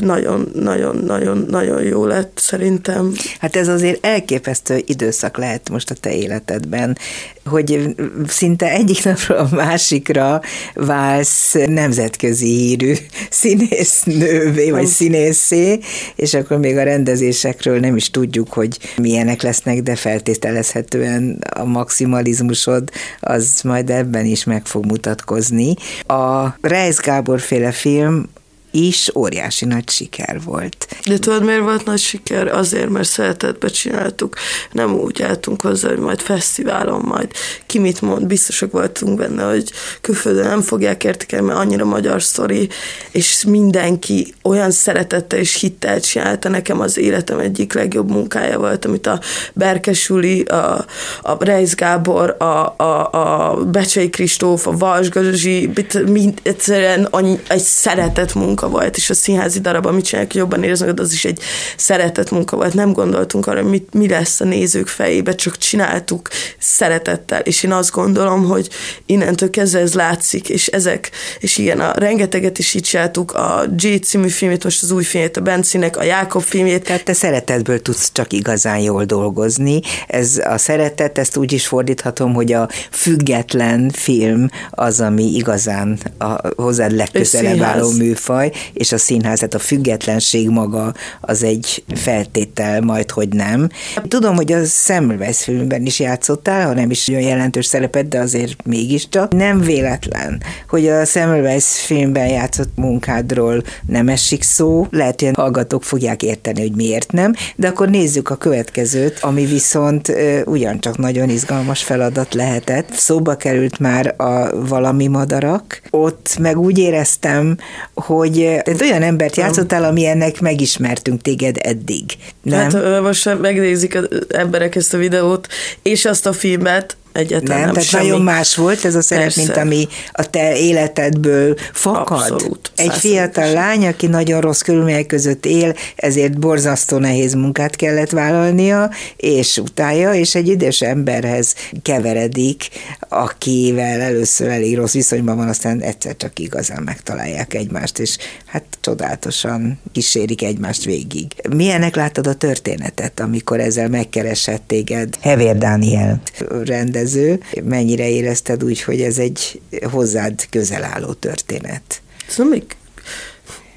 nagyon-nagyon-nagyon-nagyon 0.00 1.82
jó 1.82 2.06
lett 2.06 2.38
szerintem. 2.40 3.12
Hát 3.38 3.56
ez 3.56 3.68
azért 3.68 4.06
elképesztő 4.06 4.82
időszak 4.86 5.36
lehet 5.36 5.70
most 5.70 5.90
a 5.90 5.94
te 5.94 6.14
életedben, 6.14 6.98
hogy 7.44 7.94
szinte 8.26 8.70
egyik 8.70 9.04
napról 9.04 9.38
a 9.38 9.48
másikra 9.50 10.40
válsz 10.74 11.54
nemzetközi 11.66 12.46
hírű 12.46 12.94
színésznővé, 13.30 14.70
vagy 14.70 14.86
színészé, 14.86 15.78
és 16.16 16.34
akkor 16.34 16.58
még 16.58 16.76
a 16.76 16.82
rendezésekről 16.82 17.80
nem 17.80 17.96
is 17.96 18.10
tudjuk, 18.10 18.52
hogy 18.52 18.78
milyenek 18.96 19.42
lesznek, 19.42 19.82
de 19.82 19.94
feltételezhetően 19.94 21.38
a 21.54 21.64
maximalizmusod 21.64 22.90
az 23.20 23.60
majd 23.62 23.90
ebben 23.90 24.24
is 24.24 24.44
meg 24.44 24.66
fog 24.66 24.84
mutatkozni. 24.84 25.74
A 26.06 26.56
Reis 26.60 26.96
Gábor 26.96 27.40
féle 27.40 27.72
film 27.72 28.28
is 28.74 29.10
óriási 29.14 29.64
nagy 29.64 29.88
siker 29.88 30.40
volt. 30.44 30.86
De 31.06 31.18
tudod, 31.18 31.44
miért 31.44 31.60
volt 31.60 31.84
nagy 31.84 31.98
siker? 31.98 32.46
Azért, 32.46 32.88
mert 32.88 33.08
szeretetbe 33.08 33.68
csináltuk. 33.68 34.36
Nem 34.72 34.94
úgy 34.94 35.22
álltunk 35.22 35.60
hozzá, 35.60 35.88
hogy 35.88 35.98
majd 35.98 36.20
fesztiválon, 36.20 37.00
majd 37.04 37.30
ki 37.66 37.78
mit 37.78 38.00
mond, 38.00 38.26
biztosak 38.26 38.72
voltunk 38.72 39.18
benne, 39.18 39.44
hogy 39.44 39.70
külföldön 40.00 40.46
nem 40.46 40.60
fogják 40.60 41.04
értékelni, 41.04 41.46
mert 41.46 41.58
annyira 41.58 41.84
magyar 41.84 42.22
sztori, 42.22 42.68
és 43.10 43.44
mindenki 43.44 44.34
olyan 44.42 44.70
szeretettel 44.70 45.38
és 45.38 45.60
hittel 45.60 46.00
csinálta. 46.00 46.48
Nekem 46.48 46.80
az 46.80 46.98
életem 46.98 47.38
egyik 47.38 47.72
legjobb 47.72 48.10
munkája 48.10 48.58
volt, 48.58 48.84
amit 48.84 49.06
a 49.06 49.20
Berkesuli, 49.52 50.42
a, 50.42 50.84
a 51.22 51.44
Reis 51.44 51.74
Gábor, 51.74 52.36
a, 52.38 52.74
a, 52.76 53.10
a 53.12 53.56
Becsei 53.64 54.10
Kristóf, 54.10 54.66
a 54.66 54.76
Vals 54.76 55.08
Gazsi, 55.08 55.70
mind, 56.06 56.40
egyszerűen 56.42 57.04
annyi, 57.10 57.40
egy 57.48 57.62
szeretett 57.62 58.34
munka 58.34 58.63
munka 58.64 58.78
volt, 58.78 58.96
és 58.96 59.10
a 59.10 59.14
színházi 59.14 59.60
darab, 59.60 59.86
amit 59.86 60.04
csinálják, 60.04 60.34
jobban 60.34 60.62
érezni 60.62 60.92
az 60.96 61.12
is 61.12 61.24
egy 61.24 61.40
szeretett 61.76 62.30
munka 62.30 62.56
volt. 62.56 62.74
Nem 62.74 62.92
gondoltunk 62.92 63.46
arra, 63.46 63.62
mit, 63.62 63.94
mi 63.94 64.08
lesz 64.08 64.40
a 64.40 64.44
nézők 64.44 64.86
fejébe, 64.86 65.34
csak 65.34 65.58
csináltuk 65.58 66.28
szeretettel, 66.58 67.40
és 67.40 67.62
én 67.62 67.72
azt 67.72 67.90
gondolom, 67.90 68.44
hogy 68.44 68.68
innentől 69.06 69.50
kezdve 69.50 69.80
ez 69.80 69.94
látszik, 69.94 70.48
és 70.48 70.66
ezek, 70.66 71.10
és 71.38 71.58
igen, 71.58 71.80
a 71.80 71.92
rengeteget 71.92 72.58
is 72.58 72.74
így 72.74 72.82
csináltuk, 72.82 73.32
a 73.32 73.64
J 73.76 73.94
című 73.94 74.28
filmét, 74.28 74.64
most 74.64 74.82
az 74.82 74.90
új 74.90 75.04
filmét, 75.04 75.36
a 75.36 75.40
Bencinek, 75.40 75.96
a 75.96 76.02
Jákob 76.02 76.42
filmét. 76.42 76.84
Tehát 76.84 77.04
te 77.04 77.12
szeretetből 77.12 77.82
tudsz 77.82 78.10
csak 78.12 78.32
igazán 78.32 78.78
jól 78.78 79.04
dolgozni. 79.04 79.80
Ez 80.06 80.40
a 80.44 80.58
szeretet, 80.58 81.18
ezt 81.18 81.36
úgy 81.36 81.52
is 81.52 81.66
fordíthatom, 81.66 82.34
hogy 82.34 82.52
a 82.52 82.68
független 82.90 83.90
film 83.90 84.48
az, 84.70 85.00
ami 85.00 85.34
igazán 85.34 85.98
a 86.18 86.62
hozzád 86.62 86.92
legközelebb 86.92 87.60
álló 87.60 87.90
műfaj, 87.90 88.52
és 88.72 88.92
a 88.92 88.98
színház, 88.98 89.38
tehát 89.38 89.54
a 89.54 89.58
függetlenség 89.58 90.48
maga 90.48 90.94
az 91.20 91.42
egy 91.42 91.84
feltétel, 91.94 92.80
majd 92.80 93.10
hogy 93.10 93.28
nem. 93.28 93.68
Tudom, 94.08 94.34
hogy 94.34 94.52
a 94.52 94.64
Semmelweis 94.64 95.38
filmben 95.38 95.86
is 95.86 96.00
játszottál, 96.00 96.66
ha 96.66 96.74
nem 96.74 96.90
is 96.90 97.08
olyan 97.08 97.20
jelentős 97.20 97.66
szerepet, 97.66 98.08
de 98.08 98.18
azért 98.18 98.64
mégiscsak. 98.64 99.32
Nem 99.32 99.60
véletlen, 99.60 100.42
hogy 100.68 100.88
a 100.88 101.04
Semmelweis 101.04 101.64
filmben 101.64 102.28
játszott 102.28 102.76
munkádról 102.76 103.62
nem 103.86 104.08
esik 104.08 104.42
szó, 104.42 104.86
lehet, 104.90 105.20
hogy 105.20 105.30
hallgatók 105.34 105.82
fogják 105.82 106.22
érteni, 106.22 106.60
hogy 106.60 106.74
miért 106.76 107.12
nem, 107.12 107.32
de 107.56 107.68
akkor 107.68 107.88
nézzük 107.88 108.30
a 108.30 108.36
következőt, 108.36 109.18
ami 109.20 109.44
viszont 109.44 110.12
ugyancsak 110.44 110.98
nagyon 110.98 111.28
izgalmas 111.28 111.82
feladat 111.82 112.34
lehetett. 112.34 112.92
Szóba 112.92 113.36
került 113.36 113.78
már 113.78 114.14
a 114.16 114.66
valami 114.66 115.06
madarak, 115.06 115.82
ott 115.90 116.36
meg 116.40 116.58
úgy 116.58 116.78
éreztem, 116.78 117.56
hogy 117.94 118.43
tehát 118.44 118.80
olyan 118.80 119.02
embert 119.02 119.36
játszottál, 119.36 119.84
ami 119.84 120.06
ennek 120.06 120.40
megismertünk 120.40 121.22
téged 121.22 121.56
eddig. 121.62 122.04
Nem? 122.42 122.70
Hát 122.70 123.00
most 123.00 123.40
megnézik 123.40 123.94
az 123.96 124.08
emberek 124.28 124.74
ezt 124.74 124.94
a 124.94 124.98
videót, 124.98 125.48
és 125.82 126.04
azt 126.04 126.26
a 126.26 126.32
filmet, 126.32 126.96
egyáltalán 127.14 127.56
nem, 127.56 127.64
nem 127.64 127.74
tehát 127.74 127.88
semmi. 127.88 128.06
nagyon 128.06 128.22
más 128.22 128.56
volt 128.56 128.84
ez 128.84 128.94
a 128.94 129.02
szerep, 129.02 129.24
Persze. 129.24 129.42
mint 129.42 129.56
ami 129.56 129.88
a 130.12 130.30
te 130.30 130.56
életedből 130.56 131.56
fakad. 131.72 132.30
Abszolút. 132.30 132.72
Egy 132.76 132.92
fiatal 132.92 133.52
lány, 133.52 133.86
aki 133.86 134.06
nagyon 134.06 134.40
rossz 134.40 134.60
körülmények 134.60 135.06
között 135.06 135.46
él, 135.46 135.74
ezért 135.96 136.38
borzasztó 136.38 136.96
nehéz 136.98 137.34
munkát 137.34 137.76
kellett 137.76 138.10
vállalnia, 138.10 138.90
és 139.16 139.56
utálja, 139.56 140.14
és 140.14 140.34
egy 140.34 140.48
idős 140.48 140.80
emberhez 140.80 141.54
keveredik, 141.82 142.68
akivel 143.08 144.00
először 144.00 144.48
elég 144.48 144.76
rossz 144.76 144.92
viszonyban 144.92 145.36
van, 145.36 145.48
aztán 145.48 145.80
egyszer 145.80 146.16
csak 146.16 146.38
igazán 146.38 146.82
megtalálják 146.82 147.54
egymást, 147.54 147.98
és 147.98 148.16
hát 148.46 148.64
csodálatosan 148.80 149.78
kísérik 149.92 150.42
egymást 150.42 150.84
végig. 150.84 151.26
Milyenek 151.50 151.96
láttad 151.96 152.26
a 152.26 152.34
történetet, 152.34 153.20
amikor 153.20 153.60
ezzel 153.60 153.88
megkeresett 153.88 154.62
téged 154.66 155.14
Hevér 155.20 155.58
Dániel 155.58 156.20
rendez 156.64 157.03
rendező. 157.04 157.40
Mennyire 157.64 158.08
érezted 158.08 158.64
úgy, 158.64 158.82
hogy 158.82 159.00
ez 159.00 159.18
egy 159.18 159.60
hozzád 159.90 160.46
közel 160.50 160.84
álló 160.84 161.12
történet? 161.12 162.02
Nem 162.36 162.48
még 162.48 162.64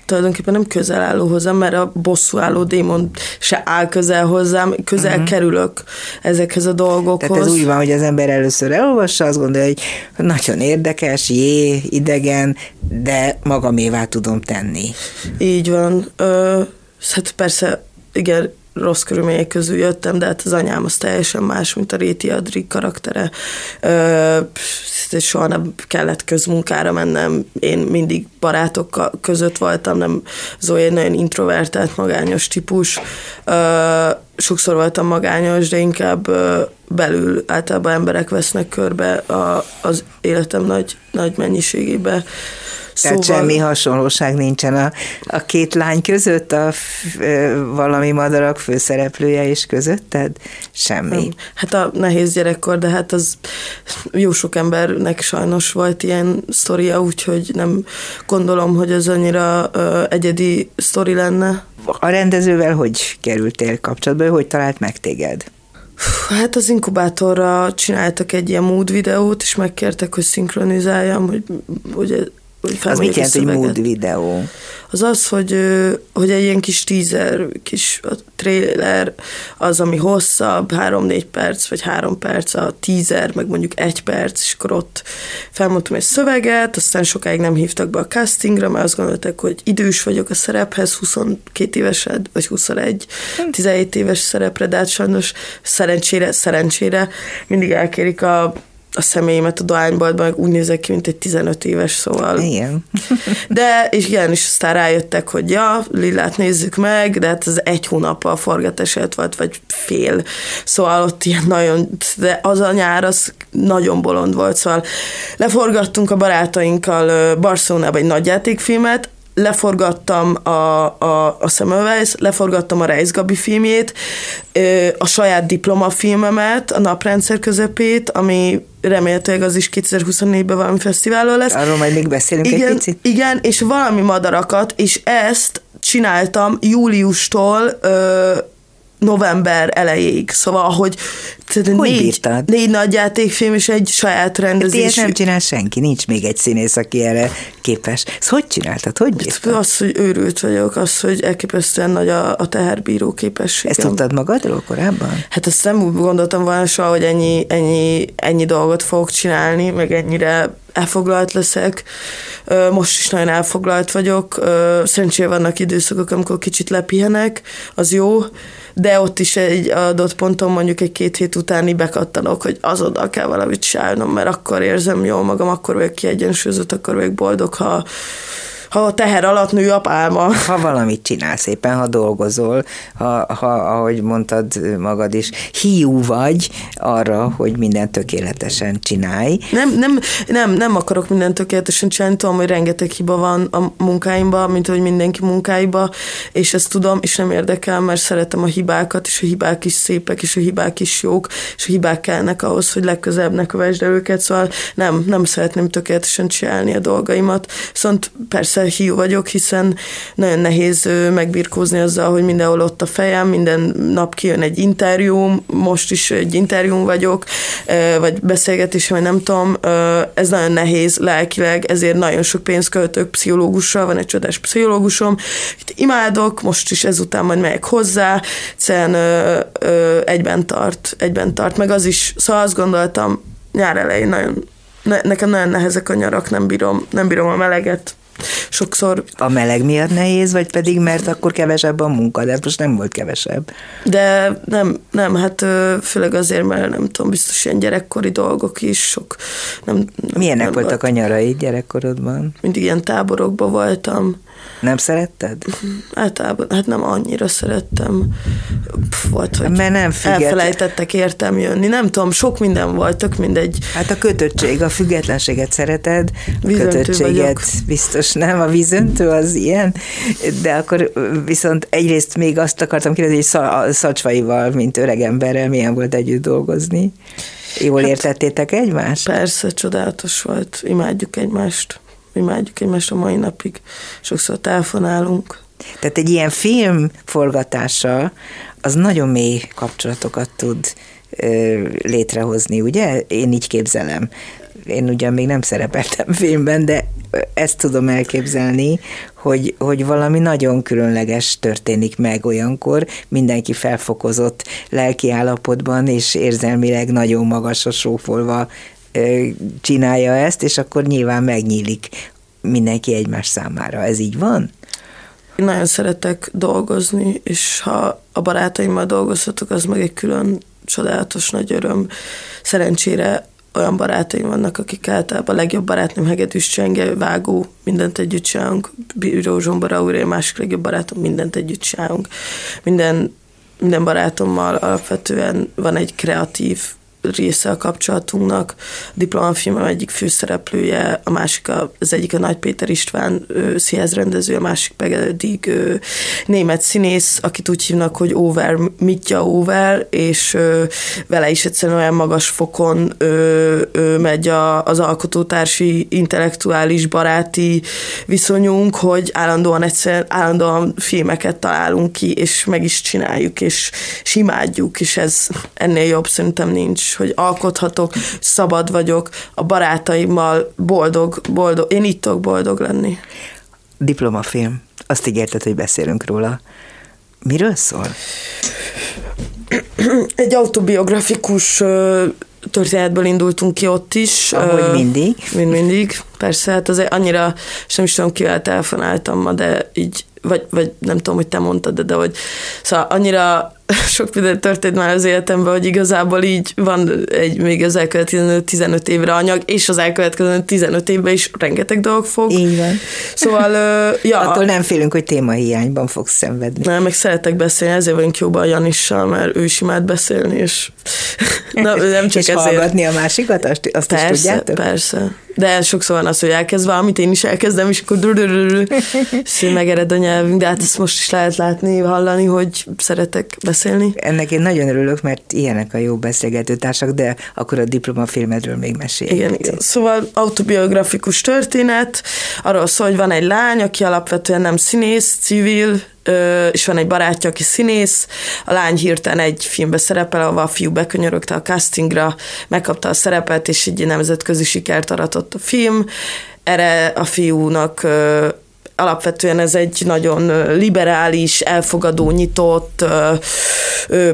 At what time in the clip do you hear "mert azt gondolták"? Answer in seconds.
88.70-89.40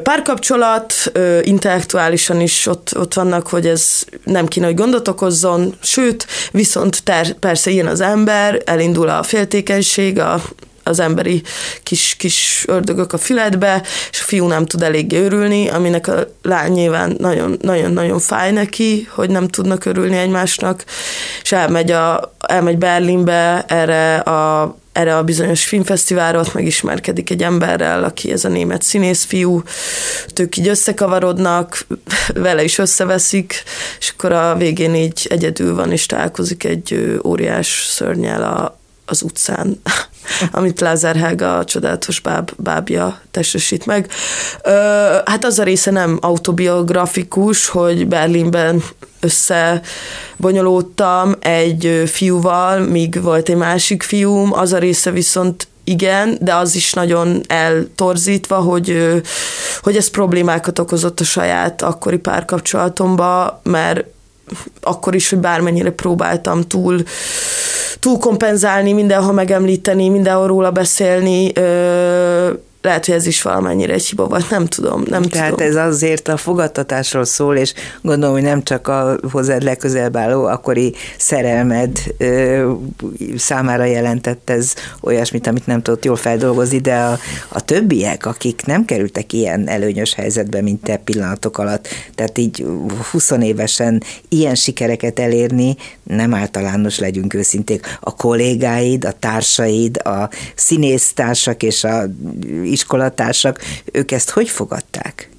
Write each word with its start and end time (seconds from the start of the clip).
párkapcsolat, 0.03 0.93
intellektuálisan 1.41 2.41
is 2.41 2.67
ott, 2.67 2.97
ott 2.97 3.13
vannak, 3.13 3.47
hogy 3.47 3.67
ez 3.67 4.03
nem 4.23 4.47
kéne, 4.47 4.65
hogy 4.65 4.75
gondot 4.75 5.07
okozzon, 5.07 5.75
sőt, 5.81 6.25
viszont 6.51 7.03
ter, 7.03 7.33
persze 7.33 7.69
ilyen 7.69 7.87
az 7.87 8.01
ember, 8.01 8.61
elindul 8.65 9.09
a 9.09 9.23
féltékenység, 9.23 10.19
a 10.19 10.41
az 10.83 10.99
emberi 10.99 11.41
kis, 11.83 12.15
kis 12.17 12.63
ördögök 12.67 13.13
a 13.13 13.17
füledbe, 13.17 13.81
és 14.11 14.21
a 14.21 14.23
fiú 14.25 14.47
nem 14.47 14.65
tud 14.65 14.81
eléggé 14.81 15.23
örülni, 15.23 15.69
aminek 15.69 16.07
a 16.07 16.27
lány 16.41 16.71
nyilván 16.71 17.15
nagyon-nagyon 17.61 18.19
fáj 18.19 18.51
neki, 18.51 19.07
hogy 19.11 19.29
nem 19.29 19.47
tudnak 19.47 19.85
örülni 19.85 20.17
egymásnak, 20.17 20.83
és 21.41 21.51
elmegy, 21.51 21.91
a, 21.91 22.35
elmegy 22.47 22.77
Berlinbe 22.77 23.65
erre 23.67 24.15
a 24.15 24.75
erre 24.93 25.17
a 25.17 25.23
bizonyos 25.23 25.65
filmfesztiválra, 25.65 26.39
ott 26.39 26.53
megismerkedik 26.53 27.29
egy 27.29 27.43
emberrel, 27.43 28.03
aki 28.03 28.31
ez 28.31 28.45
a 28.45 28.49
német 28.49 28.81
színész 28.81 29.23
fiú, 29.23 29.63
ők 30.39 30.57
így 30.57 30.67
összekavarodnak, 30.67 31.87
vele 32.33 32.63
is 32.63 32.77
összeveszik, 32.77 33.63
és 33.99 34.09
akkor 34.09 34.31
a 34.31 34.55
végén 34.55 34.95
így 34.95 35.27
egyedül 35.29 35.75
van, 35.75 35.91
és 35.91 36.05
találkozik 36.05 36.63
egy 36.63 37.19
óriás 37.23 37.85
szörnyel 37.89 38.43
a, 38.43 38.79
az 39.05 39.21
utcán, 39.21 39.81
amit 40.51 40.79
Lázár 40.79 41.15
Helga, 41.15 41.57
a 41.57 41.65
csodálatos 41.65 42.19
báb, 42.19 42.51
bábja 42.57 43.21
testesít 43.31 43.85
meg. 43.85 44.11
Ö, 44.63 44.69
hát 45.25 45.45
az 45.45 45.59
a 45.59 45.63
része 45.63 45.91
nem 45.91 46.17
autobiografikus, 46.21 47.67
hogy 47.67 48.07
Berlinben 48.07 48.83
összebonyolódtam 49.19 51.35
egy 51.39 52.03
fiúval, 52.05 52.79
míg 52.79 53.21
volt 53.21 53.49
egy 53.49 53.55
másik 53.55 54.03
fiúm, 54.03 54.53
az 54.53 54.73
a 54.73 54.77
része 54.77 55.11
viszont 55.11 55.67
igen, 55.83 56.37
de 56.41 56.55
az 56.55 56.75
is 56.75 56.93
nagyon 56.93 57.41
eltorzítva, 57.47 58.55
hogy, 58.55 59.21
hogy 59.81 59.95
ez 59.95 60.09
problémákat 60.09 60.79
okozott 60.79 61.19
a 61.19 61.23
saját 61.23 61.81
akkori 61.81 62.17
párkapcsolatomba, 62.17 63.61
mert 63.63 64.05
akkor 64.81 65.15
is, 65.15 65.29
hogy 65.29 65.39
bármennyire 65.39 65.91
próbáltam 65.91 66.61
túl, 66.61 67.03
túl 68.03 68.17
kompenzálni, 68.17 68.93
mindenhol 68.93 69.33
megemlíteni, 69.33 70.09
mindenhol 70.09 70.47
róla 70.47 70.71
beszélni, 70.71 71.51
ö, 71.55 72.49
lehet, 72.83 73.05
hogy 73.05 73.15
ez 73.15 73.25
is 73.25 73.41
valamennyire 73.41 73.93
egy 73.93 74.05
hiba 74.05 74.27
volt, 74.27 74.49
nem 74.49 74.65
tudom, 74.65 75.03
nem 75.09 75.21
Tehát 75.21 75.49
tudom. 75.49 75.67
ez 75.67 75.75
azért 75.75 76.27
a 76.27 76.37
fogadtatásról 76.37 77.25
szól, 77.25 77.55
és 77.55 77.73
gondolom, 78.01 78.33
hogy 78.33 78.43
nem 78.43 78.63
csak 78.63 78.87
a 78.87 79.17
hozzád 79.31 79.63
legközelebb 79.63 80.17
álló 80.17 80.45
akkori 80.45 80.93
szerelmed 81.17 81.99
ö, 82.17 82.71
számára 83.37 83.83
jelentett 83.83 84.49
ez 84.49 84.73
olyasmit, 85.01 85.47
amit 85.47 85.65
nem 85.65 85.81
tudott 85.81 86.05
jól 86.05 86.15
feldolgozni, 86.15 86.79
de 86.79 86.95
a, 86.95 87.17
a 87.47 87.61
többiek, 87.61 88.25
akik 88.25 88.61
nem 88.65 88.85
kerültek 88.85 89.33
ilyen 89.33 89.67
előnyös 89.67 90.13
helyzetbe, 90.13 90.61
mint 90.61 90.83
te 90.83 90.97
pillanatok 90.97 91.57
alatt, 91.57 91.87
tehát 92.15 92.37
így 92.37 92.65
20 93.11 93.31
évesen 93.31 94.03
ilyen 94.29 94.55
sikereket 94.55 95.19
elérni, 95.19 95.75
nem 96.03 96.33
általános 96.33 96.99
legyünk 96.99 97.33
őszinték. 97.33 97.97
A 97.99 98.15
kollégáid, 98.15 99.05
a 99.05 99.11
társaid, 99.11 99.97
a 99.97 100.29
színésztársak 100.55 101.63
és 101.63 101.83
a 101.83 102.03
iskolatársak, 102.73 103.59
ők 103.91 104.11
ezt 104.11 104.29
hogy 104.29 104.49
fogadták? 104.49 105.29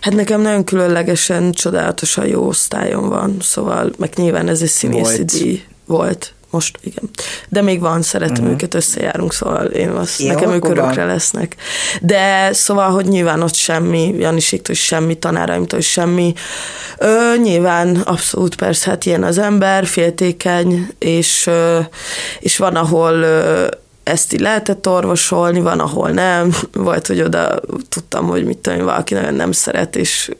Hát 0.00 0.14
nekem 0.14 0.40
nagyon 0.40 0.64
különlegesen, 0.64 1.52
csodálatosan 1.52 2.26
jó 2.26 2.46
osztályom 2.46 3.08
van, 3.08 3.36
szóval 3.40 3.92
meg 3.98 4.10
nyilván 4.16 4.48
ez 4.48 4.60
egy 4.62 4.68
színészi 4.68 5.16
volt. 5.16 5.32
díj 5.32 5.64
volt. 5.86 6.34
Most 6.50 6.78
igen. 6.82 7.10
De 7.48 7.62
még 7.62 7.80
van, 7.80 8.02
szeretem 8.02 8.34
uh-huh. 8.34 8.50
őket, 8.50 8.74
összejárunk, 8.74 9.32
szóval 9.32 9.64
én 9.64 9.88
azt, 9.88 10.20
Jó, 10.20 10.26
nekem 10.26 10.50
ők 10.50 10.68
örökre 10.68 11.04
lesznek. 11.04 11.56
De 12.00 12.52
szóval, 12.52 12.90
hogy 12.90 13.06
nyilván 13.06 13.42
ott 13.42 13.54
semmi, 13.54 14.14
Janiséktől 14.18 14.76
is 14.76 14.84
semmi, 14.84 15.14
tanáraimtól 15.14 15.80
semmi. 15.80 16.32
Ö, 16.98 17.36
nyilván 17.42 17.96
abszolút 17.96 18.54
persze, 18.54 18.90
hát 18.90 19.04
ilyen 19.04 19.22
az 19.22 19.38
ember, 19.38 19.86
féltékeny, 19.86 20.88
és, 20.98 21.46
ö, 21.46 21.78
és 22.40 22.56
van, 22.56 22.76
ahol 22.76 23.12
ö, 23.12 23.66
ezt 24.06 24.32
így 24.32 24.40
lehetett 24.40 24.88
orvosolni, 24.88 25.60
van, 25.60 25.80
ahol 25.80 26.10
nem, 26.10 26.56
vagy 26.72 27.06
hogy 27.06 27.20
oda 27.20 27.60
tudtam, 27.88 28.26
hogy 28.26 28.44
mit 28.44 28.58
tudom, 28.58 28.84
valaki 28.84 29.14
nagyon 29.14 29.34
nem 29.34 29.52
szeret, 29.52 29.96
és 29.96 30.30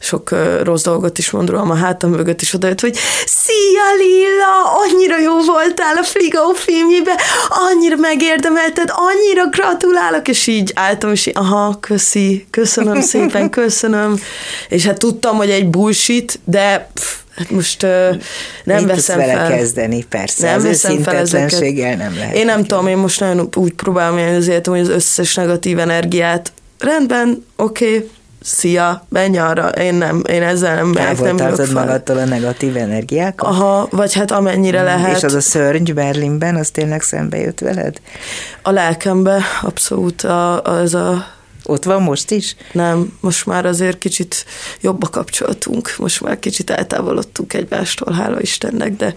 sok 0.00 0.30
rossz 0.62 0.82
dolgot 0.82 1.18
is 1.18 1.30
mond 1.30 1.50
rólam 1.50 1.70
a 1.70 1.74
hátam 1.74 2.10
mögött, 2.10 2.42
is 2.42 2.54
odajött, 2.54 2.80
hogy 2.80 2.96
Szia 3.26 3.94
Lilla, 3.98 4.72
annyira 4.84 5.18
jó 5.18 5.42
voltál 5.44 5.96
a 5.96 6.02
Fligó 6.02 6.52
filmjében, 6.52 7.16
annyira 7.48 7.96
megérdemelted, 7.96 8.92
annyira 8.94 9.48
gratulálok, 9.48 10.28
és 10.28 10.46
így 10.46 10.72
álltam, 10.74 11.10
és 11.10 11.26
így, 11.26 11.36
aha, 11.36 11.78
köszi, 11.80 12.46
köszönöm 12.50 13.00
szépen, 13.00 13.50
köszönöm, 13.50 14.20
és 14.68 14.86
hát 14.86 14.98
tudtam, 14.98 15.36
hogy 15.36 15.50
egy 15.50 15.66
bullshit, 15.66 16.40
de 16.44 16.90
pff, 16.94 17.19
Hát 17.40 17.50
most 17.50 17.82
uh, 17.82 17.90
nem 18.64 18.84
Mit 18.84 18.94
veszem 18.94 19.18
vele 19.18 19.32
fel. 19.32 19.48
kezdeni, 19.48 20.04
persze. 20.04 20.46
Nem 20.46 20.56
az 20.56 20.62
veszem 20.64 21.02
fel 21.02 21.16
ezeket. 21.16 21.86
nem 21.96 22.14
lehet. 22.14 22.34
Én 22.34 22.44
nem 22.44 22.64
tudom, 22.64 22.86
én 22.86 22.96
most 22.96 23.20
nagyon 23.20 23.48
úgy 23.56 23.72
próbálom 23.72 24.18
élni 24.18 24.36
az 24.36 24.48
életem, 24.48 24.72
hogy 24.72 24.82
az 24.82 24.88
összes 24.88 25.34
negatív 25.34 25.78
energiát 25.78 26.52
rendben, 26.78 27.46
oké, 27.56 27.94
okay, 27.94 28.10
szia, 28.42 29.06
menj 29.08 29.38
arra, 29.38 29.68
én 29.68 29.94
nem, 29.94 30.22
én 30.28 30.42
ezzel 30.42 30.74
nem 30.74 30.86
megyek, 30.86 31.20
nem 31.20 31.36
tartod 31.36 31.72
magadtól 31.72 32.18
a 32.18 32.24
negatív 32.24 32.76
energiákat? 32.76 33.48
Aha, 33.48 33.88
vagy 33.90 34.14
hát 34.14 34.30
amennyire 34.30 34.82
lehet. 34.82 35.16
És 35.16 35.22
az 35.22 35.34
a 35.34 35.40
szörny 35.40 35.92
Berlinben, 35.94 36.56
az 36.56 36.70
tényleg 36.70 37.02
szembe 37.02 37.38
jött 37.38 37.60
veled? 37.60 38.00
A 38.62 38.70
lelkembe, 38.70 39.42
abszolút, 39.62 40.22
a, 40.22 40.62
az 40.62 40.94
a 40.94 41.26
ott 41.64 41.84
van 41.84 42.02
most 42.02 42.30
is? 42.30 42.56
Nem, 42.72 43.12
most 43.20 43.46
már 43.46 43.66
azért 43.66 43.98
kicsit 43.98 44.44
jobb 44.80 45.02
a 45.02 45.08
kapcsolatunk, 45.08 45.94
most 45.98 46.20
már 46.20 46.38
kicsit 46.38 46.70
eltávolodtunk 46.70 47.54
egymástól, 47.54 48.12
hála 48.12 48.40
Istennek, 48.40 48.96
de 48.96 49.14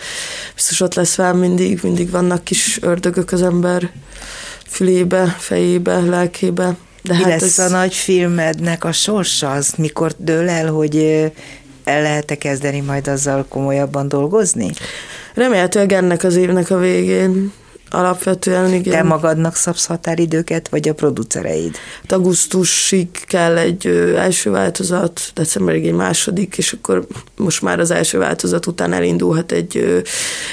biztos 0.55 0.79
ott 0.79 0.93
lesz 0.93 1.15
velem 1.15 1.37
mindig, 1.37 1.79
mindig 1.83 2.09
vannak 2.09 2.43
kis 2.43 2.79
ördögök 2.81 3.31
az 3.31 3.41
ember 3.41 3.91
fülébe, 4.67 5.35
fejébe, 5.39 5.99
lelkébe. 5.99 6.75
De 7.03 7.13
Mi 7.13 7.23
hát 7.23 7.41
lesz 7.41 7.57
ez... 7.57 7.71
a 7.71 7.77
nagy 7.77 7.93
filmednek 7.93 8.83
a 8.83 8.91
sorsa, 8.91 9.51
az 9.51 9.73
mikor 9.77 10.15
dől 10.17 10.49
el, 10.49 10.67
hogy 10.67 10.95
el 11.83 12.01
lehet-e 12.01 12.35
kezdeni 12.35 12.79
majd 12.79 13.07
azzal 13.07 13.45
komolyabban 13.49 14.07
dolgozni? 14.07 14.69
Remélhetőleg 15.33 15.91
ennek 15.91 16.23
az 16.23 16.35
évnek 16.35 16.69
a 16.69 16.77
végén. 16.77 17.51
Alapvetően 17.93 18.73
igen. 18.73 18.93
Te 18.93 19.03
magadnak 19.03 19.55
szabsz 19.55 19.85
határidőket, 19.85 20.69
vagy 20.69 20.89
a 20.89 20.93
producereid? 20.93 21.75
Hát 22.01 22.11
augusztusig 22.11 23.07
kell 23.27 23.57
egy 23.57 23.87
első 24.17 24.51
változat, 24.51 25.21
decemberig 25.33 25.85
egy 25.85 25.93
második, 25.93 26.57
és 26.57 26.73
akkor 26.73 27.07
most 27.37 27.61
már 27.61 27.79
az 27.79 27.91
első 27.91 28.17
változat 28.17 28.65
után 28.65 28.93
elindulhat 28.93 29.51
egy 29.51 30.03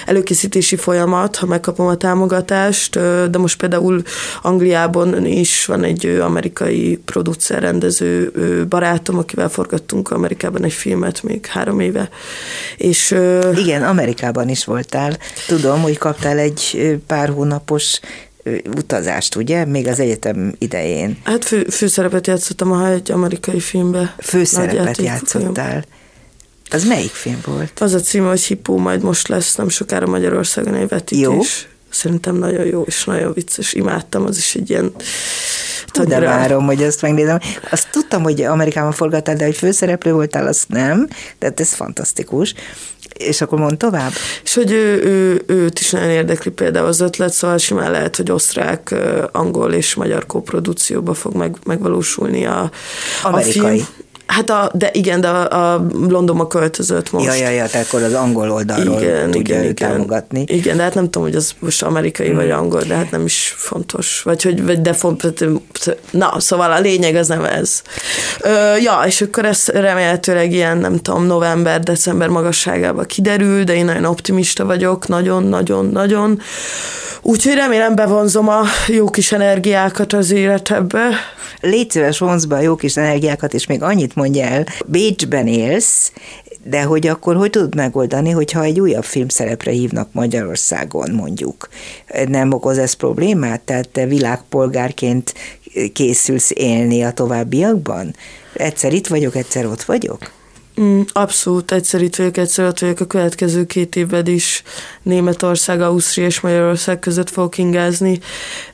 előkészítési 0.06 0.76
folyamat, 0.76 1.36
ha 1.36 1.46
megkapom 1.46 1.86
a 1.86 1.96
támogatást, 1.96 2.94
de 3.30 3.38
most 3.38 3.58
például 3.58 4.02
Angliában 4.42 5.26
is 5.26 5.64
van 5.66 5.84
egy 5.84 6.06
amerikai 6.06 7.00
producer, 7.04 7.62
rendező 7.62 8.32
barátom, 8.68 9.18
akivel 9.18 9.48
forgattunk 9.48 10.10
Amerikában 10.10 10.64
egy 10.64 10.72
filmet 10.72 11.22
még 11.22 11.46
három 11.46 11.80
éve. 11.80 12.08
És, 12.76 13.14
igen, 13.56 13.82
Amerikában 13.82 14.48
is 14.48 14.64
voltál. 14.64 15.18
Tudom, 15.46 15.80
hogy 15.80 15.98
kaptál 15.98 16.38
egy 16.38 16.98
pár 17.06 17.28
hónapos 17.30 18.00
utazást, 18.76 19.34
ugye? 19.34 19.64
Még 19.64 19.86
az 19.86 20.00
egyetem 20.00 20.54
idején. 20.58 21.18
Hát 21.24 21.44
fő, 21.44 21.64
főszerepet 21.64 22.26
játszottam 22.26 22.72
a 22.72 22.88
egy 22.88 23.10
amerikai 23.10 23.60
filmbe. 23.60 24.14
Főszerepet 24.18 25.00
játszottál. 25.00 25.70
Film. 25.70 25.82
Az 26.70 26.84
melyik 26.84 27.10
film 27.10 27.40
volt? 27.46 27.80
Az 27.80 27.92
a 27.92 28.00
címe, 28.00 28.28
hogy 28.28 28.40
Hippo, 28.40 28.76
majd 28.76 29.02
most 29.02 29.28
lesz 29.28 29.54
nem 29.54 29.68
sokára 29.68 30.06
Magyarországon 30.06 30.74
egy 30.74 30.88
vetítés. 30.88 31.22
Jó. 31.22 31.40
Szerintem 31.90 32.36
nagyon 32.36 32.66
jó 32.66 32.82
és 32.82 33.04
nagyon 33.04 33.32
vicces. 33.32 33.72
Imádtam, 33.72 34.26
az 34.26 34.36
is 34.36 34.54
egy 34.54 34.70
ilyen 34.70 34.92
de 36.04 36.20
várom, 36.20 36.66
hogy 36.66 36.82
azt 36.82 37.02
megnézem. 37.02 37.38
Azt 37.70 37.88
tudtam, 37.90 38.22
hogy 38.22 38.42
Amerikában 38.42 38.92
forgattál, 38.92 39.36
de 39.36 39.44
hogy 39.44 39.56
főszereplő 39.56 40.12
voltál, 40.12 40.46
azt 40.46 40.68
nem, 40.68 41.08
de 41.38 41.46
hát 41.46 41.60
ez 41.60 41.72
fantasztikus. 41.72 42.54
És 43.20 43.40
akkor 43.40 43.58
mond 43.58 43.76
tovább? 43.76 44.12
És 44.44 44.54
hogy 44.54 44.72
ő, 44.72 45.02
ő, 45.02 45.42
őt 45.46 45.78
is 45.78 45.90
nagyon 45.90 46.10
érdekli 46.10 46.50
például 46.50 46.86
az 46.86 47.00
ötlet, 47.00 47.32
szóval 47.32 47.58
simán 47.58 47.90
lehet, 47.90 48.16
hogy 48.16 48.30
osztrák, 48.30 48.94
angol 49.32 49.72
és 49.72 49.94
magyar 49.94 50.26
koprodukcióba 50.26 51.14
fog 51.14 51.34
meg, 51.34 51.56
megvalósulni 51.64 52.46
a, 52.46 52.70
Amerikai. 53.22 53.60
a 53.60 53.84
film. 53.84 53.86
Hát 54.30 54.50
a, 54.50 54.70
de 54.74 54.90
igen, 54.92 55.20
de 55.20 55.28
a, 55.28 55.74
a 55.74 55.86
Londonba 56.08 56.46
költözött 56.46 57.12
most. 57.12 57.26
Ja, 57.26 57.34
ja, 57.34 57.48
ja, 57.50 57.66
tehát 57.66 57.86
akkor 57.86 58.02
az 58.02 58.12
angol 58.12 58.50
oldalról 58.50 59.00
igen, 59.00 59.30
tudja 59.30 59.54
igen, 59.54 59.70
igen. 59.70 59.74
támogatni. 59.74 60.44
Igen, 60.46 60.76
de 60.76 60.82
hát 60.82 60.94
nem 60.94 61.04
tudom, 61.04 61.22
hogy 61.22 61.34
az 61.36 61.52
most 61.58 61.82
amerikai 61.82 62.26
hmm. 62.26 62.36
vagy 62.36 62.50
angol, 62.50 62.82
de 62.82 62.94
hát 62.94 63.10
nem 63.10 63.24
is 63.24 63.54
fontos. 63.56 64.22
Vagy 64.22 64.42
hogy, 64.42 64.64
vagy 64.64 64.80
de 64.80 64.92
fontos, 64.92 65.30
na, 66.10 66.34
szóval 66.40 66.72
a 66.72 66.80
lényeg 66.80 67.14
az 67.14 67.28
nem 67.28 67.44
ez. 67.44 67.82
Ö, 68.40 68.76
ja, 68.76 69.02
és 69.06 69.20
akkor 69.20 69.44
ez 69.44 69.66
remélhetőleg 69.66 70.52
ilyen, 70.52 70.78
nem 70.78 70.96
tudom, 70.96 71.26
november, 71.26 71.80
december 71.80 72.28
magasságába 72.28 73.02
kiderül, 73.02 73.64
de 73.64 73.74
én 73.74 73.84
nagyon 73.84 74.04
optimista 74.04 74.64
vagyok, 74.64 75.08
nagyon, 75.08 75.42
nagyon, 75.42 75.86
nagyon. 75.86 76.40
Úgyhogy 77.22 77.54
remélem 77.54 77.94
bevonzom 77.94 78.48
a 78.48 78.62
jó 78.86 79.10
kis 79.10 79.32
energiákat 79.32 80.12
az 80.12 80.30
életebbe. 80.30 81.08
Légy 81.60 81.90
szíves, 81.90 82.18
vonz 82.18 82.44
be 82.44 82.56
a 82.56 82.60
jó 82.60 82.74
kis 82.76 82.96
energiákat, 82.96 83.54
és 83.54 83.66
még 83.66 83.82
annyit 83.82 84.16
mondja 84.20 84.44
el, 84.44 84.66
Bécsben 84.86 85.46
élsz, 85.46 86.12
de 86.64 86.82
hogy 86.82 87.06
akkor 87.06 87.36
hogy 87.36 87.50
tudod 87.50 87.74
megoldani, 87.74 88.30
hogyha 88.30 88.62
egy 88.62 88.80
újabb 88.80 89.04
filmszerepre 89.04 89.70
hívnak 89.70 90.12
Magyarországon 90.12 91.10
mondjuk? 91.10 91.68
Nem 92.26 92.52
okoz 92.52 92.78
ez 92.78 92.92
problémát? 92.92 93.60
Tehát 93.60 93.88
te 93.88 94.06
világpolgárként 94.06 95.34
készülsz 95.92 96.50
élni 96.54 97.02
a 97.02 97.12
továbbiakban? 97.12 98.14
Egyszer 98.54 98.92
itt 98.92 99.06
vagyok, 99.06 99.36
egyszer 99.36 99.66
ott 99.66 99.82
vagyok? 99.82 100.30
Mm, 100.82 101.00
abszolút 101.12 101.72
egyszer 101.72 102.02
itt 102.02 102.16
vagyok, 102.16 102.36
egyszer 102.36 102.72
vagyok 102.80 103.00
a 103.00 103.04
következő 103.06 103.66
két 103.66 103.96
évben 103.96 104.26
is 104.26 104.62
Németország, 105.02 105.80
Ausztria 105.80 106.26
és 106.26 106.40
Magyarország 106.40 106.98
között 106.98 107.30
fogok 107.30 107.58
ingázni. 107.58 108.18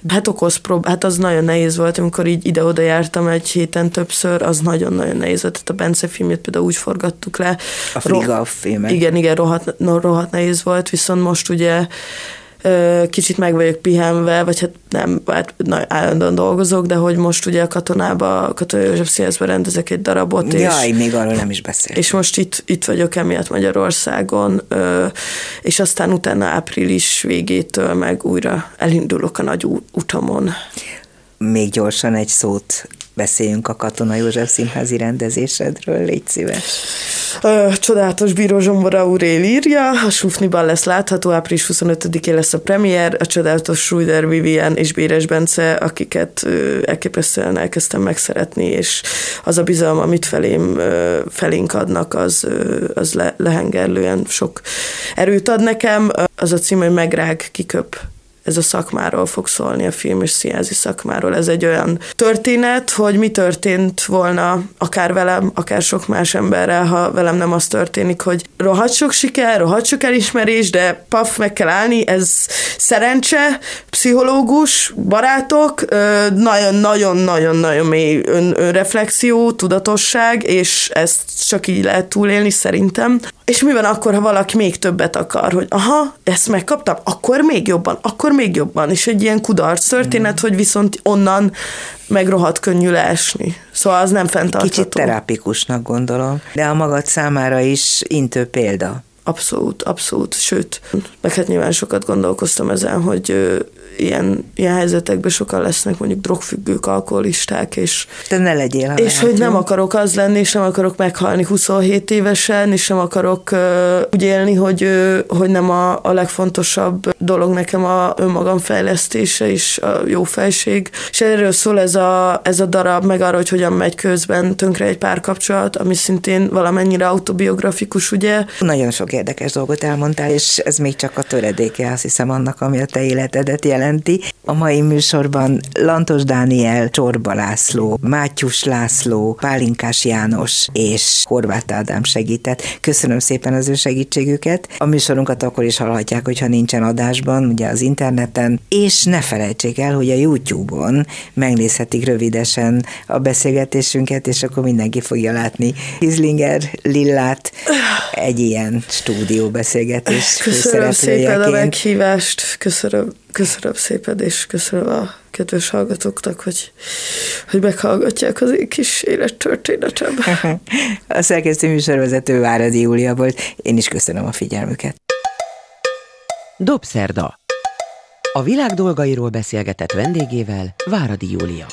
Hát 0.09 0.29
okoz 0.29 0.57
prób, 0.57 0.87
hát 0.87 1.05
az 1.05 1.17
nagyon 1.17 1.45
nehéz 1.45 1.77
volt, 1.77 1.99
amikor 1.99 2.27
így 2.27 2.47
ide-oda 2.47 2.83
jártam 2.83 3.27
egy 3.27 3.49
héten 3.49 3.91
többször, 3.91 4.43
az 4.43 4.61
nagyon-nagyon 4.61 5.17
nehéz 5.17 5.43
volt. 5.43 5.55
Tehát 5.55 5.71
a 5.71 5.75
Bence 5.75 6.09
filmjét 6.09 6.39
például 6.39 6.65
úgy 6.65 6.77
forgattuk 6.77 7.39
le. 7.39 7.59
A 7.95 8.01
Friga 8.01 8.45
filmet. 8.45 8.91
Igen, 8.91 9.17
igen, 9.17 9.35
rohadt, 9.35 9.75
rohadt 9.79 10.31
nehéz 10.31 10.63
volt, 10.63 10.91
viszont 10.91 11.23
most 11.23 11.49
ugye 11.49 11.87
kicsit 13.11 13.39
meg 13.39 13.55
vagyok 13.55 13.77
pihenve, 13.77 14.43
vagy 14.43 14.61
hát 14.61 14.71
nem, 14.89 15.21
hát 15.27 15.55
állandóan 15.89 16.35
dolgozok, 16.35 16.87
de 16.87 16.95
hogy 16.95 17.17
most 17.17 17.47
ugye 17.47 17.63
a 17.63 17.69
katonába, 17.69 18.43
a 18.43 18.55
Katonai 18.55 18.87
József 18.87 19.09
Színházban 19.09 19.49
rendezek 19.49 19.91
egy 19.91 20.03
darabot. 20.03 20.53
És, 20.53 20.61
Jaj, 20.61 20.91
még 20.91 21.15
arról 21.15 21.35
nem 21.35 21.51
is 21.51 21.63
beszél. 21.63 21.97
És 21.97 22.11
most 22.11 22.39
itt, 22.39 22.63
itt 22.67 22.85
vagyok 22.85 23.17
emiatt 23.17 23.51
Magyarországon, 23.51 24.63
és 25.63 25.81
aztán 25.81 26.13
utána 26.13 26.45
április 26.45 27.23
végétől 27.23 27.95
meg 27.95 28.25
újra 28.25 28.71
elindulok 28.77 29.39
a 29.39 29.43
nagy 29.43 29.67
utamon. 29.93 30.51
Még 31.39 31.71
gyorsan 31.71 32.15
egy 32.15 32.29
szót 32.29 32.89
beszéljünk 33.17 33.69
a 33.69 33.77
Katona 33.77 34.15
József 34.15 34.51
Színházi 34.51 34.97
rendezésedről, 34.97 36.05
légy 36.05 36.27
szíves. 36.27 36.81
Csodálatos 37.79 38.33
Bíró 38.33 38.59
Zsombor 38.59 38.95
Aurél 38.95 39.43
írja, 39.43 39.91
a 39.91 40.11
Sufniban 40.11 40.65
lesz 40.65 40.85
látható, 40.85 41.31
április 41.31 41.71
25-én 41.73 42.35
lesz 42.35 42.53
a 42.53 42.61
premier, 42.61 43.17
a 43.19 43.27
csodálatos 43.27 43.81
Schruder 43.81 44.29
Vivian 44.29 44.77
és 44.77 44.93
Béres 44.93 45.27
Bence, 45.27 45.73
akiket 45.73 46.47
elképesztően 46.85 47.59
elkezdtem 47.59 48.01
megszeretni, 48.01 48.65
és 48.65 49.03
az 49.45 49.59
a 49.59 49.63
bizalom, 49.63 49.99
amit 49.99 50.27
felém, 50.27 50.81
felénk 51.31 51.73
adnak, 51.73 52.15
az, 52.15 52.47
az 52.95 53.15
le, 53.15 53.35
lehengerlően 53.37 54.25
sok 54.29 54.61
erőt 55.15 55.49
ad 55.49 55.63
nekem. 55.63 56.11
Az 56.37 56.53
a 56.53 56.59
cím, 56.59 56.79
hogy 56.79 56.93
Megrág 56.93 57.49
kiköp 57.53 57.97
ez 58.47 58.57
a 58.57 58.63
szakmáról 58.63 59.27
fog 59.27 59.49
szólni, 59.49 59.87
a 59.87 59.93
film 59.93 60.23
és 60.23 60.31
színházi 60.31 60.75
szakmáról. 60.75 61.37
Ez 61.37 61.49
egy 61.49 61.65
olyan 61.65 61.99
történet, 62.15 62.91
hogy 62.91 63.19
mi 63.19 63.31
történt 63.31 64.05
volna 64.05 64.63
akár 64.79 65.13
velem, 65.13 65.51
akár 65.55 65.83
sok 65.83 66.07
más 66.07 66.35
emberrel, 66.35 66.87
ha 66.87 67.13
velem 67.13 67.37
nem 67.37 67.53
az 67.53 67.67
történik, 67.67 68.21
hogy 68.21 68.45
rohadt 68.57 68.93
sok 68.93 69.13
siker, 69.13 69.59
rohadt 69.59 69.85
sok 69.85 70.03
elismerés, 70.03 70.71
de 70.71 71.05
paf, 71.09 71.37
meg 71.37 71.53
kell 71.53 71.69
állni, 71.69 72.07
ez 72.07 72.31
szerencse, 72.79 73.59
pszichológus, 73.91 74.93
barátok, 74.97 75.85
nagyon-nagyon-nagyon-nagyon 76.35 77.87
mély 77.87 78.21
ön, 78.25 78.55
önreflexió, 78.57 79.53
tudatosság, 79.53 80.43
és 80.45 80.91
ezt 80.93 81.49
csak 81.49 81.67
így 81.67 81.85
lehet 81.85 82.07
túlélni 82.07 82.51
szerintem. 82.51 83.21
És 83.47 83.63
mi 83.63 83.73
van 83.73 83.85
akkor, 83.85 84.15
ha 84.15 84.21
valaki 84.21 84.57
még 84.57 84.79
többet 84.79 85.17
akar, 85.17 85.53
hogy 85.53 85.67
aha, 85.69 86.15
ezt 86.25 86.49
megkaptam, 86.49 86.97
akkor 87.05 87.41
még 87.41 87.67
jobban, 87.67 87.99
akkor 88.03 88.33
még 88.33 88.57
jobban. 88.57 88.91
És 88.91 89.07
egy 89.07 89.23
ilyen 89.23 89.41
kudarc 89.41 89.87
történet, 89.89 90.33
mm. 90.33 90.41
hogy 90.41 90.57
viszont 90.57 91.01
onnan 91.03 91.53
meg 92.07 92.29
rohadt 92.29 92.61
könnyű 92.61 92.91
leesni. 92.91 93.57
Szóval 93.73 94.01
az 94.01 94.11
nem 94.11 94.27
fenntartható. 94.27 94.69
Kicsit 94.69 94.89
terápikusnak 94.89 95.83
gondolom, 95.83 96.41
de 96.55 96.65
a 96.65 96.75
magad 96.75 97.07
számára 97.07 97.61
is 97.61 98.03
intő 98.07 98.47
példa. 98.47 99.03
Abszolút, 99.23 99.83
abszolút. 99.83 100.35
Sőt, 100.35 100.81
meg 101.21 101.35
hát 101.35 101.47
nyilván 101.47 101.73
sokat 101.73 102.05
gondolkoztam 102.05 102.71
ezen, 102.71 103.03
hogy 103.03 103.57
ilyen, 103.97 104.53
ilyen 104.55 104.75
helyzetekben 104.75 105.31
sokan 105.31 105.63
lesznek 105.63 105.99
mondjuk 105.99 106.21
drogfüggők, 106.21 106.87
alkoholisták, 106.87 107.77
és... 107.77 108.07
Te 108.29 108.39
ne 108.39 108.53
legyél, 108.55 108.93
És 108.97 109.15
lehet, 109.15 109.21
hogy 109.21 109.39
nem 109.39 109.53
jó? 109.53 109.59
akarok 109.59 109.95
az 109.95 110.15
lenni, 110.15 110.39
és 110.39 110.53
nem 110.53 110.63
akarok 110.63 110.97
meghalni 110.97 111.45
27 111.45 112.11
évesen, 112.11 112.73
és 112.73 112.89
nem 112.89 112.99
akarok 112.99 113.51
uh, 113.53 113.59
úgy 114.13 114.23
élni, 114.23 114.55
hogy, 114.55 114.83
uh, 114.83 115.19
hogy 115.29 115.51
nem 115.51 115.71
a, 115.71 115.99
a 116.03 116.13
legfontosabb 116.13 117.15
dolog 117.19 117.53
nekem 117.53 117.85
a 117.85 118.15
önmagam 118.17 118.59
fejlesztése 118.59 119.51
és 119.51 119.79
a 119.79 120.01
jó 120.07 120.25
fejség. 120.25 120.91
És 121.11 121.21
erről 121.21 121.53
szól 121.53 121.81
ez 121.81 121.95
a, 121.95 122.41
ez 122.45 122.61
a 122.61 122.67
darab, 122.67 123.05
meg 123.05 123.21
arra, 123.21 123.37
hogy 123.37 123.49
hogyan 123.49 123.73
megy 123.73 123.95
közben 123.95 124.57
tönkre 124.57 124.85
egy 124.85 124.99
párkapcsolat, 124.99 125.77
ami 125.77 125.95
szintén 125.95 126.49
valamennyire 126.49 127.09
autobiografikus, 127.09 128.13
ugye? 128.13 128.45
Nagyon 128.59 128.91
sok 128.91 129.13
érdekes 129.13 129.53
dolgot 129.53 129.85
elmondtál, 129.85 130.31
és 130.31 130.59
ez 130.59 130.77
még 130.77 130.97
csak 130.97 131.19
a 131.19 131.23
töredéke, 131.23 131.93
azt 131.93 132.03
hiszem, 132.03 132.31
annak, 132.31 132.61
ami 132.61 132.81
a 132.81 132.85
te 132.85 133.03
életedet 133.05 133.65
jelent 133.65 133.86
jelenti. 133.87 134.21
A 134.45 134.53
mai 134.53 134.81
műsorban 134.81 135.61
Lantos 135.73 136.25
Dániel, 136.25 136.91
Csorba 136.91 137.35
László, 137.35 137.99
Mátyus 138.01 138.65
László, 138.65 139.37
Pálinkás 139.41 140.05
János 140.05 140.67
és 140.73 141.23
Horváth 141.25 141.75
Ádám 141.75 142.05
segített. 142.05 142.63
Köszönöm 142.81 143.19
szépen 143.19 143.55
az 143.55 143.69
ő 143.69 143.75
segítségüket. 143.75 144.69
A 144.79 144.85
műsorunkat 144.85 145.43
akkor 145.43 145.65
is 145.65 145.77
hallhatják, 145.77 146.25
hogyha 146.25 146.47
nincsen 146.47 146.83
adásban, 146.83 147.45
ugye 147.45 147.67
az 147.69 147.81
interneten, 147.81 148.61
és 148.69 149.05
ne 149.05 149.21
felejtsék 149.21 149.79
el, 149.79 149.95
hogy 149.95 150.11
a 150.11 150.15
YouTube-on 150.15 151.07
megnézhetik 151.35 152.05
rövidesen 152.05 152.85
a 153.07 153.19
beszélgetésünket, 153.19 154.27
és 154.27 154.43
akkor 154.43 154.63
mindenki 154.63 155.01
fogja 155.01 155.33
látni 155.33 155.75
Hizlinger 155.99 156.63
Lillát 156.83 157.53
egy 158.13 158.39
ilyen 158.39 158.85
stúdióbeszélgetés 158.89 160.37
Köszönöm 160.43 160.91
szépen 160.91 161.43
a 161.43 161.51
meghívást, 161.51 162.57
köszönöm. 162.59 163.13
Köszönöm 163.37 163.73
szépen, 163.75 164.21
és 164.21 164.47
köszönöm 164.47 164.89
a 164.89 165.15
kedves 165.31 165.69
hallgatóknak, 165.69 166.41
hogy, 166.41 166.73
hogy 167.51 167.61
meghallgatják 167.61 168.41
az 168.41 168.51
én 168.51 168.69
kis 168.69 169.03
élettörténetem. 169.03 170.15
a 171.09 171.23
szerkesztő 171.23 171.69
műsorvezető 171.69 172.41
Váradi 172.41 172.81
Júlia 172.81 173.15
volt. 173.15 173.41
Én 173.57 173.77
is 173.77 173.89
köszönöm 173.89 174.25
a 174.25 174.33
figyelmüket. 174.33 174.97
Dobszerda. 176.57 177.39
A 178.33 178.43
világ 178.43 178.71
dolgairól 178.71 179.29
beszélgetett 179.29 179.93
vendégével 179.93 180.75
Váradi 180.85 181.31
Júlia. 181.31 181.67